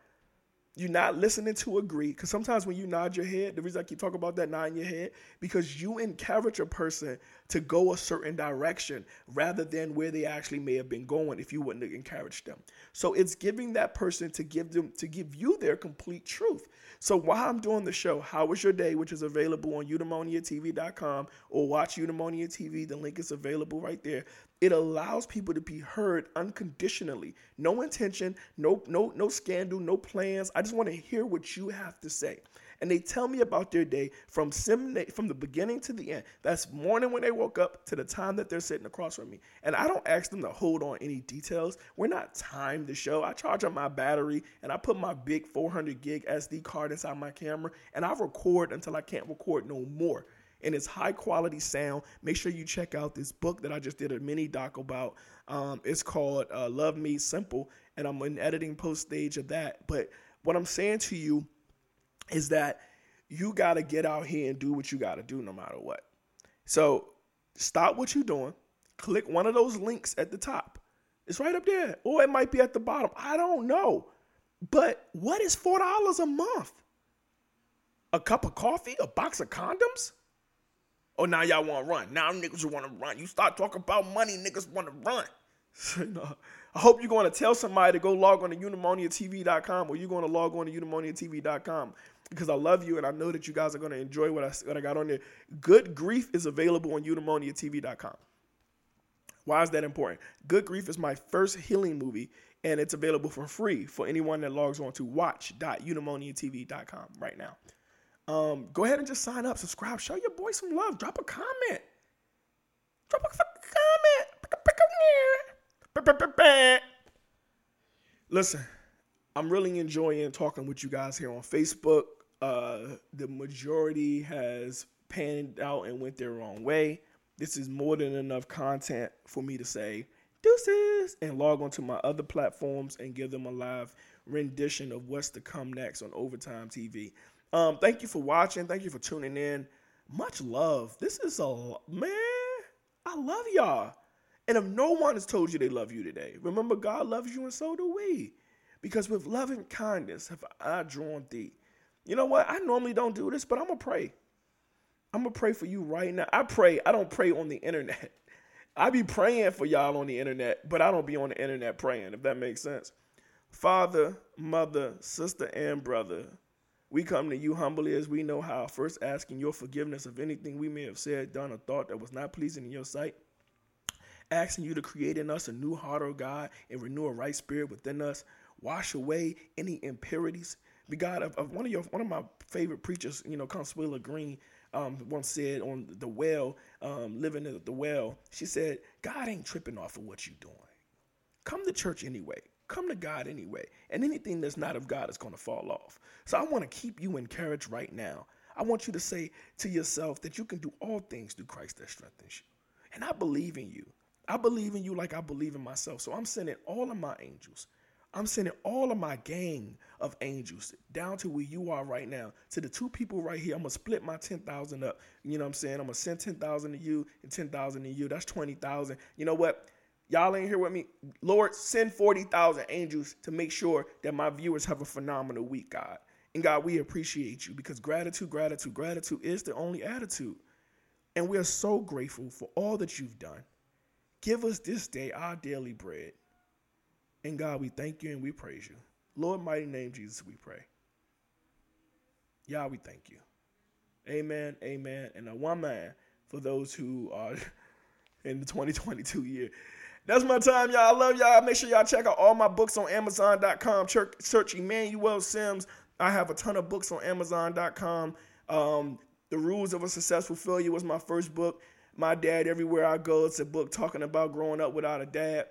You're 0.78 0.90
not 0.90 1.16
listening 1.16 1.54
to 1.54 1.78
agree. 1.78 2.08
Because 2.08 2.28
sometimes 2.28 2.66
when 2.66 2.76
you 2.76 2.86
nod 2.86 3.16
your 3.16 3.24
head, 3.24 3.56
the 3.56 3.62
reason 3.62 3.80
I 3.80 3.84
keep 3.84 3.98
talking 3.98 4.16
about 4.16 4.36
that 4.36 4.50
nodding 4.50 4.76
your 4.76 4.84
head, 4.84 5.12
because 5.40 5.80
you 5.80 5.96
encourage 5.96 6.60
a 6.60 6.66
person 6.66 7.18
to 7.48 7.60
go 7.60 7.92
a 7.92 7.96
certain 7.96 8.36
direction 8.36 9.04
rather 9.34 9.64
than 9.64 9.94
where 9.94 10.10
they 10.10 10.24
actually 10.24 10.58
may 10.58 10.74
have 10.74 10.88
been 10.88 11.06
going 11.06 11.38
if 11.38 11.52
you 11.52 11.60
wouldn't 11.60 11.84
have 11.84 11.92
encouraged 11.92 12.46
them. 12.46 12.58
So 12.92 13.14
it's 13.14 13.34
giving 13.34 13.72
that 13.74 13.94
person 13.94 14.30
to 14.30 14.42
give 14.42 14.72
them 14.72 14.92
to 14.98 15.06
give 15.06 15.34
you 15.34 15.58
their 15.58 15.76
complete 15.76 16.24
truth. 16.24 16.66
So 16.98 17.16
while 17.16 17.48
I'm 17.48 17.60
doing 17.60 17.84
the 17.84 17.92
show, 17.92 18.20
How 18.20 18.46
Was 18.46 18.62
Your 18.62 18.72
Day, 18.72 18.94
which 18.94 19.12
is 19.12 19.22
available 19.22 19.74
on 19.76 19.86
eudaimoniatv.com 19.86 21.28
or 21.50 21.68
watch 21.68 21.96
Eudaimonia 21.96 22.48
TV, 22.48 22.88
the 22.88 22.96
link 22.96 23.18
is 23.18 23.30
available 23.30 23.80
right 23.80 24.02
there. 24.02 24.24
It 24.60 24.72
allows 24.72 25.26
people 25.26 25.52
to 25.54 25.60
be 25.60 25.78
heard 25.78 26.28
unconditionally. 26.34 27.34
No 27.58 27.82
intention, 27.82 28.34
no 28.56 28.82
no 28.86 29.12
no 29.14 29.28
scandal, 29.28 29.80
no 29.80 29.96
plans. 29.96 30.50
I 30.54 30.62
just 30.62 30.74
want 30.74 30.88
to 30.88 30.96
hear 30.96 31.26
what 31.26 31.56
you 31.56 31.68
have 31.68 32.00
to 32.00 32.10
say 32.10 32.40
and 32.80 32.90
they 32.90 32.98
tell 32.98 33.28
me 33.28 33.40
about 33.40 33.70
their 33.70 33.84
day 33.84 34.10
from 34.28 34.52
sim- 34.52 34.96
from 35.12 35.28
the 35.28 35.34
beginning 35.34 35.80
to 35.80 35.92
the 35.92 36.12
end. 36.12 36.24
That's 36.42 36.70
morning 36.72 37.12
when 37.12 37.22
they 37.22 37.30
woke 37.30 37.58
up 37.58 37.84
to 37.86 37.96
the 37.96 38.04
time 38.04 38.36
that 38.36 38.48
they're 38.48 38.60
sitting 38.60 38.86
across 38.86 39.16
from 39.16 39.30
me. 39.30 39.40
And 39.62 39.74
I 39.74 39.86
don't 39.86 40.06
ask 40.06 40.30
them 40.30 40.42
to 40.42 40.48
hold 40.48 40.82
on 40.82 40.98
any 41.00 41.20
details. 41.20 41.78
We're 41.96 42.06
not 42.06 42.34
timed 42.34 42.86
the 42.86 42.94
show. 42.94 43.22
I 43.22 43.32
charge 43.32 43.64
up 43.64 43.72
my 43.72 43.88
battery 43.88 44.42
and 44.62 44.72
I 44.72 44.76
put 44.76 44.98
my 44.98 45.14
big 45.14 45.46
400 45.46 46.00
gig 46.00 46.26
SD 46.26 46.62
card 46.62 46.92
inside 46.92 47.18
my 47.18 47.30
camera 47.30 47.70
and 47.94 48.04
I 48.04 48.12
record 48.12 48.72
until 48.72 48.96
I 48.96 49.00
can't 49.00 49.28
record 49.28 49.66
no 49.66 49.84
more. 49.86 50.26
And 50.62 50.74
it's 50.74 50.86
high 50.86 51.12
quality 51.12 51.60
sound. 51.60 52.02
Make 52.22 52.36
sure 52.36 52.50
you 52.50 52.64
check 52.64 52.94
out 52.94 53.14
this 53.14 53.30
book 53.30 53.60
that 53.62 53.72
I 53.72 53.78
just 53.78 53.98
did 53.98 54.12
a 54.12 54.18
mini 54.18 54.48
doc 54.48 54.78
about. 54.78 55.14
Um, 55.48 55.80
it's 55.84 56.02
called 56.02 56.46
uh, 56.52 56.68
Love 56.68 56.96
Me 56.96 57.18
Simple, 57.18 57.70
and 57.96 58.06
I'm 58.06 58.20
in 58.22 58.38
editing 58.38 58.74
post 58.74 59.02
stage 59.02 59.36
of 59.36 59.48
that. 59.48 59.86
But 59.86 60.08
what 60.44 60.56
I'm 60.56 60.64
saying 60.64 61.00
to 61.00 61.16
you 61.16 61.46
is 62.30 62.48
that 62.50 62.80
you 63.28 63.52
got 63.52 63.74
to 63.74 63.82
get 63.82 64.06
out 64.06 64.26
here 64.26 64.50
and 64.50 64.58
do 64.58 64.72
what 64.72 64.92
you 64.92 64.98
got 64.98 65.16
to 65.16 65.22
do 65.22 65.42
no 65.42 65.52
matter 65.52 65.76
what. 65.78 66.00
So 66.64 67.08
stop 67.56 67.96
what 67.96 68.14
you're 68.14 68.24
doing, 68.24 68.54
click 68.96 69.28
one 69.28 69.46
of 69.46 69.54
those 69.54 69.76
links 69.76 70.14
at 70.18 70.30
the 70.30 70.38
top. 70.38 70.78
It's 71.26 71.40
right 71.40 71.54
up 71.54 71.66
there, 71.66 71.96
or 72.04 72.22
it 72.22 72.30
might 72.30 72.52
be 72.52 72.60
at 72.60 72.72
the 72.72 72.80
bottom. 72.80 73.10
I 73.16 73.36
don't 73.36 73.66
know. 73.66 74.06
But 74.70 75.08
what 75.12 75.40
is 75.42 75.56
$4 75.56 76.20
a 76.20 76.26
month? 76.26 76.72
A 78.12 78.20
cup 78.20 78.44
of 78.44 78.54
coffee? 78.54 78.94
A 79.00 79.06
box 79.06 79.40
of 79.40 79.50
condoms? 79.50 80.12
Oh, 81.18 81.24
now 81.24 81.42
y'all 81.42 81.64
want 81.64 81.84
to 81.84 81.90
run. 81.90 82.12
Now 82.12 82.30
niggas 82.30 82.64
want 82.70 82.86
to 82.86 82.92
run. 82.98 83.18
You 83.18 83.26
start 83.26 83.56
talking 83.56 83.82
about 83.82 84.08
money, 84.12 84.36
niggas 84.36 84.70
want 84.70 84.86
to 84.86 84.92
run. 85.04 85.24
no. 86.14 86.36
I 86.74 86.78
hope 86.78 87.00
you're 87.00 87.08
going 87.08 87.30
to 87.30 87.36
tell 87.36 87.54
somebody 87.54 87.92
to 87.92 87.98
go 87.98 88.12
log 88.12 88.42
on 88.42 88.50
to 88.50 88.56
eudaimoniatv.com 88.56 89.90
or 89.90 89.96
you're 89.96 90.08
going 90.08 90.26
to 90.26 90.30
log 90.30 90.54
on 90.54 90.66
to 90.66 90.72
eudaimoniatv.com 90.72 91.94
because 92.30 92.48
I 92.48 92.54
love 92.54 92.86
you 92.86 92.96
and 92.96 93.06
I 93.06 93.10
know 93.10 93.32
that 93.32 93.46
you 93.46 93.54
guys 93.54 93.74
are 93.74 93.78
going 93.78 93.92
to 93.92 93.98
enjoy 93.98 94.32
what 94.32 94.44
I, 94.44 94.52
what 94.64 94.76
I 94.76 94.80
got 94.80 94.96
on 94.96 95.08
there. 95.08 95.20
Good 95.60 95.94
Grief 95.94 96.30
is 96.34 96.46
available 96.46 96.94
on 96.94 97.04
eudaimoniatv.com. 97.04 98.16
Why 99.44 99.62
is 99.62 99.70
that 99.70 99.84
important? 99.84 100.20
Good 100.48 100.64
Grief 100.64 100.88
is 100.88 100.98
my 100.98 101.14
first 101.14 101.56
healing 101.56 101.98
movie 101.98 102.30
and 102.64 102.80
it's 102.80 102.94
available 102.94 103.30
for 103.30 103.46
free 103.46 103.86
for 103.86 104.08
anyone 104.08 104.40
that 104.40 104.50
logs 104.50 104.80
on 104.80 104.90
to 104.92 105.04
watch.eudaimoniatv.com 105.04 107.06
right 107.20 107.38
now. 107.38 107.56
Um, 108.28 108.66
go 108.72 108.84
ahead 108.84 108.98
and 108.98 109.06
just 109.06 109.22
sign 109.22 109.46
up, 109.46 109.56
subscribe, 109.56 110.00
show 110.00 110.16
your 110.16 110.30
boy 110.30 110.50
some 110.50 110.74
love, 110.74 110.98
drop 110.98 111.16
a 111.20 111.24
comment. 111.24 111.80
Drop 113.08 113.22
a 113.22 113.28
comment. 113.28 113.46
Listen, 118.28 118.60
I'm 119.36 119.48
really 119.48 119.78
enjoying 119.78 120.32
talking 120.32 120.66
with 120.66 120.82
you 120.82 120.88
guys 120.88 121.16
here 121.16 121.30
on 121.30 121.42
Facebook. 121.42 122.02
Uh, 122.42 122.96
the 123.14 123.26
majority 123.28 124.22
has 124.22 124.86
panned 125.08 125.60
out 125.60 125.86
and 125.86 126.00
went 126.00 126.16
their 126.16 126.40
own 126.40 126.62
way. 126.62 127.00
This 127.38 127.56
is 127.56 127.68
more 127.68 127.96
than 127.96 128.14
enough 128.14 128.48
content 128.48 129.12
for 129.26 129.42
me 129.42 129.58
to 129.58 129.64
say 129.64 130.06
deuces 130.42 131.16
and 131.22 131.38
log 131.38 131.60
onto 131.60 131.82
my 131.82 131.96
other 131.96 132.22
platforms 132.22 132.96
and 133.00 133.14
give 133.14 133.30
them 133.30 133.46
a 133.46 133.50
live 133.50 133.94
rendition 134.26 134.92
of 134.92 135.08
what's 135.08 135.30
to 135.30 135.40
come 135.40 135.72
next 135.72 136.02
on 136.02 136.10
OverTyme 136.10 136.68
TV. 136.70 137.12
Um, 137.52 137.78
thank 137.78 138.02
you 138.02 138.08
for 138.08 138.22
watching. 138.22 138.66
Thank 138.66 138.84
you 138.84 138.90
for 138.90 138.98
tuning 138.98 139.36
in. 139.36 139.66
Much 140.10 140.40
love. 140.40 140.96
This 140.98 141.18
is 141.20 141.40
a 141.40 141.74
man. 141.88 142.10
I 143.04 143.16
love 143.16 143.44
y'all. 143.52 143.94
And 144.48 144.56
if 144.56 144.64
no 144.64 144.92
one 144.92 145.14
has 145.14 145.26
told 145.26 145.52
you 145.52 145.58
they 145.58 145.68
love 145.68 145.90
you 145.90 146.02
today, 146.04 146.36
remember 146.40 146.76
God 146.76 147.08
loves 147.08 147.34
you 147.34 147.42
and 147.42 147.52
so 147.52 147.74
do 147.74 147.94
we. 147.94 148.32
Because 148.82 149.08
with 149.08 149.26
loving 149.26 149.64
kindness 149.64 150.28
have 150.28 150.44
I 150.60 150.84
drawn 150.84 151.24
thee. 151.30 151.52
You 152.06 152.16
know 152.16 152.24
what? 152.24 152.48
I 152.48 152.58
normally 152.58 152.94
don't 152.94 153.14
do 153.14 153.30
this, 153.30 153.44
but 153.44 153.58
I'm 153.58 153.66
going 153.66 153.78
to 153.78 153.84
pray. 153.84 154.14
I'm 155.12 155.22
going 155.22 155.32
to 155.32 155.38
pray 155.38 155.52
for 155.52 155.66
you 155.66 155.82
right 155.82 156.14
now. 156.14 156.26
I 156.32 156.42
pray. 156.42 156.80
I 156.86 156.92
don't 156.92 157.10
pray 157.10 157.32
on 157.32 157.48
the 157.48 157.56
internet. 157.56 158.12
I 158.76 158.90
be 158.90 159.02
praying 159.02 159.52
for 159.52 159.64
y'all 159.64 159.96
on 159.96 160.06
the 160.06 160.18
internet, 160.18 160.68
but 160.68 160.82
I 160.82 160.90
don't 160.90 161.06
be 161.06 161.16
on 161.16 161.30
the 161.30 161.40
internet 161.40 161.78
praying, 161.78 162.12
if 162.12 162.22
that 162.22 162.36
makes 162.36 162.62
sense. 162.62 162.92
Father, 163.50 164.18
mother, 164.36 164.94
sister, 165.00 165.46
and 165.46 165.82
brother, 165.82 166.26
we 166.90 167.02
come 167.02 167.30
to 167.30 167.36
you 167.36 167.54
humbly 167.54 167.94
as 167.94 168.06
we 168.06 168.22
know 168.22 168.42
how, 168.42 168.66
first 168.66 168.98
asking 169.00 169.40
your 169.40 169.54
forgiveness 169.54 170.04
of 170.04 170.20
anything 170.20 170.58
we 170.58 170.68
may 170.68 170.84
have 170.84 170.98
said, 170.98 171.32
done, 171.32 171.52
or 171.52 171.56
thought 171.56 171.88
that 171.88 171.98
was 171.98 172.12
not 172.12 172.34
pleasing 172.34 172.66
in 172.66 172.70
your 172.70 172.84
sight 172.84 173.14
asking 174.30 174.64
you 174.64 174.74
to 174.74 174.82
create 174.82 175.18
in 175.18 175.30
us 175.30 175.48
a 175.48 175.52
new 175.52 175.74
heart, 175.74 176.02
oh 176.02 176.12
God, 176.12 176.50
and 176.70 176.82
renew 176.82 177.06
a 177.06 177.12
right 177.12 177.34
spirit 177.34 177.70
within 177.70 178.02
us. 178.02 178.24
Wash 178.60 178.94
away 178.94 179.36
any 179.58 179.78
impurities. 179.82 180.56
Be 180.88 180.96
God, 180.96 181.22
of, 181.22 181.34
of, 181.36 181.52
one 181.52 181.66
of 181.66 181.72
your 181.72 181.82
one 181.84 182.00
of 182.00 182.08
my 182.08 182.22
favorite 182.46 182.82
preachers, 182.82 183.22
you 183.26 183.36
know, 183.36 183.46
Consuela 183.46 184.00
Green, 184.00 184.38
um, 184.72 184.98
once 185.08 185.28
said 185.28 185.62
on 185.62 185.86
the 185.98 186.06
well, 186.06 186.56
um, 186.82 187.20
living 187.20 187.46
at 187.46 187.64
the 187.64 187.72
well, 187.72 188.16
she 188.30 188.46
said, 188.46 188.78
God 189.02 189.28
ain't 189.28 189.44
tripping 189.44 189.78
off 189.78 189.96
of 189.96 190.04
what 190.04 190.26
you're 190.26 190.36
doing. 190.40 190.54
Come 191.44 191.64
to 191.64 191.72
church 191.72 192.04
anyway. 192.04 192.38
Come 192.68 192.88
to 192.88 192.94
God 192.94 193.28
anyway. 193.28 193.64
And 193.90 194.04
anything 194.04 194.40
that's 194.40 194.56
not 194.56 194.76
of 194.76 194.88
God 194.88 195.08
is 195.08 195.16
going 195.16 195.32
to 195.32 195.40
fall 195.40 195.70
off. 195.70 196.00
So 196.24 196.38
I 196.38 196.42
want 196.42 196.68
to 196.68 196.76
keep 196.76 197.00
you 197.00 197.16
encouraged 197.16 197.70
right 197.70 197.92
now. 197.92 198.26
I 198.56 198.62
want 198.62 198.86
you 198.86 198.92
to 198.92 199.00
say 199.00 199.30
to 199.58 199.68
yourself 199.68 200.20
that 200.22 200.38
you 200.38 200.44
can 200.44 200.58
do 200.58 200.72
all 200.80 201.00
things 201.00 201.34
through 201.34 201.46
Christ 201.46 201.78
that 201.78 201.90
strengthens 201.90 202.42
you. 202.42 202.46
And 202.94 203.04
I 203.04 203.12
believe 203.12 203.58
in 203.58 203.70
you. 203.70 203.86
I 204.28 204.36
believe 204.36 204.74
in 204.74 204.84
you 204.84 204.94
like 204.94 205.14
I 205.14 205.20
believe 205.20 205.54
in 205.54 205.62
myself. 205.62 206.00
So 206.00 206.12
I'm 206.12 206.24
sending 206.24 206.56
all 206.64 206.90
of 206.90 206.96
my 206.96 207.14
angels. 207.20 207.68
I'm 208.16 208.26
sending 208.26 208.54
all 208.64 208.90
of 208.90 208.96
my 208.96 209.16
gang 209.16 209.76
of 210.00 210.16
angels 210.22 210.74
down 210.92 211.18
to 211.18 211.28
where 211.28 211.44
you 211.44 211.70
are 211.70 211.84
right 211.84 212.08
now. 212.08 212.32
To 212.50 212.62
the 212.62 212.68
two 212.68 212.88
people 212.88 213.20
right 213.20 213.38
here, 213.38 213.54
I'm 213.54 213.60
gonna 213.60 213.70
split 213.70 214.02
my 214.02 214.16
ten 214.16 214.38
thousand 214.38 214.82
up. 214.84 215.00
You 215.22 215.36
know 215.36 215.44
what 215.44 215.48
I'm 215.48 215.52
saying? 215.52 215.74
I'm 215.74 215.82
gonna 215.82 215.94
send 215.94 216.20
ten 216.20 216.36
thousand 216.36 216.72
to 216.72 216.78
you 216.78 217.06
and 217.22 217.30
ten 217.30 217.50
thousand 217.50 217.82
to 217.82 217.90
you. 217.90 218.08
That's 218.08 218.24
twenty 218.24 218.54
thousand. 218.54 218.96
You 219.16 219.26
know 219.26 219.34
what? 219.34 219.68
Y'all 220.08 220.34
ain't 220.34 220.48
here 220.48 220.58
with 220.58 220.72
me. 220.72 220.86
Lord, 221.20 221.52
send 221.52 221.92
40,000 221.92 222.64
angels 222.68 223.16
to 223.24 223.32
make 223.32 223.50
sure 223.50 223.86
that 224.04 224.14
my 224.14 224.30
viewers 224.30 224.64
have 224.64 224.80
a 224.80 224.84
phenomenal 224.84 225.42
week, 225.42 225.70
God. 225.70 225.98
And 226.32 226.44
God, 226.44 226.64
we 226.64 226.78
appreciate 226.78 227.44
you 227.48 227.54
because 227.54 227.80
gratitude, 227.80 228.30
gratitude, 228.30 228.72
gratitude 228.72 229.20
is 229.24 229.42
the 229.42 229.52
only 229.54 229.82
attitude. 229.82 230.36
And 231.16 231.28
we 231.28 231.38
are 231.38 231.44
so 231.44 231.80
grateful 231.80 232.30
for 232.30 232.48
all 232.54 232.76
that 232.76 233.00
you've 233.00 233.18
done. 233.18 233.42
Give 234.20 234.44
us 234.44 234.60
this 234.60 234.86
day 234.86 235.10
our 235.10 235.34
daily 235.34 235.72
bread. 235.72 236.12
And 237.26 237.36
God, 237.36 237.60
we 237.60 237.70
thank 237.70 238.04
you 238.04 238.12
and 238.12 238.22
we 238.22 238.30
praise 238.30 238.68
you. 238.68 238.76
Lord, 239.16 239.42
mighty 239.42 239.66
name 239.66 239.90
Jesus, 239.90 240.24
we 240.24 240.34
pray. 240.34 240.60
Y'all, 242.46 242.68
we 242.68 242.76
thank 242.76 243.10
you. 243.10 243.16
Amen, 244.08 244.54
amen, 244.62 245.10
and 245.16 245.28
a 245.28 245.34
one 245.34 245.60
man 245.60 245.92
for 246.28 246.38
those 246.38 246.72
who 246.72 247.10
are 247.12 247.34
in 248.24 248.38
the 248.38 248.46
2022 248.46 249.24
year. 249.24 249.50
That's 250.06 250.22
my 250.22 250.38
time, 250.38 250.70
y'all. 250.70 250.94
I 250.94 250.96
love 250.96 251.16
y'all. 251.16 251.42
Make 251.42 251.56
sure 251.56 251.68
y'all 251.68 251.82
check 251.82 252.06
out 252.06 252.16
all 252.16 252.36
my 252.36 252.46
books 252.46 252.76
on 252.76 252.88
Amazon.com. 252.88 253.88
Search 254.20 254.54
Emmanuel 254.54 255.20
Simms. 255.20 255.66
I 255.98 256.12
have 256.12 256.30
a 256.30 256.34
ton 256.34 256.54
of 256.54 256.68
books 256.68 256.92
on 256.92 257.02
Amazon.com. 257.02 258.14
Um, 258.48 259.00
the 259.30 259.38
Rules 259.38 259.74
of 259.74 259.82
a 259.82 259.88
Successful 259.88 260.36
Failure 260.36 260.70
was 260.70 260.84
my 260.84 261.00
first 261.00 261.34
book. 261.34 261.60
My 261.96 262.14
Dad 262.14 262.46
Everywhere 262.46 262.86
I 262.86 262.98
Go. 262.98 263.26
It's 263.26 263.40
a 263.40 263.44
book 263.44 263.72
talking 263.72 264.04
about 264.04 264.32
growing 264.32 264.60
up 264.60 264.74
without 264.74 265.00
a 265.00 265.06
dad. 265.06 265.46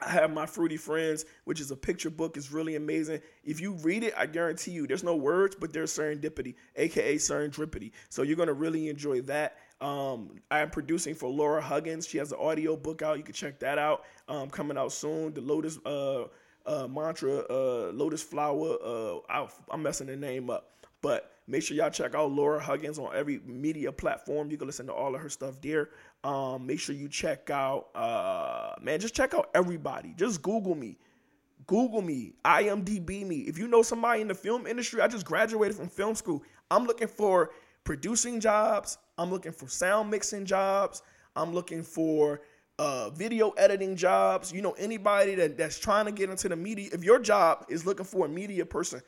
I 0.00 0.10
have 0.10 0.30
my 0.30 0.44
Fruity 0.44 0.76
Friends, 0.76 1.24
which 1.44 1.60
is 1.60 1.70
a 1.70 1.76
picture 1.76 2.10
book. 2.10 2.36
It's 2.36 2.52
really 2.52 2.76
amazing. 2.76 3.20
If 3.44 3.60
you 3.60 3.72
read 3.72 4.04
it, 4.04 4.12
I 4.16 4.26
guarantee 4.26 4.72
you, 4.72 4.86
there's 4.86 5.02
no 5.02 5.16
words, 5.16 5.56
but 5.58 5.72
there's 5.72 5.96
serendipity, 5.96 6.54
aka 6.76 7.16
serendipity. 7.16 7.92
So 8.10 8.22
you're 8.22 8.36
gonna 8.36 8.52
really 8.52 8.88
enjoy 8.88 9.22
that. 9.22 9.56
Um, 9.80 10.40
I'm 10.50 10.70
producing 10.70 11.14
for 11.14 11.28
Laura 11.28 11.60
Huggins. 11.60 12.06
She 12.06 12.18
has 12.18 12.32
an 12.32 12.38
audio 12.40 12.76
book 12.76 13.02
out. 13.02 13.18
You 13.18 13.24
can 13.24 13.34
check 13.34 13.58
that 13.60 13.78
out. 13.78 14.04
Um, 14.28 14.50
coming 14.50 14.76
out 14.76 14.92
soon. 14.92 15.32
The 15.32 15.40
Lotus 15.40 15.78
uh, 15.86 16.24
uh, 16.66 16.86
mantra, 16.88 17.38
uh, 17.50 17.90
Lotus 17.92 18.22
Flower. 18.22 18.76
Uh, 18.84 19.46
I'm 19.70 19.82
messing 19.82 20.08
the 20.08 20.16
name 20.16 20.50
up, 20.50 20.72
but 21.00 21.32
make 21.46 21.62
sure 21.62 21.76
y'all 21.76 21.90
check 21.90 22.14
out 22.14 22.32
Laura 22.32 22.60
Huggins 22.60 22.98
on 22.98 23.14
every 23.14 23.40
media 23.46 23.92
platform. 23.92 24.50
You 24.50 24.56
can 24.56 24.66
listen 24.66 24.86
to 24.86 24.92
all 24.92 25.14
of 25.14 25.20
her 25.20 25.28
stuff 25.28 25.60
there. 25.60 25.90
Um, 26.26 26.66
make 26.66 26.80
sure 26.80 26.92
you 26.92 27.08
check 27.08 27.50
out, 27.50 27.86
uh, 27.94 28.74
man, 28.82 28.98
just 28.98 29.14
check 29.14 29.32
out 29.32 29.48
everybody. 29.54 30.12
Just 30.16 30.42
Google 30.42 30.74
me. 30.74 30.98
Google 31.68 32.02
me, 32.02 32.32
IMDb 32.44 33.24
me. 33.24 33.42
If 33.42 33.58
you 33.58 33.68
know 33.68 33.82
somebody 33.82 34.22
in 34.22 34.28
the 34.28 34.34
film 34.34 34.66
industry, 34.66 35.00
I 35.00 35.06
just 35.06 35.24
graduated 35.24 35.76
from 35.76 35.88
film 35.88 36.16
school. 36.16 36.42
I'm 36.68 36.84
looking 36.84 37.06
for 37.06 37.50
producing 37.84 38.40
jobs. 38.40 38.98
I'm 39.16 39.30
looking 39.30 39.52
for 39.52 39.68
sound 39.68 40.10
mixing 40.10 40.46
jobs. 40.46 41.02
I'm 41.36 41.54
looking 41.54 41.84
for 41.84 42.40
uh, 42.80 43.10
video 43.10 43.50
editing 43.50 43.94
jobs. 43.94 44.52
You 44.52 44.62
know, 44.62 44.72
anybody 44.72 45.36
that, 45.36 45.56
that's 45.56 45.78
trying 45.78 46.06
to 46.06 46.12
get 46.12 46.28
into 46.28 46.48
the 46.48 46.56
media. 46.56 46.90
If 46.92 47.04
your 47.04 47.20
job 47.20 47.66
is 47.68 47.86
looking 47.86 48.04
for 48.04 48.26
a 48.26 48.28
media 48.28 48.66
person, 48.66 49.00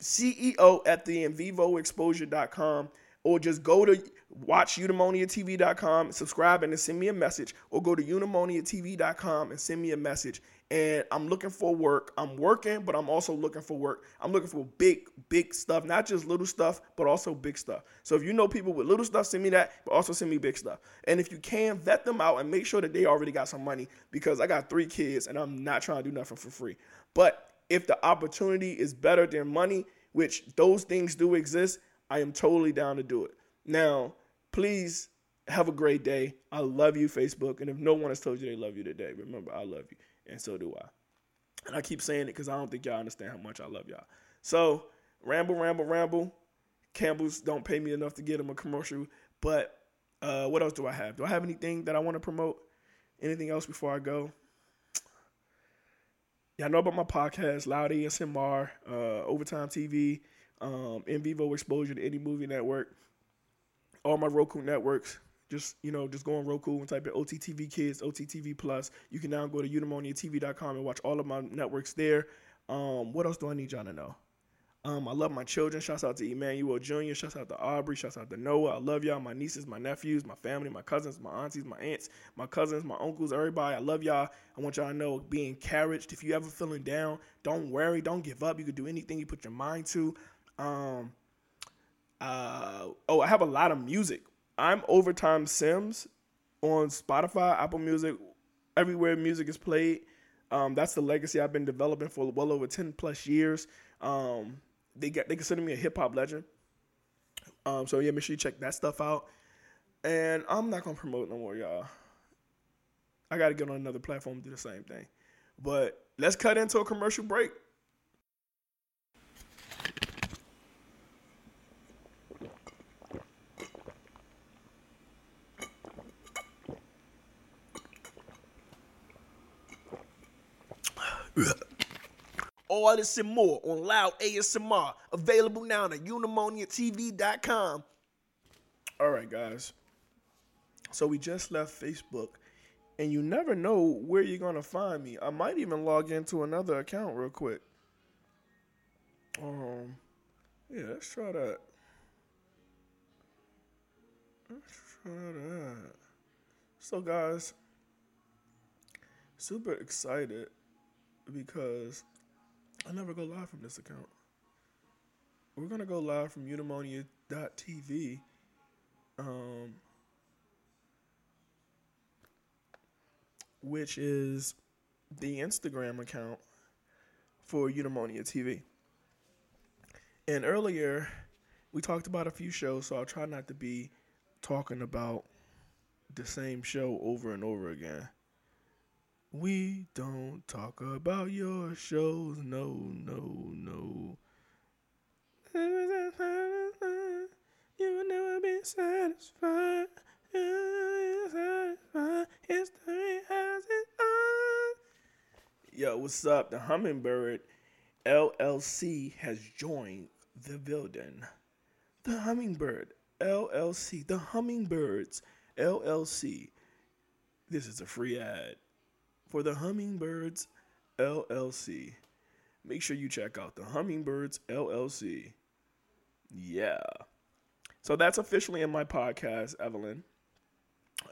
CEO 0.00 0.86
at 0.86 1.04
the 1.04 1.26
invivoexposure.com 1.26 2.90
or 3.24 3.38
just 3.38 3.62
go 3.62 3.84
to 3.84 4.00
watch 4.46 4.76
eudaimoniatv.com, 4.76 6.12
subscribe, 6.12 6.62
and 6.62 6.72
then 6.72 6.78
send 6.78 7.00
me 7.00 7.08
a 7.08 7.12
message, 7.12 7.54
or 7.70 7.82
go 7.82 7.94
to 7.94 8.02
eudaimoniatv.com 8.02 9.50
and 9.50 9.60
send 9.60 9.82
me 9.82 9.92
a 9.92 9.96
message. 9.96 10.42
And 10.70 11.04
I'm 11.12 11.28
looking 11.28 11.50
for 11.50 11.74
work. 11.74 12.12
I'm 12.16 12.36
working, 12.36 12.82
but 12.82 12.96
I'm 12.96 13.08
also 13.08 13.32
looking 13.34 13.62
for 13.62 13.78
work. 13.78 14.04
I'm 14.20 14.32
looking 14.32 14.48
for 14.48 14.64
big, 14.78 15.08
big 15.28 15.54
stuff, 15.54 15.84
not 15.84 16.06
just 16.06 16.26
little 16.26 16.46
stuff, 16.46 16.80
but 16.96 17.06
also 17.06 17.34
big 17.34 17.58
stuff. 17.58 17.82
So 18.02 18.16
if 18.16 18.22
you 18.22 18.32
know 18.32 18.48
people 18.48 18.72
with 18.72 18.86
little 18.86 19.04
stuff, 19.04 19.26
send 19.26 19.42
me 19.42 19.50
that, 19.50 19.72
but 19.84 19.92
also 19.92 20.12
send 20.12 20.30
me 20.30 20.38
big 20.38 20.56
stuff. 20.56 20.80
And 21.04 21.20
if 21.20 21.30
you 21.30 21.38
can, 21.38 21.78
vet 21.78 22.04
them 22.04 22.20
out 22.20 22.38
and 22.40 22.50
make 22.50 22.66
sure 22.66 22.80
that 22.80 22.92
they 22.92 23.06
already 23.06 23.32
got 23.32 23.48
some 23.48 23.62
money 23.62 23.88
because 24.10 24.40
I 24.40 24.46
got 24.46 24.68
three 24.70 24.86
kids 24.86 25.26
and 25.26 25.38
I'm 25.38 25.62
not 25.62 25.82
trying 25.82 26.02
to 26.02 26.10
do 26.10 26.14
nothing 26.14 26.36
for 26.36 26.50
free. 26.50 26.76
But 27.12 27.50
if 27.68 27.86
the 27.86 28.04
opportunity 28.04 28.72
is 28.72 28.94
better 28.94 29.26
than 29.26 29.48
money, 29.48 29.84
which 30.12 30.44
those 30.56 30.84
things 30.84 31.14
do 31.14 31.34
exist, 31.34 31.78
I 32.10 32.20
am 32.20 32.32
totally 32.32 32.72
down 32.72 32.96
to 32.96 33.02
do 33.02 33.24
it. 33.24 33.32
Now, 33.64 34.14
please 34.52 35.08
have 35.48 35.68
a 35.68 35.72
great 35.72 36.04
day. 36.04 36.34
I 36.52 36.60
love 36.60 36.96
you, 36.96 37.08
Facebook. 37.08 37.60
And 37.60 37.68
if 37.68 37.76
no 37.76 37.94
one 37.94 38.10
has 38.10 38.20
told 38.20 38.40
you 38.40 38.48
they 38.48 38.56
love 38.56 38.76
you 38.76 38.84
today, 38.84 39.12
remember, 39.16 39.52
I 39.54 39.64
love 39.64 39.84
you. 39.90 39.96
And 40.26 40.40
so 40.40 40.56
do 40.56 40.74
I. 40.78 40.86
And 41.66 41.76
I 41.76 41.80
keep 41.80 42.02
saying 42.02 42.22
it 42.22 42.26
because 42.26 42.48
I 42.48 42.56
don't 42.56 42.70
think 42.70 42.84
y'all 42.84 42.98
understand 42.98 43.30
how 43.30 43.38
much 43.38 43.60
I 43.60 43.66
love 43.66 43.88
y'all. 43.88 44.04
So, 44.42 44.86
ramble, 45.22 45.54
ramble, 45.54 45.84
ramble. 45.84 46.34
Campbell's 46.92 47.40
don't 47.40 47.64
pay 47.64 47.80
me 47.80 47.92
enough 47.92 48.14
to 48.14 48.22
get 48.22 48.38
them 48.38 48.50
a 48.50 48.54
commercial. 48.54 49.06
But 49.40 49.76
uh, 50.22 50.46
what 50.46 50.62
else 50.62 50.72
do 50.72 50.86
I 50.86 50.92
have? 50.92 51.16
Do 51.16 51.24
I 51.24 51.28
have 51.28 51.44
anything 51.44 51.84
that 51.84 51.96
I 51.96 51.98
want 51.98 52.14
to 52.16 52.20
promote? 52.20 52.58
Anything 53.20 53.50
else 53.50 53.66
before 53.66 53.94
I 53.94 53.98
go? 53.98 54.32
Y'all 56.58 56.68
know 56.68 56.78
about 56.78 56.94
my 56.94 57.02
podcast, 57.02 57.66
Loud 57.66 57.90
ASMR, 57.90 58.68
uh, 58.86 58.90
OverTyme 59.26 59.68
TV 59.68 60.20
um, 60.60 61.04
in 61.06 61.22
vivo 61.22 61.52
exposure 61.52 61.94
Indie 61.94 62.20
Movie 62.20 62.46
Network. 62.46 62.96
All 64.04 64.18
my 64.18 64.26
Roku 64.26 64.60
networks, 64.60 65.18
just 65.50 65.76
you 65.82 65.90
know, 65.90 66.06
just 66.06 66.24
go 66.24 66.36
on 66.36 66.44
Roku 66.44 66.78
and 66.78 66.88
type 66.88 67.06
in 67.06 67.12
OTTV 67.12 67.72
Kids, 67.72 68.02
OTTV 68.02 68.56
Plus. 68.56 68.90
You 69.10 69.18
can 69.18 69.30
now 69.30 69.46
go 69.46 69.62
to 69.62 69.68
eudaimoniatv.com 69.68 70.76
and 70.76 70.84
watch 70.84 71.00
all 71.04 71.20
of 71.20 71.26
my 71.26 71.40
networks 71.40 71.92
there. 71.94 72.26
Um, 72.68 73.12
what 73.12 73.26
else 73.26 73.36
do 73.36 73.50
I 73.50 73.54
need 73.54 73.72
y'all 73.72 73.84
to 73.84 73.92
know? 73.92 74.14
Um, 74.86 75.08
I 75.08 75.12
love 75.12 75.32
my 75.32 75.44
children. 75.44 75.80
Shouts 75.80 76.04
out 76.04 76.18
to 76.18 76.30
Emmanuel 76.30 76.78
Jr. 76.78 77.14
Shouts 77.14 77.36
out 77.36 77.48
to 77.48 77.58
Aubrey. 77.58 77.96
Shouts 77.96 78.18
out 78.18 78.28
to 78.28 78.36
Noah. 78.36 78.74
I 78.74 78.78
love 78.78 79.02
y'all. 79.02 79.18
My 79.18 79.32
nieces, 79.32 79.66
my 79.66 79.78
nephews, 79.78 80.26
my 80.26 80.34
family, 80.42 80.68
my 80.68 80.82
cousins, 80.82 81.18
my 81.18 81.30
aunties, 81.30 81.64
my 81.64 81.78
aunts, 81.78 82.10
my 82.36 82.44
cousins, 82.44 82.84
my 82.84 82.96
uncles, 83.00 83.32
everybody. 83.32 83.76
I 83.76 83.78
love 83.78 84.02
y'all. 84.02 84.28
I 84.58 84.60
want 84.60 84.76
y'all 84.76 84.88
to 84.88 84.94
know 84.94 85.20
be 85.20 85.48
encouraged. 85.48 86.12
If 86.12 86.22
you 86.22 86.34
ever 86.34 86.46
feeling 86.46 86.82
down, 86.82 87.18
don't 87.42 87.70
worry. 87.70 88.02
Don't 88.02 88.22
give 88.22 88.42
up. 88.42 88.58
You 88.58 88.66
can 88.66 88.74
do 88.74 88.86
anything 88.86 89.18
you 89.18 89.24
put 89.24 89.42
your 89.42 89.54
mind 89.54 89.86
to. 89.86 90.14
Um, 90.58 91.12
uh, 92.20 92.88
oh, 93.08 93.20
I 93.20 93.26
have 93.26 93.40
a 93.40 93.46
lot 93.46 93.72
of 93.72 93.82
music. 93.84 94.22
I'm 94.56 94.80
OverTyme 94.82 95.48
Simms 95.48 96.06
on 96.62 96.88
Spotify, 96.88 97.58
Apple 97.58 97.78
Music, 97.78 98.16
everywhere 98.76 99.16
music 99.16 99.48
is 99.48 99.56
played. 99.56 100.00
Um, 100.50 100.74
that's 100.74 100.94
the 100.94 101.00
legacy 101.00 101.40
I've 101.40 101.52
been 101.52 101.64
developing 101.64 102.08
for 102.08 102.30
well 102.30 102.52
over 102.52 102.66
ten 102.66 102.92
plus 102.92 103.26
years. 103.26 103.66
Um, 104.00 104.58
they 104.94 105.10
get 105.10 105.28
they 105.28 105.36
consider 105.36 105.62
me 105.62 105.72
a 105.72 105.76
hip 105.76 105.98
hop 105.98 106.14
legend. 106.14 106.44
Um, 107.66 107.86
so 107.86 107.98
yeah, 107.98 108.10
make 108.10 108.22
sure 108.22 108.34
you 108.34 108.38
check 108.38 108.60
that 108.60 108.74
stuff 108.74 109.00
out. 109.00 109.26
And 110.04 110.44
I'm 110.48 110.70
not 110.70 110.84
gonna 110.84 110.96
promote 110.96 111.28
no 111.30 111.38
more, 111.38 111.56
y'all. 111.56 111.86
I 113.30 113.38
gotta 113.38 113.54
get 113.54 113.68
on 113.68 113.76
another 113.76 113.98
platform 113.98 114.40
do 114.40 114.50
the 114.50 114.56
same 114.56 114.84
thing. 114.84 115.06
But 115.60 116.06
let's 116.18 116.36
cut 116.36 116.58
into 116.58 116.78
a 116.78 116.84
commercial 116.84 117.24
break. 117.24 117.50
All 132.68 132.96
this 132.96 133.18
and 133.18 133.28
more 133.28 133.60
on 133.62 133.84
Loud 133.84 134.12
ASMR. 134.20 134.94
Available 135.12 135.64
now 135.64 135.84
at 135.84 135.92
eudaimoniatv.com. 135.92 137.84
All 139.00 139.10
right, 139.10 139.30
guys. 139.30 139.72
So 140.90 141.06
we 141.06 141.18
just 141.18 141.50
left 141.50 141.80
Facebook, 141.80 142.28
and 142.98 143.12
you 143.12 143.22
never 143.22 143.54
know 143.54 144.00
where 144.06 144.22
you're 144.22 144.38
going 144.38 144.54
to 144.54 144.62
find 144.62 145.02
me. 145.02 145.18
I 145.20 145.30
might 145.30 145.58
even 145.58 145.84
log 145.84 146.12
into 146.12 146.44
another 146.44 146.78
account 146.78 147.16
real 147.16 147.30
quick. 147.30 147.60
Um, 149.42 149.96
yeah, 150.72 150.84
let's 150.90 151.12
try 151.12 151.32
that. 151.32 151.58
Let's 154.48 154.80
try 155.02 155.12
that. 155.12 155.92
So, 156.78 157.00
guys, 157.00 157.54
super 159.36 159.72
excited 159.72 160.48
because 161.32 162.02
I 162.88 162.92
never 162.92 163.14
go 163.14 163.24
live 163.24 163.50
from 163.50 163.60
this 163.62 163.78
account. 163.78 164.08
We're 165.56 165.66
gonna 165.66 165.86
go 165.86 166.00
live 166.00 166.32
from 166.32 166.46
eudaimonia.tv. 166.46 168.20
Um, 169.16 169.74
which 173.62 173.96
is 173.98 174.54
the 175.20 175.40
Instagram 175.40 176.00
account 176.00 176.38
for 177.44 177.70
Eudaimonia 177.70 178.22
TV. 178.22 178.62
And 180.26 180.44
earlier, 180.44 181.08
we 181.72 181.80
talked 181.80 182.06
about 182.06 182.26
a 182.26 182.30
few 182.30 182.50
shows, 182.50 182.86
so 182.86 182.96
I'll 182.96 183.04
try 183.04 183.26
not 183.26 183.48
to 183.48 183.54
be 183.54 183.90
talking 184.42 184.82
about 184.82 185.24
the 186.14 186.26
same 186.26 186.62
show 186.62 186.98
over 187.02 187.32
and 187.32 187.42
over 187.44 187.70
again. 187.70 188.08
We 189.36 189.88
don't 189.94 190.46
talk 190.46 190.80
about 190.80 191.32
your 191.32 191.74
shows. 191.74 192.38
No, 192.44 192.92
no, 192.92 193.50
no. 193.52 194.16
You 197.76 197.96
will 197.96 198.08
never 198.08 198.40
be 198.40 198.60
satisfied. 198.62 199.88
History 202.46 203.20
has 203.28 203.64
it 203.64 203.88
on. 203.98 204.74
Yo, 205.72 205.96
what's 205.96 206.24
up? 206.24 206.52
The 206.52 206.60
Hummingbird 206.60 207.40
LLC 208.06 209.16
has 209.16 209.40
joined 209.56 210.10
the 210.46 210.58
building. 210.58 211.24
The 212.04 212.20
Hummingbird 212.20 212.92
LLC. 213.20 214.06
The 214.06 214.18
Hummingbirds 214.18 215.22
LLC. 215.58 216.50
This 217.50 217.66
is 217.66 217.80
a 217.80 217.86
free 217.86 218.20
ad 218.20 218.54
for 219.34 219.42
the 219.42 219.56
Hummingbirds 219.56 220.46
LLC. 220.96 221.94
Make 222.64 222.82
sure 222.82 222.94
you 222.94 223.08
check 223.08 223.36
out 223.36 223.56
the 223.56 223.64
Hummingbirds 223.64 224.38
LLC. 224.48 225.32
Yeah. 226.30 226.78
So 227.82 227.96
that's 227.96 228.18
officially 228.18 228.62
in 228.62 228.70
my 228.70 228.84
podcast, 228.84 229.56
Evelyn. 229.58 230.04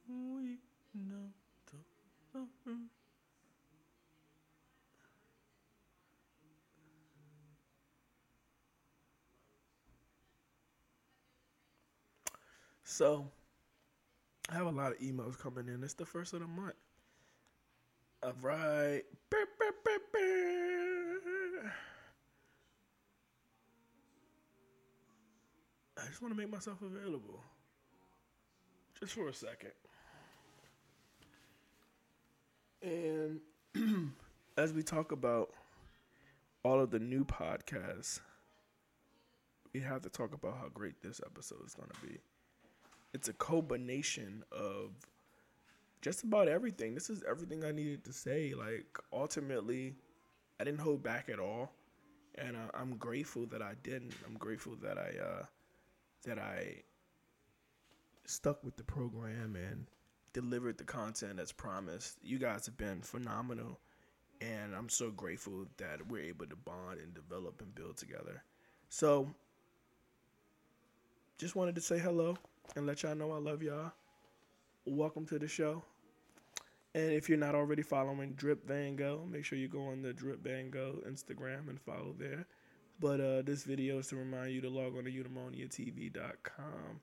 We 0.09 0.57
don't 0.95 1.32
talk 1.66 1.86
about 2.32 2.49
Bruno. 2.64 3.03
So, 12.85 13.26
I 14.51 14.55
have 14.55 14.66
a 14.66 14.70
lot 14.70 14.93
of 14.93 14.99
emails 14.99 15.39
coming 15.39 15.68
in. 15.68 15.82
It's 15.82 15.95
the 15.95 16.05
first 16.05 16.35
of 16.35 16.41
the 16.41 16.47
month. 16.47 16.74
All 18.22 18.35
right. 18.43 19.03
I 25.97 26.07
just 26.07 26.20
want 26.20 26.35
to 26.35 26.39
make 26.39 26.51
myself 26.51 26.82
available. 26.82 27.41
Just 29.01 29.14
for 29.14 29.28
a 29.28 29.35
second. 29.35 29.72
And 32.82 33.41
as 34.59 34.74
we 34.74 34.82
talk 34.82 35.11
about 35.11 35.51
all 36.62 36.80
of 36.80 36.91
the 36.91 36.99
new 36.99 37.24
podcasts, 37.24 38.20
we 39.72 39.80
have 39.80 40.03
to 40.03 40.11
talk 40.11 40.35
about 40.35 40.59
how 40.59 40.68
great 40.72 41.03
this 41.03 41.20
episode 41.24 41.64
is 41.66 41.74
going 41.74 41.89
to 41.89 42.07
be 42.07 42.18
it's 43.15 43.29
a 43.29 43.33
combination 43.33 44.45
of 44.53 44.91
just 46.03 46.25
about 46.25 46.49
everything. 46.49 46.95
This 46.95 47.09
is 47.09 47.23
everything 47.27 47.65
I 47.65 47.71
needed 47.71 48.05
to 48.05 48.12
say. 48.12 48.53
Like 48.55 48.99
ultimately, 49.12 49.95
I 50.61 50.65
didn't 50.65 50.81
hold 50.81 51.03
back 51.03 51.29
at 51.31 51.39
all, 51.39 51.73
and 52.35 52.57
uh, 52.57 52.71
I'm 52.75 52.97
grateful 52.97 53.47
that 53.47 53.62
I 53.62 53.75
didn't. 53.85 54.12
I'm 54.27 54.35
grateful 54.35 54.75
that 54.83 54.99
I 54.99 55.12
uh, 55.25 55.45
that 56.25 56.39
I 56.39 56.83
stuck 58.27 58.62
with 58.65 58.77
the 58.77 58.83
program 58.83 59.57
and 59.57 59.87
delivered 60.33 60.77
the 60.77 60.85
content 60.85 61.39
as 61.39 61.53
promised. 61.53 62.19
You 62.23 62.41
guys 62.41 62.67
have 62.67 62.77
been 62.77 63.01
phenomenal, 63.01 63.79
and 64.41 64.75
I'm 64.75 64.89
so 64.89 65.12
grateful 65.12 65.67
that 65.77 66.07
we're 66.09 66.25
able 66.25 66.47
to 66.47 66.57
bond 66.57 66.99
and 66.99 67.15
develop 67.15 67.62
and 67.62 67.73
build 67.77 67.97
together. 67.97 68.43
So, 68.89 69.31
just 71.39 71.55
wanted 71.55 71.77
to 71.77 71.81
say 71.81 71.99
hello 72.01 72.37
and 72.77 72.87
let 72.87 73.03
y'all 73.03 73.15
know 73.15 73.33
I 73.33 73.39
love 73.39 73.62
y'all. 73.62 73.93
Welcome 74.85 75.27
to 75.27 75.39
the 75.39 75.49
show. 75.49 75.83
And 76.95 77.12
if 77.12 77.29
you're 77.29 77.39
not 77.39 77.55
already 77.55 77.83
following 77.83 78.33
Drip 78.33 78.67
Van 78.67 78.97
Gogh, 78.97 79.27
make 79.31 79.45
sure 79.45 79.59
you 79.59 79.69
go 79.69 79.87
on 79.89 80.03
the 80.03 80.12
Drip 80.12 80.43
Van 80.43 80.71
Gogh 80.71 81.03
Instagram 81.09 81.69
and 81.69 81.81
follow 81.81 82.15
there. 82.19 82.47
But 83.01 83.21
uh, 83.21 83.43
this 83.43 83.65
video 83.65 83.99
is 83.99 84.09
to 84.09 84.17
remind 84.17 84.53
you 84.53 84.61
to 84.61 84.71
log 84.71 84.97
on 84.97 85.05
to 85.05 85.11
eudaimoniatv.com. 85.11 87.01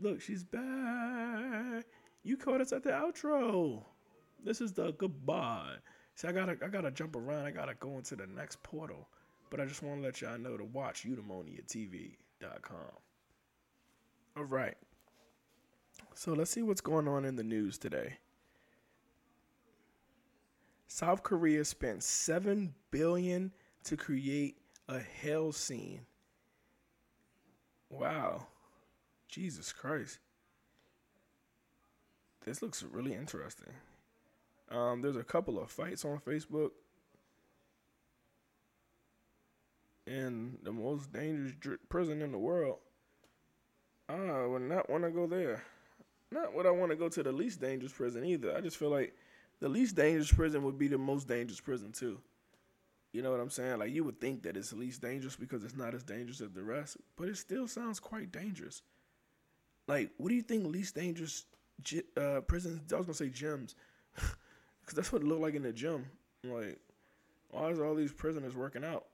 Look, 0.00 0.20
she's 0.20 0.44
back. 0.44 1.86
You 2.22 2.36
caught 2.36 2.60
us 2.60 2.72
at 2.72 2.82
the 2.82 2.90
outro. 2.90 3.82
This 4.44 4.60
is 4.60 4.72
the 4.72 4.92
goodbye. 4.92 5.76
See, 6.14 6.28
I 6.28 6.32
gotta, 6.32 6.56
I 6.62 6.68
gotta 6.68 6.90
jump 6.90 7.16
around. 7.16 7.46
I 7.46 7.50
gotta 7.50 7.74
go 7.74 7.96
into 7.96 8.16
the 8.16 8.26
next 8.26 8.62
portal. 8.62 9.08
But 9.50 9.60
I 9.60 9.66
just 9.66 9.82
want 9.82 10.00
to 10.00 10.02
let 10.02 10.20
y'all 10.20 10.38
know 10.38 10.56
to 10.56 10.64
watch 10.64 11.06
eudaimoniatv.com. 11.06 12.76
All 14.36 14.44
right. 14.44 14.76
So 16.14 16.32
let's 16.32 16.50
see 16.50 16.62
what's 16.62 16.80
going 16.80 17.08
on 17.08 17.24
in 17.24 17.36
the 17.36 17.42
news 17.42 17.78
today. 17.78 18.18
South 20.86 21.22
Korea 21.22 21.64
spent 21.64 22.02
7 22.02 22.74
billion 22.90 23.52
to 23.84 23.96
create 23.96 24.58
a 24.88 24.98
hell 24.98 25.52
scene. 25.52 26.02
Wow. 27.88 28.46
Jesus 29.28 29.72
Christ. 29.72 30.18
This 32.44 32.60
looks 32.60 32.82
really 32.82 33.14
interesting. 33.14 33.72
Um, 34.70 35.00
there's 35.00 35.16
a 35.16 35.24
couple 35.24 35.58
of 35.58 35.70
fights 35.70 36.04
on 36.04 36.18
Facebook. 36.18 36.70
In 40.06 40.58
the 40.62 40.72
most 40.72 41.12
dangerous 41.12 41.78
prison 41.88 42.20
in 42.20 42.32
the 42.32 42.38
world. 42.38 42.78
I 44.08 44.44
would 44.44 44.62
not 44.62 44.90
want 44.90 45.04
to 45.04 45.10
go 45.10 45.26
there. 45.26 45.62
Not 46.32 46.54
what 46.54 46.66
I 46.66 46.70
want 46.70 46.90
to 46.90 46.96
go 46.96 47.08
to 47.10 47.22
the 47.22 47.32
least 47.32 47.60
dangerous 47.60 47.92
prison 47.92 48.24
either. 48.24 48.56
I 48.56 48.60
just 48.60 48.78
feel 48.78 48.88
like 48.88 49.14
the 49.60 49.68
least 49.68 49.94
dangerous 49.96 50.32
prison 50.32 50.62
would 50.62 50.78
be 50.78 50.88
the 50.88 50.98
most 50.98 51.28
dangerous 51.28 51.60
prison 51.60 51.92
too. 51.92 52.18
You 53.12 53.20
know 53.20 53.30
what 53.30 53.40
I'm 53.40 53.50
saying? 53.50 53.78
Like 53.78 53.90
you 53.90 54.02
would 54.04 54.20
think 54.20 54.42
that 54.44 54.56
it's 54.56 54.70
the 54.70 54.76
least 54.76 55.02
dangerous 55.02 55.36
because 55.36 55.62
it's 55.62 55.76
not 55.76 55.94
as 55.94 56.02
dangerous 56.02 56.40
as 56.40 56.50
the 56.52 56.62
rest, 56.62 56.96
but 57.16 57.28
it 57.28 57.36
still 57.36 57.68
sounds 57.68 58.00
quite 58.00 58.32
dangerous. 58.32 58.82
Like, 59.86 60.10
what 60.16 60.30
do 60.30 60.34
you 60.34 60.42
think 60.42 60.66
least 60.66 60.94
dangerous 60.94 61.44
uh, 62.16 62.40
prisons? 62.40 62.92
I 62.92 62.96
was 62.96 63.06
gonna 63.06 63.14
say 63.14 63.28
gyms, 63.28 63.74
because 64.14 64.94
that's 64.94 65.12
what 65.12 65.22
it 65.22 65.28
looked 65.28 65.42
like 65.42 65.54
in 65.54 65.62
the 65.62 65.72
gym. 65.72 66.06
Like, 66.44 66.78
Why 67.50 67.68
is 67.68 67.78
all 67.78 67.94
these 67.94 68.12
prisoners 68.12 68.56
working 68.56 68.84
out? 68.84 69.04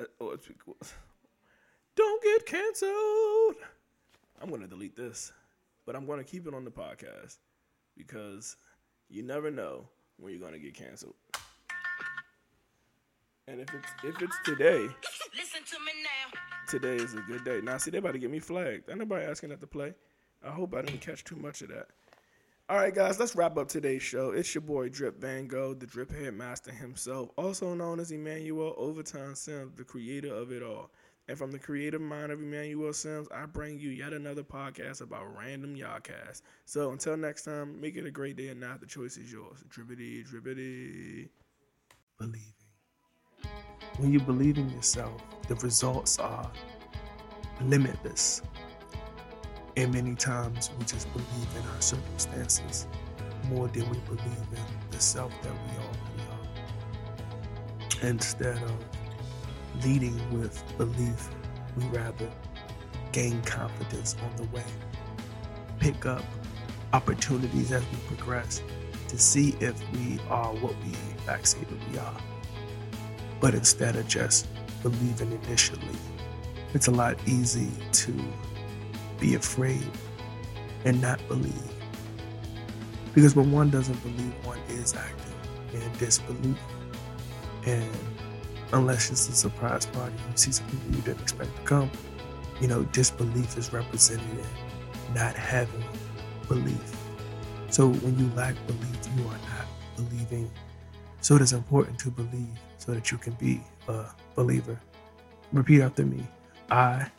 Uh, 0.00 0.04
oh, 0.20 0.36
Don't 1.96 2.22
get 2.22 2.46
canceled. 2.46 3.56
I'm 4.40 4.50
gonna 4.50 4.66
delete 4.66 4.96
this, 4.96 5.32
but 5.86 5.96
I'm 5.96 6.06
gonna 6.06 6.24
keep 6.24 6.46
it 6.46 6.54
on 6.54 6.64
the 6.64 6.70
podcast 6.70 7.38
because 7.96 8.56
you 9.08 9.22
never 9.22 9.50
know 9.50 9.88
when 10.16 10.32
you're 10.32 10.40
gonna 10.40 10.58
get 10.58 10.74
canceled. 10.74 11.14
And 13.48 13.60
if 13.60 13.68
it's 13.74 13.88
if 14.04 14.22
it's 14.22 14.36
today, 14.44 14.78
listen 15.36 15.62
to 15.64 15.78
me 15.80 15.92
now. 16.02 16.40
Today 16.68 16.96
is 16.96 17.14
a 17.14 17.20
good 17.20 17.44
day. 17.44 17.60
Now 17.62 17.76
see 17.78 17.90
they 17.90 17.98
about 17.98 18.12
to 18.12 18.18
get 18.18 18.30
me 18.30 18.38
flagged. 18.38 18.88
Anybody 18.88 19.26
asking 19.26 19.50
that 19.50 19.60
to 19.60 19.66
play? 19.66 19.94
I 20.44 20.50
hope 20.50 20.74
I 20.74 20.82
didn't 20.82 21.00
catch 21.00 21.24
too 21.24 21.36
much 21.36 21.62
of 21.62 21.68
that. 21.68 21.88
All 22.68 22.78
right, 22.78 22.94
guys, 22.94 23.18
let's 23.18 23.36
wrap 23.36 23.58
up 23.58 23.68
today's 23.68 24.02
show. 24.02 24.30
It's 24.30 24.54
your 24.54 24.62
boy 24.62 24.88
Drip 24.88 25.20
Van 25.20 25.46
Gogh, 25.46 25.74
the 25.74 25.86
drip 25.86 26.10
head 26.10 26.34
master 26.34 26.70
himself, 26.72 27.28
also 27.36 27.74
known 27.74 28.00
as 28.00 28.12
Emmanuel 28.12 28.74
OverTyme 28.80 29.36
Simms, 29.36 29.76
the 29.76 29.84
creator 29.84 30.32
of 30.32 30.52
it 30.52 30.62
all. 30.62 30.90
And 31.32 31.38
from 31.38 31.50
the 31.50 31.58
creative 31.58 32.02
mind 32.02 32.30
of 32.30 32.42
Emmanuel 32.42 32.92
Simms, 32.92 33.26
I 33.34 33.46
bring 33.46 33.78
you 33.78 33.88
yet 33.88 34.12
another 34.12 34.42
podcast 34.42 35.00
about 35.00 35.34
random 35.34 35.74
Yawcast. 35.74 36.42
So 36.66 36.92
until 36.92 37.16
next 37.16 37.44
time, 37.44 37.80
make 37.80 37.96
it 37.96 38.04
a 38.04 38.10
great 38.10 38.36
day 38.36 38.48
and 38.48 38.60
not 38.60 38.80
the 38.80 38.86
choice 38.86 39.16
is 39.16 39.32
yours. 39.32 39.64
Dribbity, 39.70 40.28
dribbity. 40.28 41.30
Believing. 42.18 42.52
When 43.96 44.12
you 44.12 44.20
believe 44.20 44.58
in 44.58 44.68
yourself, 44.68 45.22
the 45.48 45.54
results 45.54 46.18
are 46.18 46.52
limitless. 47.62 48.42
And 49.78 49.94
many 49.94 50.14
times 50.14 50.70
we 50.78 50.84
just 50.84 51.10
believe 51.14 51.48
in 51.58 51.66
our 51.66 51.80
circumstances 51.80 52.86
more 53.48 53.68
than 53.68 53.88
we 53.88 53.96
believe 54.00 54.22
in 54.26 54.90
the 54.90 55.00
self 55.00 55.32
that 55.40 55.50
we 55.50 55.70
already 55.78 56.28
are. 58.02 58.06
Instead 58.06 58.58
of 58.64 59.01
leading 59.84 60.16
with 60.38 60.62
belief, 60.78 61.28
we 61.76 61.84
rather 61.86 62.30
gain 63.12 63.42
confidence 63.42 64.16
on 64.22 64.36
the 64.36 64.44
way, 64.54 64.64
pick 65.78 66.06
up 66.06 66.24
opportunities 66.92 67.72
as 67.72 67.82
we 67.90 67.98
progress 68.06 68.62
to 69.08 69.18
see 69.18 69.54
if 69.60 69.80
we 69.92 70.18
are 70.28 70.54
what 70.54 70.74
we 70.84 70.92
that 71.26 71.90
we 71.90 71.98
are. 71.98 72.20
But 73.40 73.54
instead 73.54 73.96
of 73.96 74.06
just 74.08 74.48
believing 74.82 75.32
initially, 75.44 75.96
it's 76.74 76.86
a 76.86 76.90
lot 76.90 77.16
easy 77.26 77.68
to 77.92 78.14
be 79.20 79.34
afraid 79.34 79.86
and 80.84 81.00
not 81.00 81.20
believe. 81.28 81.54
Because 83.14 83.36
when 83.36 83.52
one 83.52 83.70
doesn't 83.70 84.00
believe, 84.02 84.32
one 84.44 84.58
is 84.68 84.94
acting 84.94 85.80
in 85.80 85.98
disbelief. 85.98 86.58
And 87.66 87.90
unless 88.72 89.10
it's 89.10 89.28
a 89.28 89.32
surprise 89.32 89.86
party, 89.86 90.14
you 90.14 90.36
see 90.36 90.52
some 90.52 90.66
people 90.66 90.96
you 90.96 91.02
didn't 91.02 91.20
expect 91.20 91.54
to 91.56 91.62
come, 91.62 91.90
you 92.60 92.68
know, 92.68 92.84
disbelief 92.84 93.56
is 93.56 93.72
represented 93.72 94.26
in 94.30 95.14
not 95.14 95.34
having 95.34 95.84
belief. 96.48 96.96
So 97.70 97.88
when 97.88 98.18
you 98.18 98.30
lack 98.34 98.54
belief, 98.66 98.98
you 99.16 99.24
are 99.24 99.32
not 99.32 99.66
believing. 99.96 100.50
So 101.20 101.36
it 101.36 101.42
is 101.42 101.52
important 101.52 101.98
to 102.00 102.10
believe 102.10 102.48
so 102.78 102.92
that 102.92 103.10
you 103.10 103.18
can 103.18 103.34
be 103.34 103.60
a 103.88 104.06
believer. 104.34 104.80
Repeat 105.52 105.82
after 105.82 106.04
me 106.04 106.26
I 106.72 107.10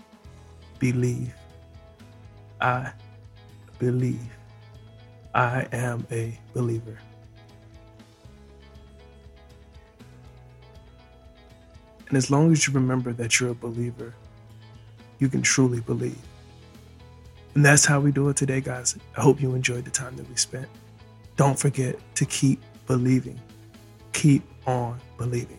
believe. 0.79 1.33
I 2.59 2.91
believe. 3.77 4.19
I 5.35 5.67
am 5.71 6.07
a 6.11 6.39
believer. 6.53 6.97
And 12.13 12.17
as 12.19 12.29
long 12.29 12.51
as 12.51 12.67
you 12.67 12.73
remember 12.75 13.11
that 13.13 13.39
you're 13.39 13.49
a 13.49 13.55
believer, 13.55 14.13
you 15.17 15.29
can 15.29 15.41
truly 15.41 15.81
believe. 15.81 16.21
And 17.55 17.65
that's 17.65 17.85
how 17.85 17.99
we 17.99 18.11
do 18.11 18.29
it 18.29 18.37
today, 18.37 18.61
guys. 18.61 18.95
I 19.17 19.21
hope 19.21 19.41
you 19.41 19.55
enjoyed 19.55 19.83
the 19.83 19.89
time 19.89 20.15
that 20.17 20.29
we 20.29 20.35
spent. 20.35 20.67
Don't 21.37 21.57
forget 21.57 21.97
to 22.13 22.25
keep 22.25 22.61
believing. 22.85 23.41
Keep 24.11 24.43
on 24.67 25.01
believing. 25.17 25.57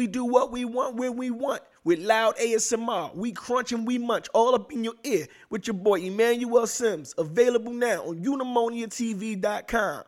We 0.00 0.06
do 0.06 0.24
what 0.24 0.50
we 0.50 0.64
want 0.64 0.96
when 0.96 1.18
we 1.18 1.30
want 1.30 1.60
with 1.84 1.98
loud 1.98 2.34
ASMR. 2.38 3.14
We 3.14 3.32
crunch 3.32 3.70
and 3.72 3.86
we 3.86 3.98
munch 3.98 4.28
all 4.32 4.54
up 4.54 4.72
in 4.72 4.82
your 4.82 4.94
ear 5.04 5.26
with 5.50 5.66
your 5.66 5.74
boy 5.74 6.00
Emmanuel 6.00 6.66
Simms. 6.66 7.14
Available 7.18 7.74
now 7.74 8.04
on 8.04 8.24
eudaimoniatv.com. 8.24 10.04